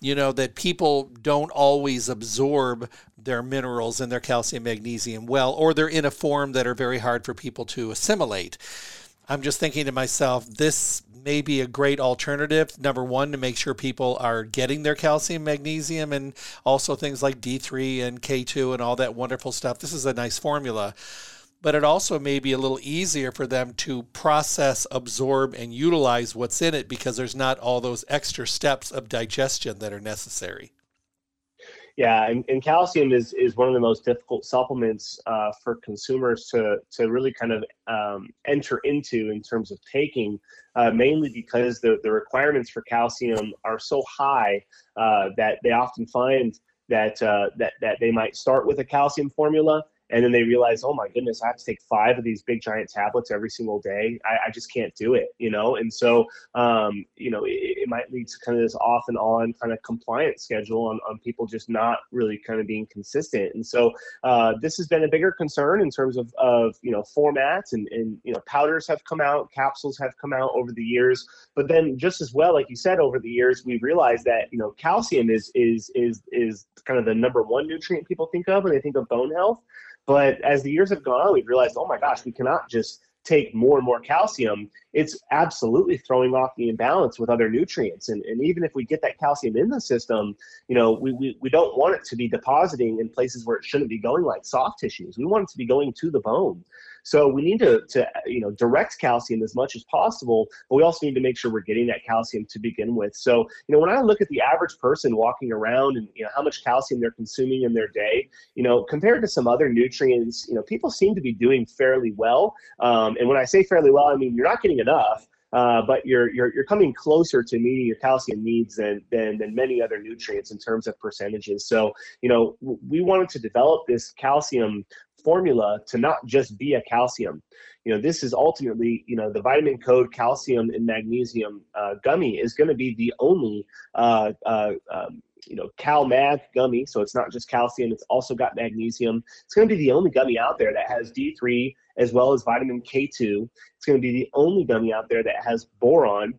You 0.00 0.14
know 0.14 0.32
that 0.32 0.54
people 0.54 1.10
don't 1.20 1.50
always 1.50 2.08
absorb 2.08 2.90
their 3.16 3.42
minerals 3.42 4.00
and 4.00 4.10
their 4.10 4.20
calcium 4.20 4.64
magnesium 4.64 5.26
well, 5.26 5.52
or 5.52 5.74
they're 5.74 5.88
in 5.88 6.04
a 6.04 6.10
form 6.10 6.52
that 6.52 6.66
are 6.66 6.74
very 6.74 6.98
hard 6.98 7.24
for 7.24 7.34
people 7.34 7.64
to 7.66 7.90
assimilate. 7.90 8.58
I'm 9.28 9.42
just 9.42 9.58
thinking 9.58 9.86
to 9.86 9.92
myself, 9.92 10.46
this 10.46 11.02
may 11.24 11.40
be 11.40 11.62
a 11.62 11.66
great 11.66 11.98
alternative. 11.98 12.78
Number 12.78 13.02
one, 13.02 13.32
to 13.32 13.38
make 13.38 13.56
sure 13.56 13.72
people 13.72 14.18
are 14.20 14.44
getting 14.44 14.82
their 14.82 14.94
calcium, 14.94 15.44
magnesium, 15.44 16.12
and 16.12 16.34
also 16.64 16.94
things 16.94 17.22
like 17.22 17.40
D3 17.40 18.02
and 18.02 18.20
K2 18.20 18.74
and 18.74 18.82
all 18.82 18.96
that 18.96 19.14
wonderful 19.14 19.50
stuff. 19.50 19.78
This 19.78 19.94
is 19.94 20.04
a 20.04 20.12
nice 20.12 20.38
formula. 20.38 20.94
but 21.64 21.74
it 21.74 21.82
also 21.82 22.18
may 22.18 22.38
be 22.38 22.52
a 22.52 22.58
little 22.58 22.78
easier 22.82 23.32
for 23.32 23.46
them 23.46 23.72
to 23.72 24.02
process, 24.12 24.86
absorb, 24.90 25.54
and 25.54 25.72
utilize 25.72 26.34
what's 26.34 26.60
in 26.60 26.74
it 26.74 26.86
because 26.90 27.16
there's 27.16 27.34
not 27.34 27.58
all 27.58 27.80
those 27.80 28.04
extra 28.06 28.46
steps 28.46 28.90
of 28.90 29.08
digestion 29.08 29.78
that 29.78 29.90
are 29.90 29.98
necessary. 29.98 30.72
Yeah, 31.96 32.28
and, 32.28 32.44
and 32.48 32.60
calcium 32.60 33.12
is, 33.12 33.32
is 33.34 33.54
one 33.54 33.68
of 33.68 33.74
the 33.74 33.80
most 33.80 34.04
difficult 34.04 34.44
supplements 34.44 35.20
uh, 35.26 35.52
for 35.62 35.76
consumers 35.76 36.48
to, 36.52 36.78
to 36.92 37.08
really 37.08 37.32
kind 37.32 37.52
of 37.52 37.64
um, 37.86 38.30
enter 38.48 38.78
into 38.78 39.30
in 39.30 39.40
terms 39.40 39.70
of 39.70 39.78
taking, 39.90 40.40
uh, 40.74 40.90
mainly 40.90 41.30
because 41.32 41.80
the, 41.80 41.98
the 42.02 42.10
requirements 42.10 42.68
for 42.68 42.82
calcium 42.82 43.52
are 43.64 43.78
so 43.78 44.02
high 44.08 44.60
uh, 44.96 45.28
that 45.36 45.58
they 45.62 45.70
often 45.70 46.04
find 46.08 46.58
that, 46.88 47.22
uh, 47.22 47.50
that, 47.58 47.74
that 47.80 47.98
they 48.00 48.10
might 48.10 48.34
start 48.34 48.66
with 48.66 48.80
a 48.80 48.84
calcium 48.84 49.30
formula 49.30 49.80
and 50.14 50.22
then 50.22 50.30
they 50.30 50.44
realize, 50.44 50.84
oh 50.84 50.94
my 50.94 51.08
goodness, 51.08 51.42
I 51.42 51.48
have 51.48 51.56
to 51.56 51.64
take 51.64 51.82
five 51.90 52.16
of 52.16 52.22
these 52.22 52.44
big 52.44 52.62
giant 52.62 52.88
tablets 52.88 53.32
every 53.32 53.50
single 53.50 53.80
day. 53.80 54.20
I, 54.24 54.46
I 54.46 54.50
just 54.52 54.72
can't 54.72 54.94
do 54.94 55.14
it, 55.14 55.30
you 55.38 55.50
know. 55.50 55.74
And 55.74 55.92
so, 55.92 56.26
um, 56.54 57.04
you 57.16 57.32
know, 57.32 57.42
it, 57.44 57.50
it, 57.50 57.88
might 57.88 58.12
lead 58.12 58.28
to 58.28 58.34
kind 58.44 58.56
of 58.56 58.64
this 58.64 58.76
off 58.76 59.04
and 59.08 59.18
on 59.18 59.54
kind 59.60 59.72
of 59.72 59.82
compliance 59.82 60.44
schedule 60.44 60.86
on, 60.86 61.00
on 61.08 61.18
people 61.18 61.46
just 61.46 61.68
not 61.68 61.98
really 62.12 62.40
kind 62.46 62.60
of 62.60 62.66
being 62.68 62.86
consistent. 62.92 63.54
And 63.54 63.66
so, 63.66 63.90
uh, 64.22 64.52
this 64.62 64.76
has 64.76 64.86
been 64.86 65.02
a 65.02 65.08
bigger 65.08 65.32
concern 65.32 65.80
in 65.80 65.90
terms 65.90 66.16
of, 66.16 66.32
of 66.38 66.76
you 66.80 66.92
know 66.92 67.02
formats 67.16 67.72
and 67.72 67.88
and 67.90 68.16
you 68.22 68.32
know 68.32 68.40
powders 68.46 68.86
have 68.86 69.02
come 69.02 69.20
out, 69.20 69.50
capsules 69.50 69.98
have 69.98 70.16
come 70.20 70.32
out 70.32 70.50
over 70.54 70.70
the 70.70 70.82
years. 70.82 71.26
But 71.56 71.66
then, 71.66 71.98
just 71.98 72.20
as 72.20 72.32
well, 72.32 72.54
like 72.54 72.70
you 72.70 72.76
said, 72.76 73.00
over 73.00 73.18
the 73.18 73.28
years, 73.28 73.64
we've 73.66 73.82
realized 73.82 74.24
that 74.26 74.46
you 74.52 74.58
know 74.58 74.70
calcium 74.78 75.28
is 75.28 75.50
is 75.56 75.90
is 75.96 76.22
is 76.30 76.66
kind 76.84 77.00
of 77.00 77.04
the 77.04 77.14
number 77.14 77.42
one 77.42 77.66
nutrient 77.66 78.06
people 78.06 78.26
think 78.26 78.48
of 78.48 78.62
when 78.62 78.72
they 78.72 78.80
think 78.80 78.96
of 78.96 79.08
bone 79.08 79.32
health. 79.32 79.58
But 80.06 80.40
as 80.42 80.62
the 80.62 80.70
years 80.70 80.90
have 80.90 81.02
gone 81.02 81.26
on, 81.26 81.32
we've 81.32 81.48
realized, 81.48 81.76
oh 81.78 81.86
my 81.86 81.98
gosh, 81.98 82.24
we 82.24 82.32
cannot 82.32 82.68
just 82.68 83.00
take 83.24 83.54
more 83.54 83.78
and 83.78 83.86
more 83.86 84.00
calcium. 84.00 84.70
It's 84.92 85.18
absolutely 85.30 85.96
throwing 85.96 86.34
off 86.34 86.50
the 86.56 86.68
imbalance 86.68 87.18
with 87.18 87.30
other 87.30 87.48
nutrients. 87.48 88.10
And, 88.10 88.22
and 88.24 88.44
even 88.44 88.62
if 88.64 88.74
we 88.74 88.84
get 88.84 89.00
that 89.00 89.18
calcium 89.18 89.56
in 89.56 89.70
the 89.70 89.80
system, 89.80 90.36
you 90.68 90.74
know, 90.74 90.92
we, 90.92 91.12
we, 91.12 91.38
we 91.40 91.48
don't 91.48 91.76
want 91.78 91.94
it 91.94 92.04
to 92.04 92.16
be 92.16 92.28
depositing 92.28 93.00
in 93.00 93.08
places 93.08 93.46
where 93.46 93.56
it 93.56 93.64
shouldn't 93.64 93.88
be 93.88 93.98
going, 93.98 94.24
like 94.24 94.44
soft 94.44 94.78
tissues. 94.78 95.16
We 95.16 95.24
want 95.24 95.44
it 95.44 95.48
to 95.52 95.56
be 95.56 95.66
going 95.66 95.94
to 96.00 96.10
the 96.10 96.20
bone. 96.20 96.62
So 97.04 97.28
we 97.28 97.42
need 97.42 97.58
to, 97.58 97.82
to 97.90 98.08
you 98.26 98.40
know 98.40 98.50
direct 98.50 98.98
calcium 98.98 99.42
as 99.42 99.54
much 99.54 99.76
as 99.76 99.84
possible, 99.84 100.48
but 100.68 100.76
we 100.76 100.82
also 100.82 101.06
need 101.06 101.14
to 101.14 101.20
make 101.20 101.38
sure 101.38 101.52
we're 101.52 101.60
getting 101.60 101.86
that 101.88 102.04
calcium 102.04 102.46
to 102.46 102.58
begin 102.58 102.96
with. 102.96 103.14
So 103.14 103.46
you 103.68 103.74
know 103.74 103.78
when 103.78 103.90
I 103.90 104.00
look 104.00 104.20
at 104.20 104.28
the 104.28 104.40
average 104.40 104.76
person 104.78 105.16
walking 105.16 105.52
around 105.52 105.96
and 105.96 106.08
you 106.14 106.24
know 106.24 106.30
how 106.34 106.42
much 106.42 106.64
calcium 106.64 107.00
they're 107.00 107.12
consuming 107.12 107.62
in 107.62 107.74
their 107.74 107.88
day, 107.88 108.28
you 108.54 108.62
know 108.62 108.82
compared 108.84 109.22
to 109.22 109.28
some 109.28 109.46
other 109.46 109.68
nutrients, 109.68 110.48
you 110.48 110.54
know 110.54 110.62
people 110.62 110.90
seem 110.90 111.14
to 111.14 111.20
be 111.20 111.32
doing 111.32 111.66
fairly 111.66 112.12
well. 112.16 112.54
Um, 112.80 113.16
and 113.20 113.28
when 113.28 113.36
I 113.38 113.44
say 113.44 113.62
fairly 113.62 113.90
well, 113.90 114.06
I 114.06 114.16
mean 114.16 114.34
you're 114.34 114.48
not 114.48 114.62
getting 114.62 114.80
enough. 114.80 115.28
Uh, 115.52 115.80
but 115.86 116.04
you're, 116.04 116.34
you're 116.34 116.52
you're 116.52 116.64
coming 116.64 116.92
closer 116.92 117.40
to 117.40 117.60
meeting 117.60 117.86
your 117.86 117.94
calcium 117.96 118.42
needs 118.42 118.74
than, 118.74 119.00
than 119.12 119.38
than 119.38 119.54
many 119.54 119.80
other 119.80 120.02
nutrients 120.02 120.50
in 120.50 120.58
terms 120.58 120.88
of 120.88 120.98
percentages. 120.98 121.68
So 121.68 121.92
you 122.22 122.28
know 122.28 122.56
we 122.60 123.00
wanted 123.02 123.28
to 123.28 123.38
develop 123.38 123.86
this 123.86 124.10
calcium 124.18 124.84
formula 125.24 125.80
to 125.88 125.98
not 125.98 126.24
just 126.26 126.58
be 126.58 126.74
a 126.74 126.82
calcium. 126.82 127.42
You 127.84 127.94
know, 127.94 128.00
this 128.00 128.22
is 128.22 128.32
ultimately, 128.32 129.04
you 129.06 129.16
know, 129.16 129.32
the 129.32 129.42
vitamin 129.42 129.78
code 129.78 130.12
calcium 130.12 130.70
and 130.70 130.86
magnesium 130.86 131.62
uh, 131.74 131.94
gummy 132.04 132.36
is 132.36 132.54
going 132.54 132.68
to 132.68 132.74
be 132.74 132.94
the 132.94 133.12
only, 133.18 133.66
uh, 133.94 134.32
uh, 134.46 134.72
um, 134.92 135.22
you 135.46 135.56
know, 135.56 135.68
CalMag 135.78 136.40
gummy. 136.54 136.86
So 136.86 137.00
it's 137.00 137.14
not 137.14 137.30
just 137.30 137.48
calcium, 137.48 137.92
it's 137.92 138.04
also 138.08 138.34
got 138.34 138.56
magnesium. 138.56 139.22
It's 139.44 139.54
going 139.54 139.68
to 139.68 139.74
be 139.74 139.82
the 139.82 139.92
only 139.92 140.10
gummy 140.10 140.38
out 140.38 140.58
there 140.58 140.72
that 140.72 140.88
has 140.88 141.12
D3 141.12 141.74
as 141.96 142.12
well 142.12 142.32
as 142.32 142.42
vitamin 142.42 142.82
K2. 142.82 143.48
It's 143.76 143.86
going 143.86 143.98
to 143.98 144.02
be 144.02 144.12
the 144.12 144.30
only 144.34 144.64
gummy 144.64 144.92
out 144.92 145.08
there 145.08 145.22
that 145.22 145.44
has 145.44 145.66
boron 145.80 146.34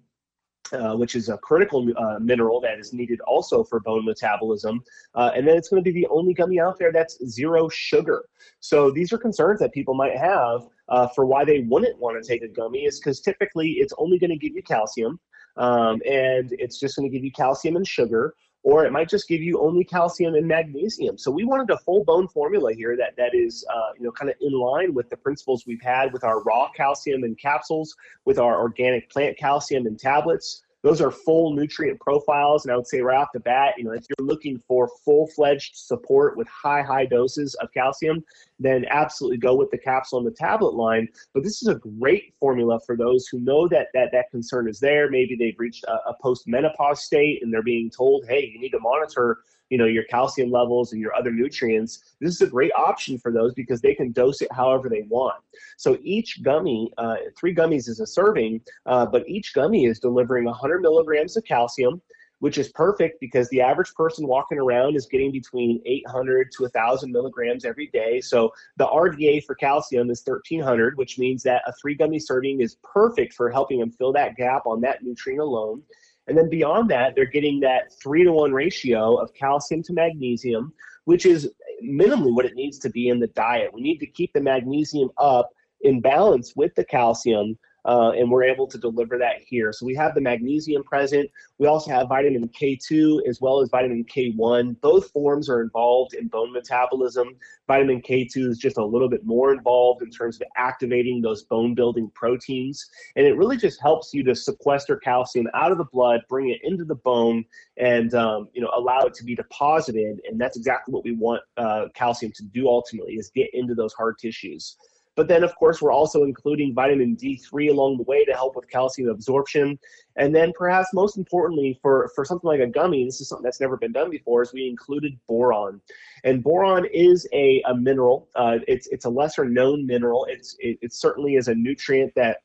uh, 0.74 0.96
which 0.96 1.16
is 1.16 1.30
a 1.30 1.38
critical 1.38 1.88
uh, 1.98 2.20
mineral 2.20 2.60
that 2.62 2.80
is 2.80 2.94
needed 2.94 3.22
also 3.22 3.64
for 3.64 3.80
bone 3.80 4.04
metabolism. 4.06 4.84
Uh, 5.14 5.32
and 5.36 5.48
then 5.48 5.56
it's 5.58 5.70
going 5.70 5.84
to 5.84 5.92
be 5.92 5.94
the 5.94 6.08
only 6.08 6.34
gummy 6.34 6.60
out 6.60 6.78
there 6.80 6.92
that's 6.92 7.24
zero 7.28 7.70
sugar. 7.70 8.26
So 8.60 8.90
these 8.90 9.14
are 9.14 9.18
concerns 9.18 9.60
that 9.60 9.74
people 9.74 9.94
might 9.94 10.18
have 10.18 10.68
uh, 10.90 11.08
for 11.10 11.26
why 11.26 11.46
they 11.46 11.62
wouldn't 11.62 12.00
want 12.00 12.22
to 12.22 12.28
take 12.28 12.42
a 12.44 12.48
gummy 12.48 12.86
is 12.86 13.00
because 13.00 13.22
typically 13.22 13.74
it's 13.74 13.94
only 13.98 14.18
going 14.18 14.32
to 14.32 14.38
give 14.38 14.54
you 14.54 14.64
calcium 14.64 15.20
um, 15.58 16.02
and 16.06 16.50
it's 16.52 16.80
just 16.80 16.96
going 16.96 17.10
to 17.10 17.16
give 17.16 17.24
you 17.24 17.32
calcium 17.32 17.76
and 17.76 17.88
sugar 17.88 18.34
or 18.66 18.84
it 18.84 18.92
might 18.92 19.08
just 19.08 19.28
give 19.28 19.44
you 19.44 19.62
only 19.62 19.84
calcium 19.84 20.34
and 20.34 20.48
magnesium. 20.48 21.20
So 21.20 21.30
we 21.30 21.46
wanted 21.46 21.70
a 21.70 21.78
full 21.78 22.04
bone 22.04 22.28
formula 22.28 22.74
here 22.74 22.98
that 22.98 23.16
that 23.16 23.36
is 23.36 23.64
uh, 23.72 23.94
you 23.98 24.04
know 24.04 24.12
kind 24.12 24.30
of 24.30 24.36
in 24.42 24.52
line 24.52 24.94
with 24.94 25.08
the 25.10 25.16
principles 25.16 25.66
we've 25.68 25.82
had 25.82 26.12
with 26.12 26.24
our 26.24 26.42
raw 26.42 26.70
calcium 26.76 27.24
and 27.24 27.38
capsules, 27.38 27.96
with 28.26 28.40
our 28.40 28.60
organic 28.60 29.10
plant 29.12 29.38
calcium 29.38 29.86
and 29.86 30.00
tablets, 30.00 30.64
those 30.86 31.02
are 31.02 31.10
full 31.10 31.52
nutrient 31.56 32.00
profiles. 32.00 32.64
And 32.64 32.72
I 32.72 32.78
would 32.78 32.86
say 32.86 33.02
right 33.02 33.18
off 33.18 33.30
the 33.34 33.40
bat, 33.40 33.74
you 33.76 33.84
know, 33.84 33.92
if 33.92 34.06
you're 34.08 34.28
looking 34.28 34.62
for 34.68 34.88
full 35.04 35.26
fledged 35.26 35.76
support 35.76 36.38
with 36.38 36.48
high, 36.48 36.84
high 36.84 37.08
doses 37.08 37.56
of 37.56 37.74
calcium, 37.74 38.24
then 38.60 38.86
absolutely 38.92 39.40
go 39.40 39.56
with 39.56 39.72
the 39.72 39.80
capsule 39.80 40.20
and 40.20 40.28
the 40.28 40.32
tablet 40.32 40.76
line. 40.76 41.08
But 41.34 41.42
this 41.42 41.64
is 41.64 41.70
a 41.70 41.82
great 42.00 42.36
formula 42.40 42.80
for 42.86 42.96
those 42.96 43.26
who 43.26 43.40
know 43.40 43.68
that 43.70 43.88
that, 43.96 44.10
that 44.12 44.30
concern 44.30 44.70
is 44.70 44.80
there. 44.80 45.10
Maybe 45.10 45.36
they've 45.36 45.58
reached 45.58 45.86
a, 45.86 46.10
a 46.10 46.16
post 46.22 46.48
menopause 46.48 47.02
state 47.02 47.42
and 47.42 47.52
they're 47.52 47.64
being 47.64 47.90
told, 47.90 48.28
hey, 48.28 48.52
you 48.54 48.60
need 48.60 48.70
to 48.70 48.80
monitor 48.80 49.40
you 49.70 49.78
know 49.78 49.86
your 49.86 50.04
calcium 50.06 50.52
levels 50.52 50.94
and 50.94 51.02
your 51.02 51.16
other 51.16 51.32
nutrients 51.32 52.16
this 52.22 52.34
is 52.34 52.42
a 52.42 52.48
great 52.48 52.72
option 52.78 53.18
for 53.18 53.32
those 53.32 53.54
because 53.54 53.82
they 53.82 53.96
can 53.96 54.12
dose 54.12 54.42
it 54.42 54.52
however 54.52 54.90
they 54.90 55.04
want 55.10 55.42
so 55.78 55.98
each 56.04 56.44
gummy 56.44 56.92
uh, 56.98 57.16
three 57.38 57.54
gummies 57.54 57.88
is 57.90 58.00
a 58.00 58.08
serving 58.08 58.62
uh, 58.86 59.06
but 59.06 59.28
each 59.28 59.54
gummy 59.54 59.86
is 59.86 60.00
delivering 60.00 60.46
100 60.46 60.82
milligrams 60.82 61.36
of 61.36 61.44
calcium 61.44 62.02
which 62.40 62.58
is 62.58 62.70
perfect 62.70 63.20
because 63.20 63.50
the 63.50 63.62
average 63.62 63.94
person 63.96 64.28
walking 64.28 64.60
around 64.60 64.96
is 64.96 65.06
getting 65.06 65.32
between 65.32 65.82
800 65.86 66.52
to 66.52 66.64
1,000 66.64 67.12
milligrams 67.12 67.66
every 67.66 67.88
day. 67.88 68.20
So 68.22 68.54
the 68.78 68.86
RDA 68.86 69.46
for 69.46 69.56
calcium 69.56 70.10
is 70.10 70.22
1,300, 70.26 70.98
which 70.98 71.18
means 71.18 71.44
that 71.44 71.64
a 71.66 71.74
three 71.74 71.96
gummy 71.96 72.20
serving 72.20 72.62
is 72.62 72.78
perfect 72.84 73.34
for 73.34 73.50
helping 73.50 73.80
them 73.80 73.92
fill 73.92 74.14
that 74.14 74.36
gap 74.36 74.66
on 74.66 74.82
that 74.82 75.04
nutrient 75.04 75.42
alone. 75.42 75.82
And 76.28 76.38
then 76.38 76.50
beyond 76.50 76.90
that, 76.90 77.16
they're 77.16 77.26
getting 77.26 77.60
that 77.62 77.94
three 78.02 78.24
to 78.24 78.32
one 78.32 78.52
ratio 78.52 79.16
of 79.16 79.34
calcium 79.34 79.84
to 79.84 79.94
magnesium, 79.94 80.74
which 81.06 81.26
is 81.26 81.52
minimally 81.84 82.34
what 82.34 82.46
it 82.46 82.56
needs 82.56 82.80
to 82.80 82.90
be 82.90 83.10
in 83.10 83.20
the 83.20 83.28
diet. 83.28 83.74
We 83.74 83.82
need 83.82 84.00
to 84.00 84.08
keep 84.08 84.34
the 84.34 84.42
magnesium 84.42 85.10
up 85.18 85.52
in 85.82 86.02
balance 86.02 86.56
with 86.56 86.74
the 86.76 86.86
calcium 86.86 87.58
uh, 87.86 88.12
and 88.12 88.30
we're 88.30 88.44
able 88.44 88.68
to 88.68 88.78
deliver 88.78 89.18
that 89.18 89.36
here. 89.46 89.72
So 89.72 89.86
we 89.86 89.96
have 89.96 90.16
the 90.16 90.22
magnesium 90.22 90.84
present. 90.84 91.30
We 91.60 91.68
also 91.68 91.92
have 91.92 92.10
vitamin 92.10 92.50
K2 92.50 93.28
as 93.28 93.40
well 93.40 93.62
as 93.62 93.70
vitamin 93.70 94.04
K1. 94.06 94.82
Both 94.82 95.12
forms 95.12 95.50
are 95.50 95.62
involved 95.62 96.14
in 96.16 96.28
bone 96.28 96.52
metabolism. 96.52 97.36
Vitamin 97.68 98.02
K2 98.02 98.50
is 98.50 98.58
just 98.58 98.78
a 98.78 98.86
little 98.86 99.10
bit 99.10 99.26
more 99.26 99.54
involved 99.54 100.02
in 100.02 100.10
terms 100.10 100.38
of 100.38 100.48
activating 100.58 101.22
those 101.22 101.44
bone 101.44 101.76
building 101.76 102.12
proteins. 102.16 102.90
And 103.16 103.26
it 103.26 103.38
really 103.38 103.58
just 103.58 103.80
helps 103.82 104.14
you 104.14 104.24
to 104.24 104.36
sequester 104.36 104.98
calcium 104.98 105.48
out 105.54 105.72
of 105.72 105.78
the 105.78 105.86
blood, 105.86 106.22
bring 106.28 106.50
it 106.50 106.60
into 106.64 106.86
the 106.86 106.96
bone, 106.96 107.46
and 107.78 108.14
um, 108.16 108.50
you 108.54 108.62
know 108.62 108.72
allow 108.76 109.02
it 109.02 109.14
to 109.16 109.24
be 109.24 109.36
deposited. 109.36 110.22
And 110.28 110.40
that's 110.40 110.58
exactly 110.58 110.94
what 110.94 111.04
we 111.04 111.14
want 111.14 111.42
uh, 111.58 111.86
calcium 111.94 112.32
to 112.34 112.44
do 112.44 112.68
ultimately 112.68 113.14
is 113.14 113.30
get 113.30 113.50
into 113.54 113.76
those 113.76 113.94
hard 113.94 114.18
tissues. 114.18 114.78
But 115.16 115.28
then, 115.28 115.44
of 115.44 115.56
course, 115.56 115.82
we're 115.82 115.92
also 115.92 116.24
including 116.24 116.74
vitamin 116.74 117.16
D3 117.16 117.70
along 117.70 117.98
the 117.98 118.04
way 118.04 118.26
to 118.26 118.34
help 118.34 118.56
with 118.56 118.70
calcium 118.70 119.10
absorption. 119.10 119.80
And 120.18 120.36
then, 120.36 120.52
perhaps 120.58 120.94
most 120.94 121.18
importantly, 121.18 121.80
for, 121.82 122.12
for 122.16 122.26
something 122.26 122.48
like 122.48 122.60
a 122.60 122.68
gummy, 122.68 123.06
this 123.06 123.22
is 123.22 123.30
something 123.30 123.44
that's 123.44 123.62
never 123.62 123.78
been 123.78 123.92
done 123.92 124.10
before, 124.10 124.42
is 124.42 124.54
we 124.54 124.68
included 124.68 125.18
boron. 125.28 125.82
And 126.24 126.44
boron 126.44 126.86
is 126.94 127.28
a, 127.34 127.62
a 127.66 127.76
mineral. 127.76 128.28
Uh, 128.36 128.60
it's, 128.68 128.88
it's 128.88 129.06
a 129.06 129.10
lesser 129.10 129.46
known 129.46 129.86
mineral. 129.86 130.26
It's, 130.30 130.56
it, 130.60 130.78
it 130.82 130.94
certainly 130.94 131.36
is 131.36 131.48
a 131.48 131.56
nutrient 131.56 132.14
that 132.16 132.40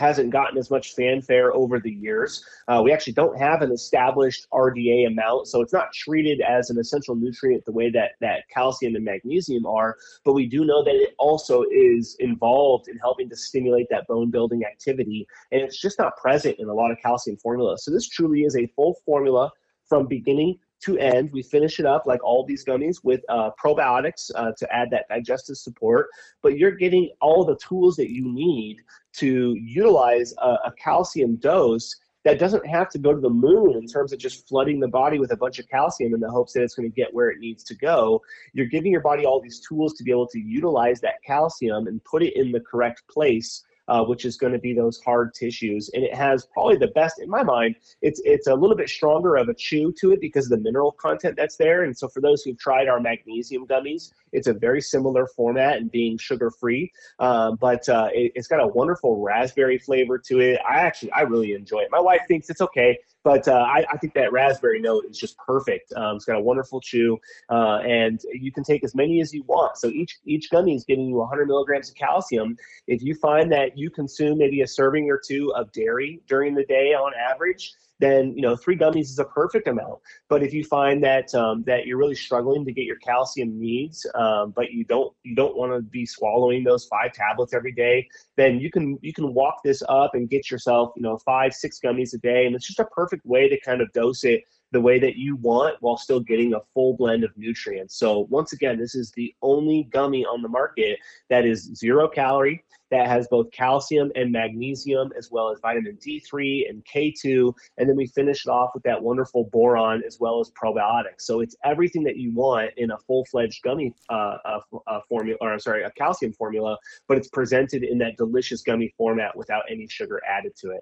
hasn't 0.00 0.30
gotten 0.30 0.58
as 0.58 0.70
much 0.70 0.94
fanfare 0.94 1.54
over 1.54 1.78
the 1.78 1.90
years. 1.90 2.42
Uh, 2.66 2.80
we 2.82 2.90
actually 2.90 3.12
don't 3.12 3.38
have 3.38 3.60
an 3.60 3.70
established 3.70 4.46
RDA 4.52 5.06
amount, 5.06 5.46
so 5.46 5.60
it's 5.60 5.74
not 5.74 5.92
treated 5.92 6.40
as 6.40 6.70
an 6.70 6.78
essential 6.78 7.14
nutrient 7.14 7.64
the 7.66 7.72
way 7.72 7.90
that, 7.90 8.12
that 8.20 8.48
calcium 8.52 8.96
and 8.96 9.04
magnesium 9.04 9.66
are, 9.66 9.96
but 10.24 10.32
we 10.32 10.46
do 10.46 10.64
know 10.64 10.82
that 10.82 10.94
it 10.94 11.14
also 11.18 11.64
is 11.70 12.16
involved 12.18 12.88
in 12.88 12.96
helping 12.96 13.28
to 13.28 13.36
stimulate 13.36 13.86
that 13.90 14.06
bone 14.08 14.30
building 14.30 14.64
activity, 14.64 15.26
and 15.52 15.60
it's 15.60 15.80
just 15.80 15.98
not 15.98 16.16
present 16.16 16.56
in 16.58 16.68
a 16.68 16.74
lot 16.74 16.90
of 16.90 16.96
calcium 17.02 17.36
formulas. 17.36 17.84
So 17.84 17.90
this 17.90 18.08
truly 18.08 18.40
is 18.40 18.56
a 18.56 18.66
full 18.74 18.96
formula 19.04 19.50
from 19.86 20.06
beginning 20.06 20.58
to 20.84 20.98
end. 20.98 21.30
We 21.32 21.42
finish 21.42 21.78
it 21.78 21.86
up 21.86 22.06
like 22.06 22.22
all 22.24 22.44
these 22.44 22.64
gummies 22.64 22.96
with 23.02 23.20
uh, 23.28 23.50
probiotics 23.62 24.30
uh, 24.34 24.52
to 24.58 24.74
add 24.74 24.90
that 24.90 25.06
digestive 25.08 25.56
support, 25.56 26.08
but 26.42 26.58
you're 26.58 26.70
getting 26.72 27.10
all 27.20 27.44
the 27.44 27.56
tools 27.56 27.96
that 27.96 28.10
you 28.10 28.32
need 28.32 28.78
to 29.14 29.54
utilize 29.60 30.32
a, 30.38 30.48
a 30.66 30.72
calcium 30.78 31.36
dose 31.36 31.94
that 32.24 32.38
doesn't 32.38 32.66
have 32.66 32.88
to 32.90 32.98
go 32.98 33.14
to 33.14 33.20
the 33.20 33.30
moon 33.30 33.76
in 33.76 33.86
terms 33.86 34.12
of 34.12 34.18
just 34.18 34.46
flooding 34.46 34.78
the 34.78 34.88
body 34.88 35.18
with 35.18 35.32
a 35.32 35.36
bunch 35.36 35.58
of 35.58 35.68
calcium 35.68 36.12
in 36.12 36.20
the 36.20 36.30
hopes 36.30 36.52
that 36.52 36.62
it's 36.62 36.74
going 36.74 36.88
to 36.88 36.94
get 36.94 37.12
where 37.14 37.30
it 37.30 37.38
needs 37.38 37.64
to 37.64 37.74
go. 37.74 38.20
You're 38.52 38.66
giving 38.66 38.92
your 38.92 39.00
body 39.00 39.24
all 39.24 39.40
these 39.40 39.60
tools 39.66 39.94
to 39.94 40.04
be 40.04 40.10
able 40.10 40.28
to 40.28 40.38
utilize 40.38 41.00
that 41.00 41.22
calcium 41.26 41.86
and 41.86 42.02
put 42.04 42.22
it 42.22 42.36
in 42.36 42.52
the 42.52 42.60
correct 42.60 43.02
place 43.08 43.62
uh, 43.90 44.04
which 44.04 44.24
is 44.24 44.36
going 44.36 44.52
to 44.52 44.58
be 44.58 44.72
those 44.72 45.00
hard 45.00 45.34
tissues. 45.34 45.90
And 45.92 46.04
it 46.04 46.14
has 46.14 46.46
probably 46.46 46.76
the 46.76 46.88
best, 46.88 47.20
in 47.20 47.28
my 47.28 47.42
mind, 47.42 47.74
it's 48.02 48.22
it's 48.24 48.46
a 48.46 48.54
little 48.54 48.76
bit 48.76 48.88
stronger 48.88 49.36
of 49.36 49.48
a 49.48 49.54
chew 49.54 49.92
to 50.00 50.12
it 50.12 50.20
because 50.20 50.44
of 50.46 50.50
the 50.50 50.62
mineral 50.62 50.92
content 50.92 51.34
that's 51.36 51.56
there. 51.56 51.82
And 51.82 51.96
so 51.98 52.08
for 52.08 52.20
those 52.20 52.42
who've 52.42 52.58
tried 52.58 52.86
our 52.86 53.00
magnesium 53.00 53.66
gummies, 53.66 54.12
it's 54.32 54.46
a 54.46 54.54
very 54.54 54.80
similar 54.80 55.26
format 55.26 55.78
and 55.78 55.90
being 55.90 56.16
sugar 56.18 56.52
free, 56.52 56.92
uh, 57.18 57.50
but 57.60 57.88
uh, 57.88 58.08
it, 58.12 58.32
has 58.36 58.46
got 58.46 58.62
a 58.62 58.68
wonderful 58.68 59.20
raspberry 59.20 59.78
flavor 59.78 60.18
to 60.18 60.38
it. 60.38 60.60
I 60.68 60.76
actually 60.76 61.10
I 61.10 61.22
really 61.22 61.52
enjoy 61.54 61.80
it. 61.80 61.88
My 61.90 62.00
wife 62.00 62.22
thinks 62.28 62.48
it's 62.48 62.60
okay. 62.60 62.96
But 63.22 63.46
uh, 63.48 63.52
I, 63.52 63.84
I, 63.92 63.98
think 63.98 64.14
that 64.14 64.32
raspberry 64.32 64.80
note 64.80 65.04
is 65.10 65.18
just 65.18 65.36
perfect. 65.36 65.92
Um, 65.94 66.16
it's 66.16 66.24
got 66.24 66.36
a 66.36 66.40
wonderful 66.40 66.80
chew, 66.80 67.18
uh, 67.50 67.80
and 67.86 68.18
you 68.32 68.50
can 68.50 68.64
take 68.64 68.82
as 68.82 68.94
many 68.94 69.20
as 69.20 69.34
you 69.34 69.42
want. 69.46 69.76
So 69.76 69.88
each 69.88 70.18
each 70.24 70.48
gummy 70.50 70.74
is 70.74 70.84
giving 70.84 71.06
you 71.06 71.16
100 71.16 71.46
milligrams 71.46 71.90
of 71.90 71.96
calcium. 71.96 72.56
If 72.86 73.02
you 73.02 73.14
find 73.14 73.52
that 73.52 73.76
you 73.76 73.90
consume 73.90 74.38
maybe 74.38 74.62
a 74.62 74.66
serving 74.66 75.10
or 75.10 75.20
two 75.22 75.52
of 75.54 75.70
dairy 75.72 76.22
during 76.28 76.54
the 76.54 76.64
day 76.64 76.94
on 76.94 77.12
average, 77.14 77.74
then 78.00 78.34
you 78.34 78.42
know 78.42 78.56
three 78.56 78.76
gummies 78.76 79.10
is 79.10 79.18
a 79.18 79.24
perfect 79.24 79.68
amount. 79.68 80.00
But 80.28 80.42
if 80.42 80.52
you 80.52 80.64
find 80.64 81.02
that 81.04 81.34
um, 81.34 81.62
that 81.66 81.86
you're 81.86 81.98
really 81.98 82.14
struggling 82.14 82.64
to 82.64 82.72
get 82.72 82.84
your 82.84 82.96
calcium 82.96 83.58
needs, 83.60 84.06
um, 84.14 84.52
but 84.56 84.72
you 84.72 84.84
don't 84.84 85.14
you 85.22 85.34
don't 85.34 85.56
want 85.56 85.72
to 85.72 85.82
be 85.82 86.06
swallowing 86.06 86.64
those 86.64 86.86
five 86.86 87.12
tablets 87.12 87.54
every 87.54 87.72
day, 87.72 88.08
then 88.36 88.58
you 88.58 88.70
can 88.70 88.98
you 89.02 89.12
can 89.12 89.32
walk 89.34 89.60
this 89.62 89.82
up 89.88 90.14
and 90.14 90.28
get 90.30 90.50
yourself 90.50 90.92
you 90.96 91.02
know 91.02 91.18
five 91.18 91.54
six 91.54 91.78
gummies 91.84 92.14
a 92.14 92.18
day, 92.18 92.46
and 92.46 92.56
it's 92.56 92.66
just 92.66 92.80
a 92.80 92.86
perfect 92.86 93.24
way 93.26 93.48
to 93.48 93.60
kind 93.60 93.80
of 93.80 93.92
dose 93.92 94.24
it 94.24 94.42
the 94.72 94.80
way 94.80 94.98
that 94.98 95.16
you 95.16 95.36
want 95.36 95.76
while 95.80 95.96
still 95.96 96.20
getting 96.20 96.54
a 96.54 96.60
full 96.72 96.96
blend 96.96 97.24
of 97.24 97.36
nutrients. 97.36 97.98
So 97.98 98.26
once 98.30 98.52
again, 98.52 98.78
this 98.78 98.94
is 98.94 99.10
the 99.12 99.34
only 99.42 99.88
gummy 99.90 100.24
on 100.24 100.42
the 100.42 100.48
market 100.48 100.98
that 101.28 101.44
is 101.44 101.70
zero 101.74 102.08
calorie 102.08 102.64
that 102.90 103.06
has 103.06 103.28
both 103.28 103.50
calcium 103.52 104.10
and 104.14 104.32
magnesium, 104.32 105.12
as 105.16 105.30
well 105.30 105.50
as 105.50 105.60
vitamin 105.60 105.96
D3 106.04 106.68
and 106.68 106.84
K2. 106.84 107.52
And 107.78 107.88
then 107.88 107.96
we 107.96 108.06
finish 108.06 108.46
it 108.46 108.50
off 108.50 108.70
with 108.74 108.82
that 108.82 109.00
wonderful 109.00 109.44
boron 109.52 110.02
as 110.06 110.18
well 110.18 110.40
as 110.40 110.50
probiotics. 110.50 111.20
So 111.20 111.40
it's 111.40 111.56
everything 111.64 112.02
that 112.04 112.16
you 112.16 112.34
want 112.34 112.70
in 112.76 112.90
a 112.90 112.98
full 112.98 113.24
fledged 113.26 113.62
gummy 113.62 113.94
uh, 114.08 114.38
uh, 114.44 114.60
uh, 114.86 115.00
formula, 115.08 115.38
or 115.40 115.58
sorry, 115.58 115.84
a 115.84 115.90
calcium 115.92 116.32
formula, 116.32 116.76
but 117.08 117.16
it's 117.16 117.28
presented 117.28 117.84
in 117.84 117.98
that 117.98 118.16
delicious 118.16 118.62
gummy 118.62 118.92
format 118.96 119.36
without 119.36 119.62
any 119.70 119.86
sugar 119.86 120.20
added 120.28 120.52
to 120.56 120.70
it. 120.70 120.80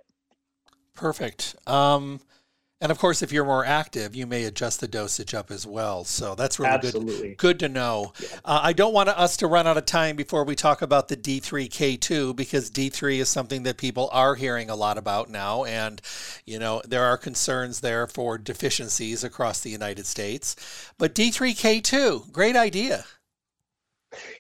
Perfect. 0.94 1.54
Um, 1.66 2.20
and 2.80 2.92
of 2.92 2.98
course, 2.98 3.22
if 3.22 3.32
you're 3.32 3.44
more 3.44 3.64
active, 3.64 4.14
you 4.14 4.24
may 4.24 4.44
adjust 4.44 4.80
the 4.80 4.86
dosage 4.86 5.34
up 5.34 5.50
as 5.50 5.66
well. 5.66 6.04
So 6.04 6.36
that's 6.36 6.60
really 6.60 6.70
Absolutely. 6.74 7.28
good. 7.30 7.36
Good 7.36 7.58
to 7.60 7.68
know. 7.68 8.12
Yeah. 8.20 8.28
Uh, 8.44 8.60
I 8.62 8.72
don't 8.72 8.94
want 8.94 9.08
us 9.08 9.36
to 9.38 9.48
run 9.48 9.66
out 9.66 9.76
of 9.76 9.84
time 9.84 10.14
before 10.14 10.44
we 10.44 10.54
talk 10.54 10.80
about 10.80 11.08
the 11.08 11.16
D3K2 11.16 12.36
because 12.36 12.70
D3 12.70 13.18
is 13.18 13.28
something 13.28 13.64
that 13.64 13.78
people 13.78 14.08
are 14.12 14.36
hearing 14.36 14.70
a 14.70 14.76
lot 14.76 14.96
about 14.96 15.28
now, 15.28 15.64
and 15.64 16.00
you 16.46 16.58
know 16.58 16.80
there 16.86 17.04
are 17.04 17.18
concerns 17.18 17.80
there 17.80 18.06
for 18.06 18.38
deficiencies 18.38 19.24
across 19.24 19.60
the 19.60 19.70
United 19.70 20.06
States. 20.06 20.54
But 20.98 21.16
D3K2, 21.16 22.30
great 22.30 22.54
idea. 22.54 23.04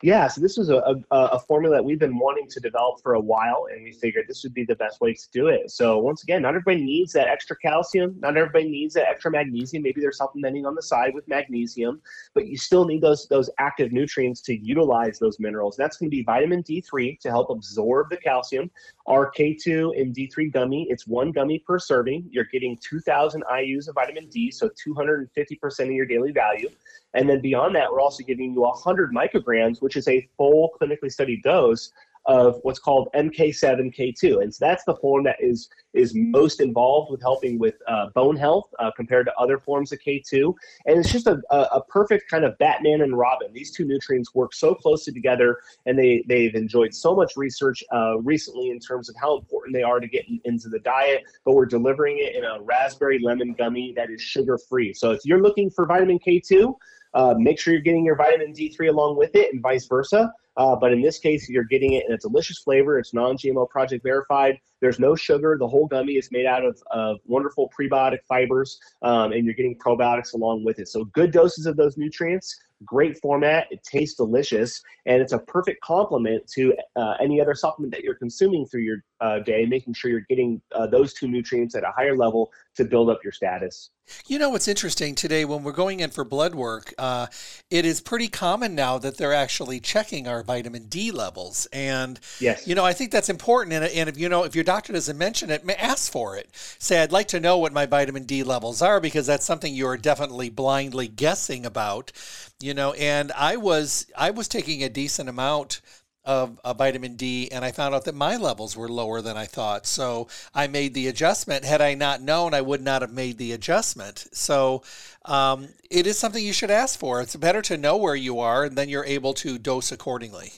Yeah, 0.02 0.28
so 0.28 0.40
this 0.40 0.56
was 0.56 0.70
a, 0.70 0.76
a, 0.76 1.16
a, 1.16 1.38
formula 1.40 1.76
that 1.76 1.84
we've 1.84 1.98
been 1.98 2.18
wanting 2.18 2.48
to 2.48 2.60
develop 2.60 3.02
for 3.02 3.14
a 3.14 3.20
while, 3.20 3.66
and 3.70 3.84
we 3.84 3.92
figured 3.92 4.24
this 4.26 4.42
would 4.42 4.54
be 4.54 4.64
the 4.64 4.74
best 4.76 5.00
way 5.00 5.12
to 5.12 5.30
do 5.30 5.48
it. 5.48 5.70
So 5.70 5.98
once 5.98 6.22
again, 6.22 6.40
not 6.42 6.50
everybody 6.50 6.82
needs 6.82 7.12
that 7.12 7.28
extra 7.28 7.54
calcium, 7.56 8.16
not 8.18 8.36
everybody 8.36 8.68
needs 8.68 8.94
that 8.94 9.06
extra 9.08 9.30
magnesium. 9.30 9.82
Maybe 9.82 10.00
they're 10.00 10.12
supplementing 10.12 10.64
on 10.64 10.74
the 10.74 10.82
side 10.82 11.12
with 11.14 11.28
magnesium, 11.28 12.00
but 12.34 12.46
you 12.46 12.56
still 12.56 12.86
need 12.86 13.02
those 13.02 13.26
those 13.28 13.50
active 13.58 13.92
nutrients 13.92 14.40
to 14.42 14.56
utilize 14.56 15.18
those 15.18 15.38
minerals. 15.38 15.76
That's 15.76 15.98
going 15.98 16.10
to 16.10 16.16
be 16.16 16.22
vitamin 16.22 16.62
D3 16.62 17.20
to 17.20 17.28
help 17.28 17.50
absorb 17.50 18.08
the 18.08 18.16
calcium. 18.16 18.70
Our 19.06 19.30
K2 19.30 20.00
and 20.00 20.14
D3 20.14 20.52
gummy, 20.52 20.86
it's 20.88 21.06
one 21.06 21.30
gummy 21.30 21.58
per 21.58 21.78
serving. 21.78 22.26
You're 22.30 22.44
getting 22.44 22.78
2,000 22.88 23.44
IU's 23.60 23.88
of 23.88 23.94
vitamin 23.94 24.28
D, 24.28 24.50
so 24.50 24.70
250% 24.86 25.80
of 25.80 25.90
your 25.90 26.06
daily 26.06 26.32
value. 26.32 26.70
And 27.14 27.28
then 27.28 27.40
beyond 27.40 27.74
that, 27.76 27.90
we're 27.90 28.00
also 28.00 28.22
giving 28.22 28.52
you 28.52 28.60
100 28.60 29.12
micrograms, 29.12 29.80
which 29.80 29.96
is 29.96 30.08
a 30.08 30.28
full 30.36 30.70
clinically 30.80 31.10
studied 31.10 31.42
dose 31.42 31.90
of 32.28 32.58
what's 32.62 32.78
called 32.78 33.08
MK7K2. 33.14 34.42
And 34.42 34.54
so 34.54 34.64
that's 34.64 34.84
the 34.84 34.94
form 34.96 35.24
that 35.24 35.36
is 35.40 35.68
is 35.94 36.12
most 36.14 36.60
involved 36.60 37.10
with 37.10 37.20
helping 37.22 37.58
with 37.58 37.74
uh, 37.88 38.08
bone 38.14 38.36
health 38.36 38.68
uh, 38.78 38.90
compared 38.94 39.26
to 39.26 39.34
other 39.36 39.58
forms 39.58 39.90
of 39.90 39.98
K2. 40.06 40.54
And 40.84 40.98
it's 40.98 41.10
just 41.10 41.26
a, 41.26 41.40
a, 41.50 41.82
perfect 41.88 42.30
kind 42.30 42.44
of 42.44 42.56
Batman 42.58 43.00
and 43.00 43.16
Robin. 43.16 43.52
These 43.52 43.72
two 43.72 43.86
nutrients 43.86 44.34
work 44.34 44.52
so 44.52 44.74
closely 44.74 45.12
together, 45.12 45.58
and 45.86 45.98
they, 45.98 46.22
they've 46.28 46.54
enjoyed 46.54 46.94
so 46.94 47.16
much 47.16 47.32
research 47.36 47.82
uh, 47.92 48.18
recently 48.20 48.70
in 48.70 48.78
terms 48.78 49.08
of 49.08 49.16
how 49.20 49.38
important 49.38 49.74
they 49.74 49.82
are 49.82 49.98
to 49.98 50.06
get 50.06 50.26
into 50.44 50.68
the 50.68 50.78
diet. 50.80 51.24
But 51.44 51.54
we're 51.54 51.66
delivering 51.66 52.18
it 52.18 52.36
in 52.36 52.44
a 52.44 52.60
raspberry 52.60 53.18
lemon 53.18 53.54
gummy 53.54 53.94
that 53.96 54.10
is 54.10 54.20
sugar 54.20 54.58
free. 54.58 54.92
So 54.92 55.10
if 55.10 55.24
you're 55.24 55.42
looking 55.42 55.70
for 55.70 55.86
vitamin 55.86 56.18
K2, 56.18 56.74
uh, 57.14 57.34
make 57.36 57.58
sure 57.58 57.72
you're 57.72 57.82
getting 57.82 58.04
your 58.04 58.16
vitamin 58.16 58.52
D3 58.52 58.88
along 58.88 59.16
with 59.16 59.34
it, 59.34 59.52
and 59.52 59.62
vice 59.62 59.86
versa. 59.86 60.32
Uh, 60.56 60.74
but 60.74 60.92
in 60.92 61.00
this 61.00 61.18
case, 61.18 61.48
you're 61.48 61.64
getting 61.64 61.92
it 61.92 62.04
in 62.08 62.12
a 62.12 62.18
delicious 62.18 62.58
flavor. 62.58 62.98
It's 62.98 63.14
non-GMO 63.14 63.68
project 63.68 64.02
verified. 64.02 64.58
There's 64.80 64.98
no 64.98 65.14
sugar. 65.14 65.56
The 65.58 65.68
whole 65.68 65.86
gummy 65.86 66.14
is 66.14 66.30
made 66.32 66.46
out 66.46 66.64
of, 66.64 66.82
of 66.90 67.18
wonderful 67.26 67.70
prebiotic 67.78 68.18
fibers, 68.28 68.80
um, 69.02 69.32
and 69.32 69.44
you're 69.44 69.54
getting 69.54 69.76
probiotics 69.78 70.34
along 70.34 70.64
with 70.64 70.80
it. 70.80 70.88
So 70.88 71.04
good 71.04 71.30
doses 71.30 71.66
of 71.66 71.76
those 71.76 71.96
nutrients 71.96 72.58
great 72.84 73.18
format. 73.18 73.66
It 73.70 73.82
tastes 73.82 74.16
delicious, 74.16 74.82
and 75.06 75.20
it's 75.20 75.32
a 75.32 75.38
perfect 75.38 75.80
complement 75.82 76.46
to 76.54 76.74
uh, 76.96 77.14
any 77.20 77.40
other 77.40 77.54
supplement 77.54 77.92
that 77.94 78.02
you're 78.02 78.14
consuming 78.14 78.66
through 78.66 78.82
your 78.82 78.98
uh, 79.20 79.40
day, 79.40 79.66
making 79.66 79.94
sure 79.94 80.10
you're 80.10 80.20
getting 80.20 80.60
uh, 80.72 80.86
those 80.86 81.12
two 81.12 81.28
nutrients 81.28 81.74
at 81.74 81.82
a 81.82 81.90
higher 81.90 82.16
level 82.16 82.52
to 82.76 82.84
build 82.84 83.10
up 83.10 83.22
your 83.24 83.32
status. 83.32 83.90
You 84.26 84.38
know 84.38 84.48
what's 84.50 84.68
interesting 84.68 85.14
today 85.14 85.44
when 85.44 85.62
we're 85.62 85.72
going 85.72 86.00
in 86.00 86.10
for 86.10 86.24
blood 86.24 86.54
work, 86.54 86.94
uh, 86.96 87.26
it 87.70 87.84
is 87.84 88.00
pretty 88.00 88.28
common 88.28 88.74
now 88.74 88.96
that 88.98 89.18
they're 89.18 89.34
actually 89.34 89.80
checking 89.80 90.26
our 90.26 90.42
vitamin 90.42 90.86
D 90.86 91.10
levels, 91.10 91.66
and 91.72 92.18
yes, 92.40 92.66
you 92.66 92.74
know 92.74 92.84
I 92.84 92.94
think 92.94 93.10
that's 93.10 93.28
important. 93.28 93.74
And, 93.74 93.84
and 93.84 94.08
if 94.08 94.16
you 94.16 94.28
know 94.28 94.44
if 94.44 94.54
your 94.54 94.64
doctor 94.64 94.94
doesn't 94.94 95.18
mention 95.18 95.50
it, 95.50 95.62
ask 95.78 96.10
for 96.10 96.36
it. 96.36 96.48
Say 96.78 97.02
I'd 97.02 97.12
like 97.12 97.28
to 97.28 97.40
know 97.40 97.58
what 97.58 97.72
my 97.72 97.84
vitamin 97.84 98.24
D 98.24 98.42
levels 98.42 98.80
are 98.80 99.00
because 99.00 99.26
that's 99.26 99.44
something 99.44 99.74
you 99.74 99.86
are 99.86 99.98
definitely 99.98 100.48
blindly 100.48 101.08
guessing 101.08 101.66
about. 101.66 102.12
You 102.60 102.72
know, 102.72 102.94
and 102.94 103.30
I 103.32 103.56
was 103.56 104.06
I 104.16 104.30
was 104.30 104.48
taking 104.48 104.82
a 104.82 104.88
decent 104.88 105.28
amount 105.28 105.82
of, 106.28 106.60
of, 106.62 106.76
vitamin 106.76 107.16
D, 107.16 107.48
and 107.50 107.64
I 107.64 107.72
found 107.72 107.94
out 107.94 108.04
that 108.04 108.14
my 108.14 108.36
levels 108.36 108.76
were 108.76 108.88
lower 108.88 109.22
than 109.22 109.38
I 109.38 109.46
thought. 109.46 109.86
So 109.86 110.28
I 110.54 110.66
made 110.66 110.92
the 110.92 111.08
adjustment. 111.08 111.64
Had 111.64 111.80
I 111.80 111.94
not 111.94 112.20
known, 112.20 112.52
I 112.52 112.60
would 112.60 112.82
not 112.82 113.00
have 113.00 113.12
made 113.12 113.38
the 113.38 113.52
adjustment. 113.52 114.26
So 114.32 114.82
um, 115.24 115.68
it 115.90 116.06
is 116.06 116.18
something 116.18 116.44
you 116.44 116.52
should 116.52 116.70
ask 116.70 116.98
for. 116.98 117.22
It's 117.22 117.34
better 117.34 117.62
to 117.62 117.78
know 117.78 117.96
where 117.96 118.14
you 118.14 118.40
are, 118.40 118.64
and 118.64 118.76
then 118.76 118.90
you're 118.90 119.06
able 119.06 119.32
to 119.34 119.58
dose 119.58 119.90
accordingly. 119.90 120.52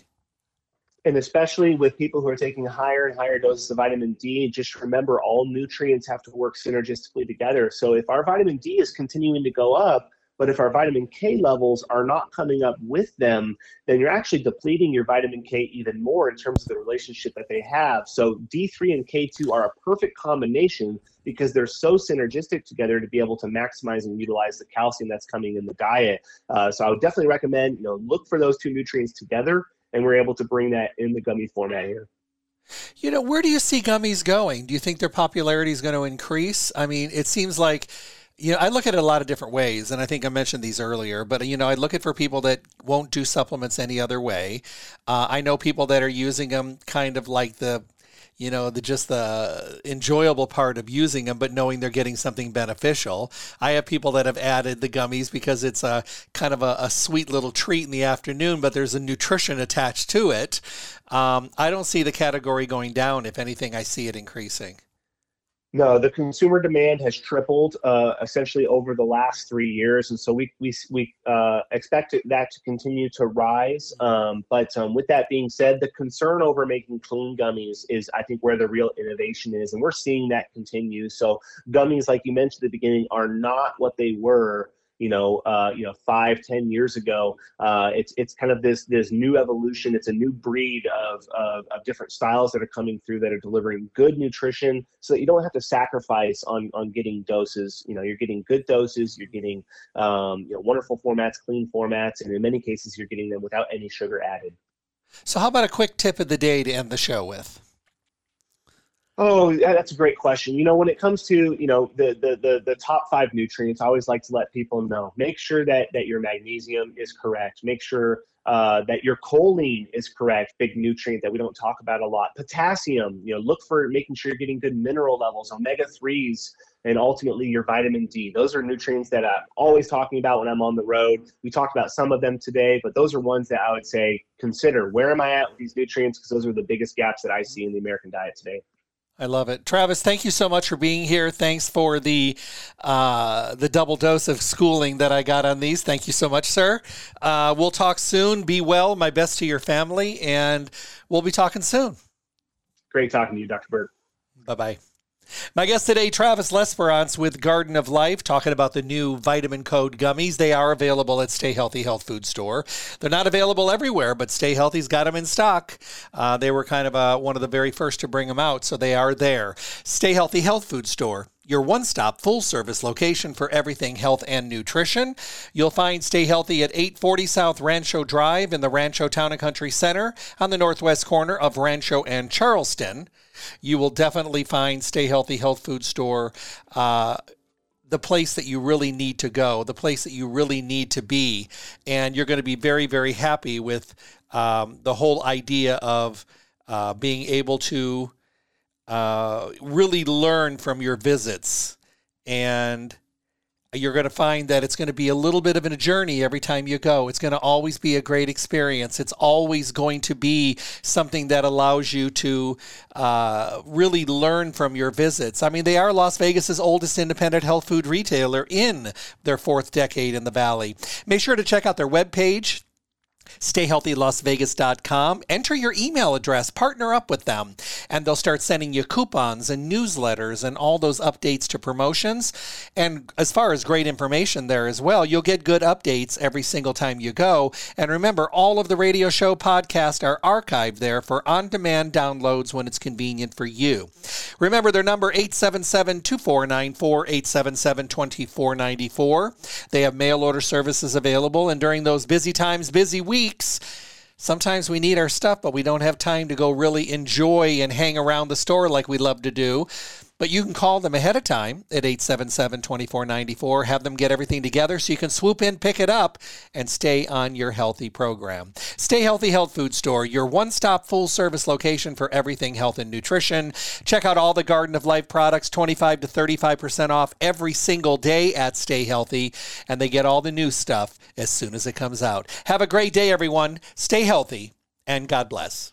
And 1.05 1.17
especially 1.17 1.77
with 1.77 1.97
people 1.97 2.21
who 2.21 2.29
are 2.29 2.37
taking 2.37 2.67
higher 2.67 3.07
and 3.07 3.17
higher 3.17 3.39
doses 3.39 3.71
of 3.71 3.77
vitamin 3.77 4.15
D, 4.15 4.51
just 4.51 4.75
remember 4.75 5.23
all 5.23 5.47
nutrients 5.47 6.07
have 6.09 6.23
to 6.25 6.33
work 6.33 6.57
synergistically 6.57 7.29
together. 7.29 7.71
So 7.71 7.95
if 7.95 8.11
our 8.11 8.25
vitamin 8.25 8.57
D 8.57 8.81
is 8.81 8.91
continuing 8.91 9.45
to 9.45 9.51
go 9.53 9.75
up, 9.75 10.11
but 10.41 10.49
if 10.49 10.59
our 10.59 10.71
vitamin 10.71 11.07
K 11.07 11.37
levels 11.37 11.85
are 11.91 12.03
not 12.03 12.33
coming 12.33 12.63
up 12.63 12.77
with 12.81 13.15
them, 13.19 13.59
then 13.87 14.01
you're 14.01 14.09
actually 14.09 14.43
depleting 14.43 14.91
your 14.91 15.05
vitamin 15.05 15.43
K 15.43 15.71
even 15.71 16.03
more 16.03 16.31
in 16.31 16.37
terms 16.37 16.63
of 16.63 16.69
the 16.69 16.77
relationship 16.77 17.35
that 17.35 17.45
they 17.51 17.61
have. 17.61 18.09
So 18.09 18.37
D3 18.53 18.95
and 18.95 19.07
K2 19.07 19.53
are 19.53 19.67
a 19.67 19.71
perfect 19.85 20.17
combination 20.17 20.99
because 21.25 21.53
they're 21.53 21.67
so 21.67 21.97
synergistic 21.97 22.65
together 22.65 23.01
to 23.01 23.07
be 23.09 23.19
able 23.19 23.37
to 23.37 23.49
maximize 23.49 24.07
and 24.07 24.19
utilize 24.19 24.59
the 24.59 24.65
calcium 24.65 25.11
that's 25.11 25.27
coming 25.27 25.57
in 25.57 25.67
the 25.67 25.75
diet. 25.75 26.23
Uh, 26.49 26.73
so 26.73 26.87
I 26.87 26.89
would 26.89 27.03
definitely 27.03 27.29
recommend, 27.29 27.77
you 27.77 27.85
know, 27.85 28.01
look 28.07 28.27
for 28.27 28.41
those 28.41 28.57
two 28.57 28.73
nutrients 28.73 29.13
together, 29.13 29.67
and 29.93 30.03
we're 30.03 30.15
able 30.15 30.35
to 30.37 30.45
bring 30.45 30.71
that 30.71 30.93
in 30.97 31.13
the 31.13 31.21
gummy 31.21 31.49
format 31.49 31.85
here. 31.85 32.09
You 32.97 33.11
know, 33.11 33.21
where 33.21 33.43
do 33.43 33.51
you 33.51 33.59
see 33.59 33.83
gummies 33.83 34.25
going? 34.25 34.65
Do 34.65 34.73
you 34.73 34.81
think 34.81 35.01
their 35.01 35.09
popularity 35.11 35.73
is 35.73 35.83
going 35.83 35.95
to 35.95 36.05
increase? 36.05 36.73
I 36.75 36.87
mean, 36.87 37.11
it 37.13 37.27
seems 37.27 37.59
like 37.59 37.89
you 38.41 38.53
know, 38.53 38.59
I 38.59 38.69
look 38.69 38.87
at 38.87 38.95
it 38.95 38.99
a 38.99 39.03
lot 39.03 39.21
of 39.21 39.27
different 39.27 39.53
ways, 39.53 39.91
and 39.91 40.01
I 40.01 40.07
think 40.07 40.25
I 40.25 40.31
mentioned 40.31 40.63
these 40.65 40.81
earlier. 40.81 41.25
But 41.25 41.47
you 41.47 41.57
know, 41.57 41.69
I 41.69 41.75
look 41.75 41.93
at 41.93 42.03
for 42.03 42.15
people 42.15 42.41
that 42.43 42.63
won't 42.83 43.11
do 43.11 43.25
supplements 43.25 43.79
any 43.79 44.01
other 44.01 44.21
way. 44.21 44.63
Uh, 45.07 45.27
I 45.29 45.43
know 45.43 45.59
people 45.59 45.87
that 45.89 46.03
are 46.03 46.09
using 46.09 46.49
them 46.49 46.79
kind 46.87 47.19
of 47.19 47.29
like 47.29 47.57
the, 47.57 47.85
you 48.39 48.51
know, 48.51 48.71
the 48.71 48.81
just 48.81 49.09
the 49.09 49.81
enjoyable 49.85 50.47
part 50.47 50.79
of 50.79 50.89
using 50.89 51.27
them, 51.27 51.39
but 51.39 51.53
knowing 51.53 51.81
they're 51.81 51.91
getting 51.91 52.17
something 52.17 52.51
beneficial. 52.51 53.31
I 53.61 53.73
have 53.73 53.85
people 53.85 54.13
that 54.13 54.25
have 54.25 54.39
added 54.39 54.81
the 54.81 54.89
gummies 54.89 55.31
because 55.31 55.63
it's 55.63 55.85
a 55.85 56.03
kind 56.33 56.55
of 56.55 56.63
a, 56.63 56.77
a 56.79 56.89
sweet 56.89 57.31
little 57.31 57.53
treat 57.53 57.85
in 57.85 57.91
the 57.91 58.05
afternoon, 58.05 58.63
but 58.63 58.73
there's 58.73 58.95
a 58.95 59.01
nutrition 59.01 59.61
attached 59.61 60.09
to 60.11 60.31
it. 60.31 60.63
Um, 61.09 61.51
I 61.59 61.69
don't 61.69 61.85
see 61.85 62.03
the 62.03 62.13
category 62.13 62.65
going 62.67 62.95
down. 62.95 63.27
If 63.27 63.39
anything, 63.39 63.75
I 63.75 63.83
see 63.83 64.09
it 64.09 64.17
increasing. 64.17 64.77
No, 65.73 66.01
the 66.01 66.11
consumer 66.11 66.61
demand 66.61 67.01
has 67.01 67.17
tripled 67.17 67.77
uh, 67.85 68.15
essentially 68.21 68.67
over 68.67 68.97
the 68.97 69.05
last 69.05 69.49
three 69.49 69.71
years, 69.71 70.11
and 70.11 70.19
so 70.19 70.33
we 70.33 70.53
we 70.59 70.73
we 70.91 71.15
uh, 71.27 71.61
expect 71.71 72.17
that 72.25 72.51
to 72.51 72.61
continue 72.63 73.09
to 73.11 73.27
rise. 73.27 73.93
Um, 74.01 74.45
but 74.51 74.77
um, 74.77 74.95
with 74.95 75.07
that 75.07 75.29
being 75.29 75.49
said, 75.49 75.79
the 75.81 75.89
concern 75.93 76.43
over 76.43 76.67
making 76.67 77.01
clean 77.01 77.37
gummies 77.37 77.85
is, 77.89 78.11
I 78.15 78.25
think, 78.25 78.41
where 78.41 78.59
the 78.59 78.67
real 78.67 78.91
innovation 78.99 79.55
is, 79.55 79.73
and 79.73 79.81
we're 79.81 79.93
seeing 79.93 80.29
that 80.31 80.53
continue. 80.53 81.09
So 81.09 81.41
gummies, 81.71 82.09
like 82.09 82.23
you 82.25 82.33
mentioned 82.33 82.65
at 82.65 82.73
the 82.73 82.77
beginning, 82.77 83.07
are 83.13 83.29
not 83.29 83.75
what 83.79 83.97
they 83.97 84.17
were 84.19 84.73
you 85.01 85.09
know, 85.09 85.39
uh, 85.47 85.73
you 85.75 85.83
know, 85.83 85.95
five, 86.07 86.43
ten 86.43 86.71
years 86.71 86.97
ago. 86.97 87.37
Uh, 87.59 87.91
it's 87.95 88.13
it's 88.17 88.35
kind 88.35 88.53
of 88.53 88.63
this 88.63 88.85
this 88.85 89.11
new 89.11 89.37
evolution. 89.37 89.95
It's 89.95 90.09
a 90.09 90.13
new 90.13 90.31
breed 90.31 90.85
of, 90.87 91.27
of, 91.35 91.65
of 91.71 91.83
different 91.85 92.13
styles 92.13 92.53
that 92.53 92.63
are 92.63 92.69
coming 92.69 93.01
through 93.05 93.21
that 93.21 93.33
are 93.33 93.41
delivering 93.41 93.91
good 93.95 94.19
nutrition, 94.19 94.87
so 95.01 95.15
that 95.15 95.21
you 95.21 95.27
don't 95.27 95.43
have 95.43 95.53
to 95.53 95.61
sacrifice 95.61 96.45
on 96.45 96.71
on 96.75 96.91
getting 96.91 97.23
doses. 97.23 97.83
You 97.89 97.95
know, 97.95 98.03
you're 98.03 98.19
getting 98.19 98.45
good 98.47 98.67
doses. 98.67 99.19
You're 99.19 99.29
getting 99.29 99.65
um, 99.97 100.47
you 100.47 100.55
know 100.55 100.61
wonderful 100.61 101.01
formats, 101.05 101.37
clean 101.45 101.69
formats, 101.75 102.21
and 102.21 102.33
in 102.33 102.43
many 102.43 102.61
cases, 102.61 102.97
you're 102.99 103.09
getting 103.09 103.31
them 103.31 103.41
without 103.43 103.67
any 103.73 103.89
sugar 103.89 104.23
added. 104.23 104.55
So, 105.25 105.41
how 105.41 105.49
about 105.49 105.65
a 105.65 105.69
quick 105.69 105.97
tip 105.97 106.21
of 106.21 106.29
the 106.29 106.39
day 106.39 106.63
to 106.63 106.71
end 106.71 106.91
the 106.91 106.99
show 106.99 107.25
with? 107.25 107.61
Oh, 109.23 109.55
that's 109.55 109.93
a 109.93 109.95
great 109.95 110.17
question. 110.17 110.55
You 110.55 110.65
know, 110.65 110.77
when 110.77 110.89
it 110.89 110.99
comes 110.99 111.25
to 111.25 111.55
you 111.61 111.67
know 111.67 111.93
the, 111.95 112.17
the 112.23 112.39
the 112.41 112.63
the 112.65 112.75
top 112.77 113.05
five 113.11 113.29
nutrients, 113.35 113.83
I 113.83 113.85
always 113.85 114.09
like 114.09 114.23
to 114.23 114.33
let 114.33 114.51
people 114.51 114.81
know. 114.81 115.13
Make 115.19 115.39
sure 115.39 115.63
that 115.67 115.89
that 115.93 116.07
your 116.07 116.21
magnesium 116.21 116.95
is 116.97 117.13
correct. 117.13 117.61
Make 117.63 117.83
sure 117.83 118.21
uh, 118.47 118.81
that 118.89 119.05
your 119.05 119.19
choline 119.23 119.89
is 119.93 120.09
correct. 120.09 120.55
Big 120.59 120.75
nutrient 120.75 121.23
that 121.23 121.31
we 121.31 121.37
don't 121.37 121.53
talk 121.53 121.77
about 121.83 122.01
a 122.01 122.07
lot. 122.07 122.31
Potassium. 122.35 123.21
You 123.23 123.35
know, 123.35 123.41
look 123.41 123.59
for 123.69 123.89
making 123.89 124.17
sure 124.17 124.31
you're 124.31 124.39
getting 124.39 124.59
good 124.59 124.75
mineral 124.75 125.19
levels. 125.19 125.53
Omega 125.53 125.87
threes 125.87 126.55
and 126.87 126.97
ultimately 126.97 127.47
your 127.47 127.65
vitamin 127.65 128.07
D. 128.07 128.33
Those 128.35 128.55
are 128.55 128.63
nutrients 128.63 129.11
that 129.11 129.27
I'm 129.27 129.45
always 129.55 129.87
talking 129.87 130.19
about 130.19 130.39
when 130.39 130.49
I'm 130.49 130.63
on 130.63 130.77
the 130.77 130.83
road. 130.83 131.31
We 131.45 131.51
talked 131.51 131.77
about 131.77 131.91
some 131.91 132.11
of 132.11 132.23
them 132.23 132.39
today, 132.39 132.81
but 132.83 132.95
those 132.95 133.13
are 133.13 133.21
ones 133.21 133.49
that 133.49 133.61
I 133.61 133.71
would 133.73 133.85
say 133.85 134.25
consider. 134.39 134.89
Where 134.89 135.11
am 135.11 135.21
I 135.21 135.33
at 135.33 135.51
with 135.51 135.59
these 135.59 135.77
nutrients? 135.77 136.19
Because 136.19 136.31
those 136.31 136.47
are 136.47 136.55
the 136.55 136.65
biggest 136.67 136.97
gaps 136.97 137.21
that 137.21 137.31
I 137.31 137.43
see 137.43 137.65
in 137.65 137.75
the 137.75 137.79
American 137.81 138.11
diet 138.11 138.35
today. 138.35 138.63
I 139.21 139.27
love 139.27 139.51
it, 139.51 139.67
Travis. 139.67 140.03
Thank 140.03 140.25
you 140.25 140.31
so 140.31 140.49
much 140.49 140.71
for 140.71 140.79
being 140.79 141.07
here. 141.07 141.31
Thanks 141.31 141.69
for 141.69 142.01
the 142.01 142.39
uh, 142.79 143.55
the 143.55 143.69
double 143.69 143.97
dose 143.97 144.29
of 144.29 144.41
schooling 144.41 144.97
that 144.97 145.13
I 145.13 145.23
got 145.23 145.45
on 145.45 145.61
these. 145.61 145.83
Thank 145.83 146.07
you 146.07 146.15
so 146.15 146.31
much, 146.31 146.47
sir. 146.47 146.81
Uh, 147.21 147.55
we'll 147.57 147.71
talk 147.71 147.99
soon. 147.99 148.45
Be 148.45 148.63
well. 148.63 148.97
My 148.97 149.11
best 149.11 149.39
to 149.41 149.45
your 149.45 149.59
family, 149.59 150.19
and 150.23 150.71
we'll 151.11 151.21
be 151.21 151.31
talking 151.31 151.61
soon. 151.61 151.97
Great 152.91 153.11
talking 153.11 153.35
to 153.35 153.41
you, 153.41 153.47
Dr. 153.47 153.69
Bird. 153.69 153.89
Bye 154.47 154.55
bye. 154.55 154.79
My 155.55 155.67
guest 155.67 155.87
today, 155.87 156.11
Travis 156.11 156.53
Lesperance 156.53 157.19
with 157.19 157.41
Garden 157.41 157.77
of 157.77 157.89
Life, 157.89 158.23
talking 158.23 158.53
about 158.53 158.73
the 158.73 158.83
new 158.83 159.17
vitamin 159.17 159.65
code 159.65 159.99
gummies. 159.99 160.37
They 160.37 160.53
are 160.53 160.73
available 160.73 161.21
at 161.21 161.31
Stay 161.31 161.53
Healthy 161.53 161.83
Health 161.83 162.05
Food 162.05 162.27
Store. 162.27 162.65
They're 163.01 163.11
not 163.11 163.27
available 163.27 163.71
everywhere, 163.71 164.15
but 164.15 164.31
Stay 164.31 164.55
Healthy's 164.55 164.89
got 164.89 165.05
them 165.05 165.17
in 165.17 165.27
stock. 165.27 165.79
Uh, 166.13 166.37
they 166.37 166.51
were 166.51 166.65
kind 166.65 166.87
of 166.87 166.95
uh, 166.95 167.19
one 167.19 167.37
of 167.37 167.43
the 167.43 167.49
very 167.49 167.71
first 167.71 168.01
to 168.01 168.09
bring 168.09 168.29
them 168.29 168.39
out, 168.39 168.65
so 168.65 168.77
they 168.77 168.95
are 168.95 169.15
there. 169.15 169.55
Stay 169.85 170.13
Healthy 170.13 170.41
Health 170.41 170.65
Food 170.65 170.87
Store 170.87 171.29
your 171.51 171.61
one 171.61 171.85
stop 171.85 172.21
full 172.21 172.41
service 172.41 172.85
location 172.85 173.35
for 173.35 173.51
everything 173.51 173.97
health 173.97 174.23
and 174.29 174.49
nutrition. 174.49 175.17
You'll 175.53 175.71
find 175.71 176.05
Stay 176.05 176.27
Healthy 176.27 176.63
at 176.63 176.71
840 176.73 177.27
South 177.27 177.61
Rancho 177.61 178.05
Drive 178.05 178.53
in 178.53 178.61
the 178.61 178.69
Rancho 178.69 179.09
Town 179.09 179.33
and 179.33 179.41
Country 179.41 179.71
Center 179.73 180.15
on 180.39 180.51
the 180.51 180.59
northwest 180.59 181.07
corner 181.07 181.37
of 181.37 181.57
Rancho 181.57 182.05
and 182.05 182.31
Charleston 182.31 183.09
you 183.61 183.79
will 183.79 183.91
definitely 183.91 184.45
find 184.45 184.83
Stay 184.83 185.07
Healthy 185.07 185.37
Health 185.37 185.65
Food 185.65 185.85
Store. 185.85 186.33
Uh, 186.75 187.17
the 187.89 187.99
place 187.99 188.35
that 188.35 188.45
you 188.45 188.61
really 188.61 188.93
need 188.93 189.19
to 189.19 189.29
go, 189.29 189.65
the 189.65 189.75
place 189.75 190.05
that 190.05 190.13
you 190.13 190.29
really 190.29 190.63
need 190.63 190.93
to 190.93 191.03
be. 191.03 191.49
And 191.87 192.15
you're 192.15 192.27
going 192.27 192.39
to 192.39 192.45
be 192.45 192.55
very, 192.55 192.87
very 192.87 193.13
happy 193.13 193.59
with 193.59 193.95
um, 194.33 194.79
the 194.83 194.95
whole 194.95 195.25
idea 195.25 195.77
of 195.77 196.25
uh, 196.69 196.95
being 196.95 197.27
able 197.27 197.59
to 197.59 198.13
uh, 198.87 199.51
really 199.61 200.05
learn 200.05 200.57
from 200.57 200.81
your 200.81 200.97
visits 200.97 201.77
and 202.27 202.97
you're 203.73 203.93
going 203.93 204.05
to 204.05 204.11
find 204.11 204.49
that 204.49 204.65
it's 204.65 204.75
going 204.75 204.89
to 204.89 204.93
be 204.93 205.07
a 205.09 205.15
little 205.15 205.41
bit 205.41 205.57
of 205.57 205.65
a 205.65 205.77
journey 205.77 206.25
every 206.25 206.41
time 206.41 206.67
you 206.67 206.77
go. 206.77 207.07
It's 207.07 207.21
going 207.21 207.31
to 207.31 207.39
always 207.39 207.79
be 207.79 207.95
a 207.95 208.03
great 208.03 208.29
experience. 208.29 208.99
It's 208.99 209.13
always 209.13 209.71
going 209.71 210.01
to 210.03 210.17
be 210.17 210.59
something 210.83 211.29
that 211.29 211.45
allows 211.45 211.93
you 211.93 212.11
to 212.11 212.57
uh, 212.97 213.63
really 213.65 214.05
learn 214.05 214.51
from 214.51 214.75
your 214.75 214.91
visits. 214.91 215.41
I 215.45 215.51
mean, 215.51 215.63
they 215.63 215.77
are 215.77 215.93
Las 215.93 216.19
Vegas's 216.19 216.59
oldest 216.59 216.99
independent 216.99 217.45
health 217.45 217.69
food 217.69 217.87
retailer 217.87 218.45
in 218.51 218.93
their 219.23 219.39
fourth 219.39 219.71
decade 219.71 220.15
in 220.17 220.25
the 220.25 220.33
valley. 220.33 220.77
Make 221.07 221.21
sure 221.21 221.37
to 221.37 221.45
check 221.45 221.65
out 221.65 221.77
their 221.77 221.89
webpage 221.89 222.65
stayhealthylasvegas.com. 223.39 225.23
Enter 225.29 225.55
your 225.55 225.75
email 225.77 226.15
address, 226.15 226.51
partner 226.51 226.93
up 226.93 227.11
with 227.11 227.25
them, 227.25 227.55
and 227.89 228.05
they'll 228.05 228.17
start 228.17 228.43
sending 228.43 228.73
you 228.73 228.85
coupons 228.85 229.51
and 229.51 229.71
newsletters 229.71 230.43
and 230.43 230.57
all 230.57 230.79
those 230.79 231.01
updates 231.01 231.47
to 231.49 231.59
promotions. 231.59 232.33
And 232.77 233.13
as 233.17 233.33
far 233.33 233.53
as 233.53 233.65
great 233.65 233.87
information 233.87 234.47
there 234.47 234.67
as 234.67 234.81
well, 234.81 235.05
you'll 235.05 235.23
get 235.23 235.45
good 235.45 235.63
updates 235.63 236.19
every 236.19 236.43
single 236.43 236.75
time 236.75 237.01
you 237.01 237.13
go. 237.13 237.53
And 237.77 237.91
remember, 237.91 238.29
all 238.31 238.59
of 238.59 238.69
the 238.69 238.77
radio 238.77 239.11
show 239.11 239.37
podcasts 239.37 240.03
are 240.03 240.21
archived 240.25 240.79
there 240.79 241.03
for 241.03 241.27
on 241.29 241.49
demand 241.49 241.93
downloads 241.93 242.53
when 242.53 242.67
it's 242.67 242.79
convenient 242.79 243.35
for 243.35 243.47
you. 243.47 243.91
Remember 244.39 244.73
their 244.73 244.83
number 244.83 245.11
877 245.11 246.01
2494 246.03 247.07
877 247.07 247.89
2494. 247.89 249.35
They 249.71 249.83
have 249.83 249.95
mail 249.95 250.23
order 250.23 250.41
services 250.41 250.95
available, 250.95 251.49
and 251.49 251.61
during 251.61 251.85
those 251.85 252.07
busy 252.07 252.33
times, 252.33 252.71
busy 252.71 253.01
weeks, 253.01 253.20
weeks. 253.21 253.61
Sometimes 254.17 254.71
we 254.71 254.81
need 254.81 254.99
our 254.99 255.11
stuff, 255.11 255.43
but 255.43 255.53
we 255.53 255.63
don't 255.63 255.83
have 255.83 255.99
time 255.99 256.29
to 256.29 256.35
go 256.35 256.51
really 256.51 256.91
enjoy 256.91 257.61
and 257.61 257.71
hang 257.71 257.99
around 257.99 258.29
the 258.29 258.37
store 258.37 258.67
like 258.69 258.89
we 258.89 258.97
love 258.97 259.21
to 259.23 259.31
do. 259.31 259.67
But 260.21 260.29
you 260.29 260.45
can 260.45 260.53
call 260.53 260.81
them 260.81 260.95
ahead 260.95 261.17
of 261.17 261.25
time 261.25 261.65
at 261.71 261.87
877 261.87 262.61
2494, 262.61 263.65
have 263.65 263.85
them 263.85 263.97
get 263.97 264.13
everything 264.13 264.43
together 264.43 264.79
so 264.79 264.93
you 264.93 264.99
can 264.99 265.09
swoop 265.09 265.41
in, 265.41 265.57
pick 265.57 265.81
it 265.81 265.89
up, 265.89 266.19
and 266.53 266.69
stay 266.69 267.07
on 267.07 267.35
your 267.35 267.53
healthy 267.53 267.89
program. 267.89 268.53
Stay 268.77 269.01
Healthy 269.01 269.31
Health 269.31 269.55
Food 269.55 269.75
Store, 269.75 270.05
your 270.05 270.27
one 270.27 270.51
stop 270.51 270.87
full 270.87 271.09
service 271.09 271.49
location 271.49 271.95
for 271.95 272.13
everything 272.13 272.55
health 272.55 272.79
and 272.79 272.91
nutrition. 272.91 273.55
Check 273.87 274.05
out 274.05 274.19
all 274.19 274.35
the 274.35 274.45
Garden 274.45 274.77
of 274.77 274.85
Life 274.85 275.09
products, 275.09 275.49
25 275.49 276.01
to 276.01 276.07
35% 276.07 276.91
off 276.91 277.15
every 277.23 277.55
single 277.55 277.97
day 277.97 278.35
at 278.35 278.59
Stay 278.59 278.85
Healthy, 278.85 279.33
and 279.69 279.81
they 279.81 279.89
get 279.89 280.05
all 280.05 280.21
the 280.21 280.31
new 280.31 280.51
stuff 280.51 280.99
as 281.17 281.31
soon 281.31 281.55
as 281.55 281.67
it 281.67 281.75
comes 281.75 282.03
out. 282.03 282.29
Have 282.45 282.61
a 282.61 282.67
great 282.67 282.93
day, 282.93 283.11
everyone. 283.11 283.59
Stay 283.75 284.03
healthy, 284.03 284.53
and 284.87 285.09
God 285.09 285.31
bless. 285.31 285.73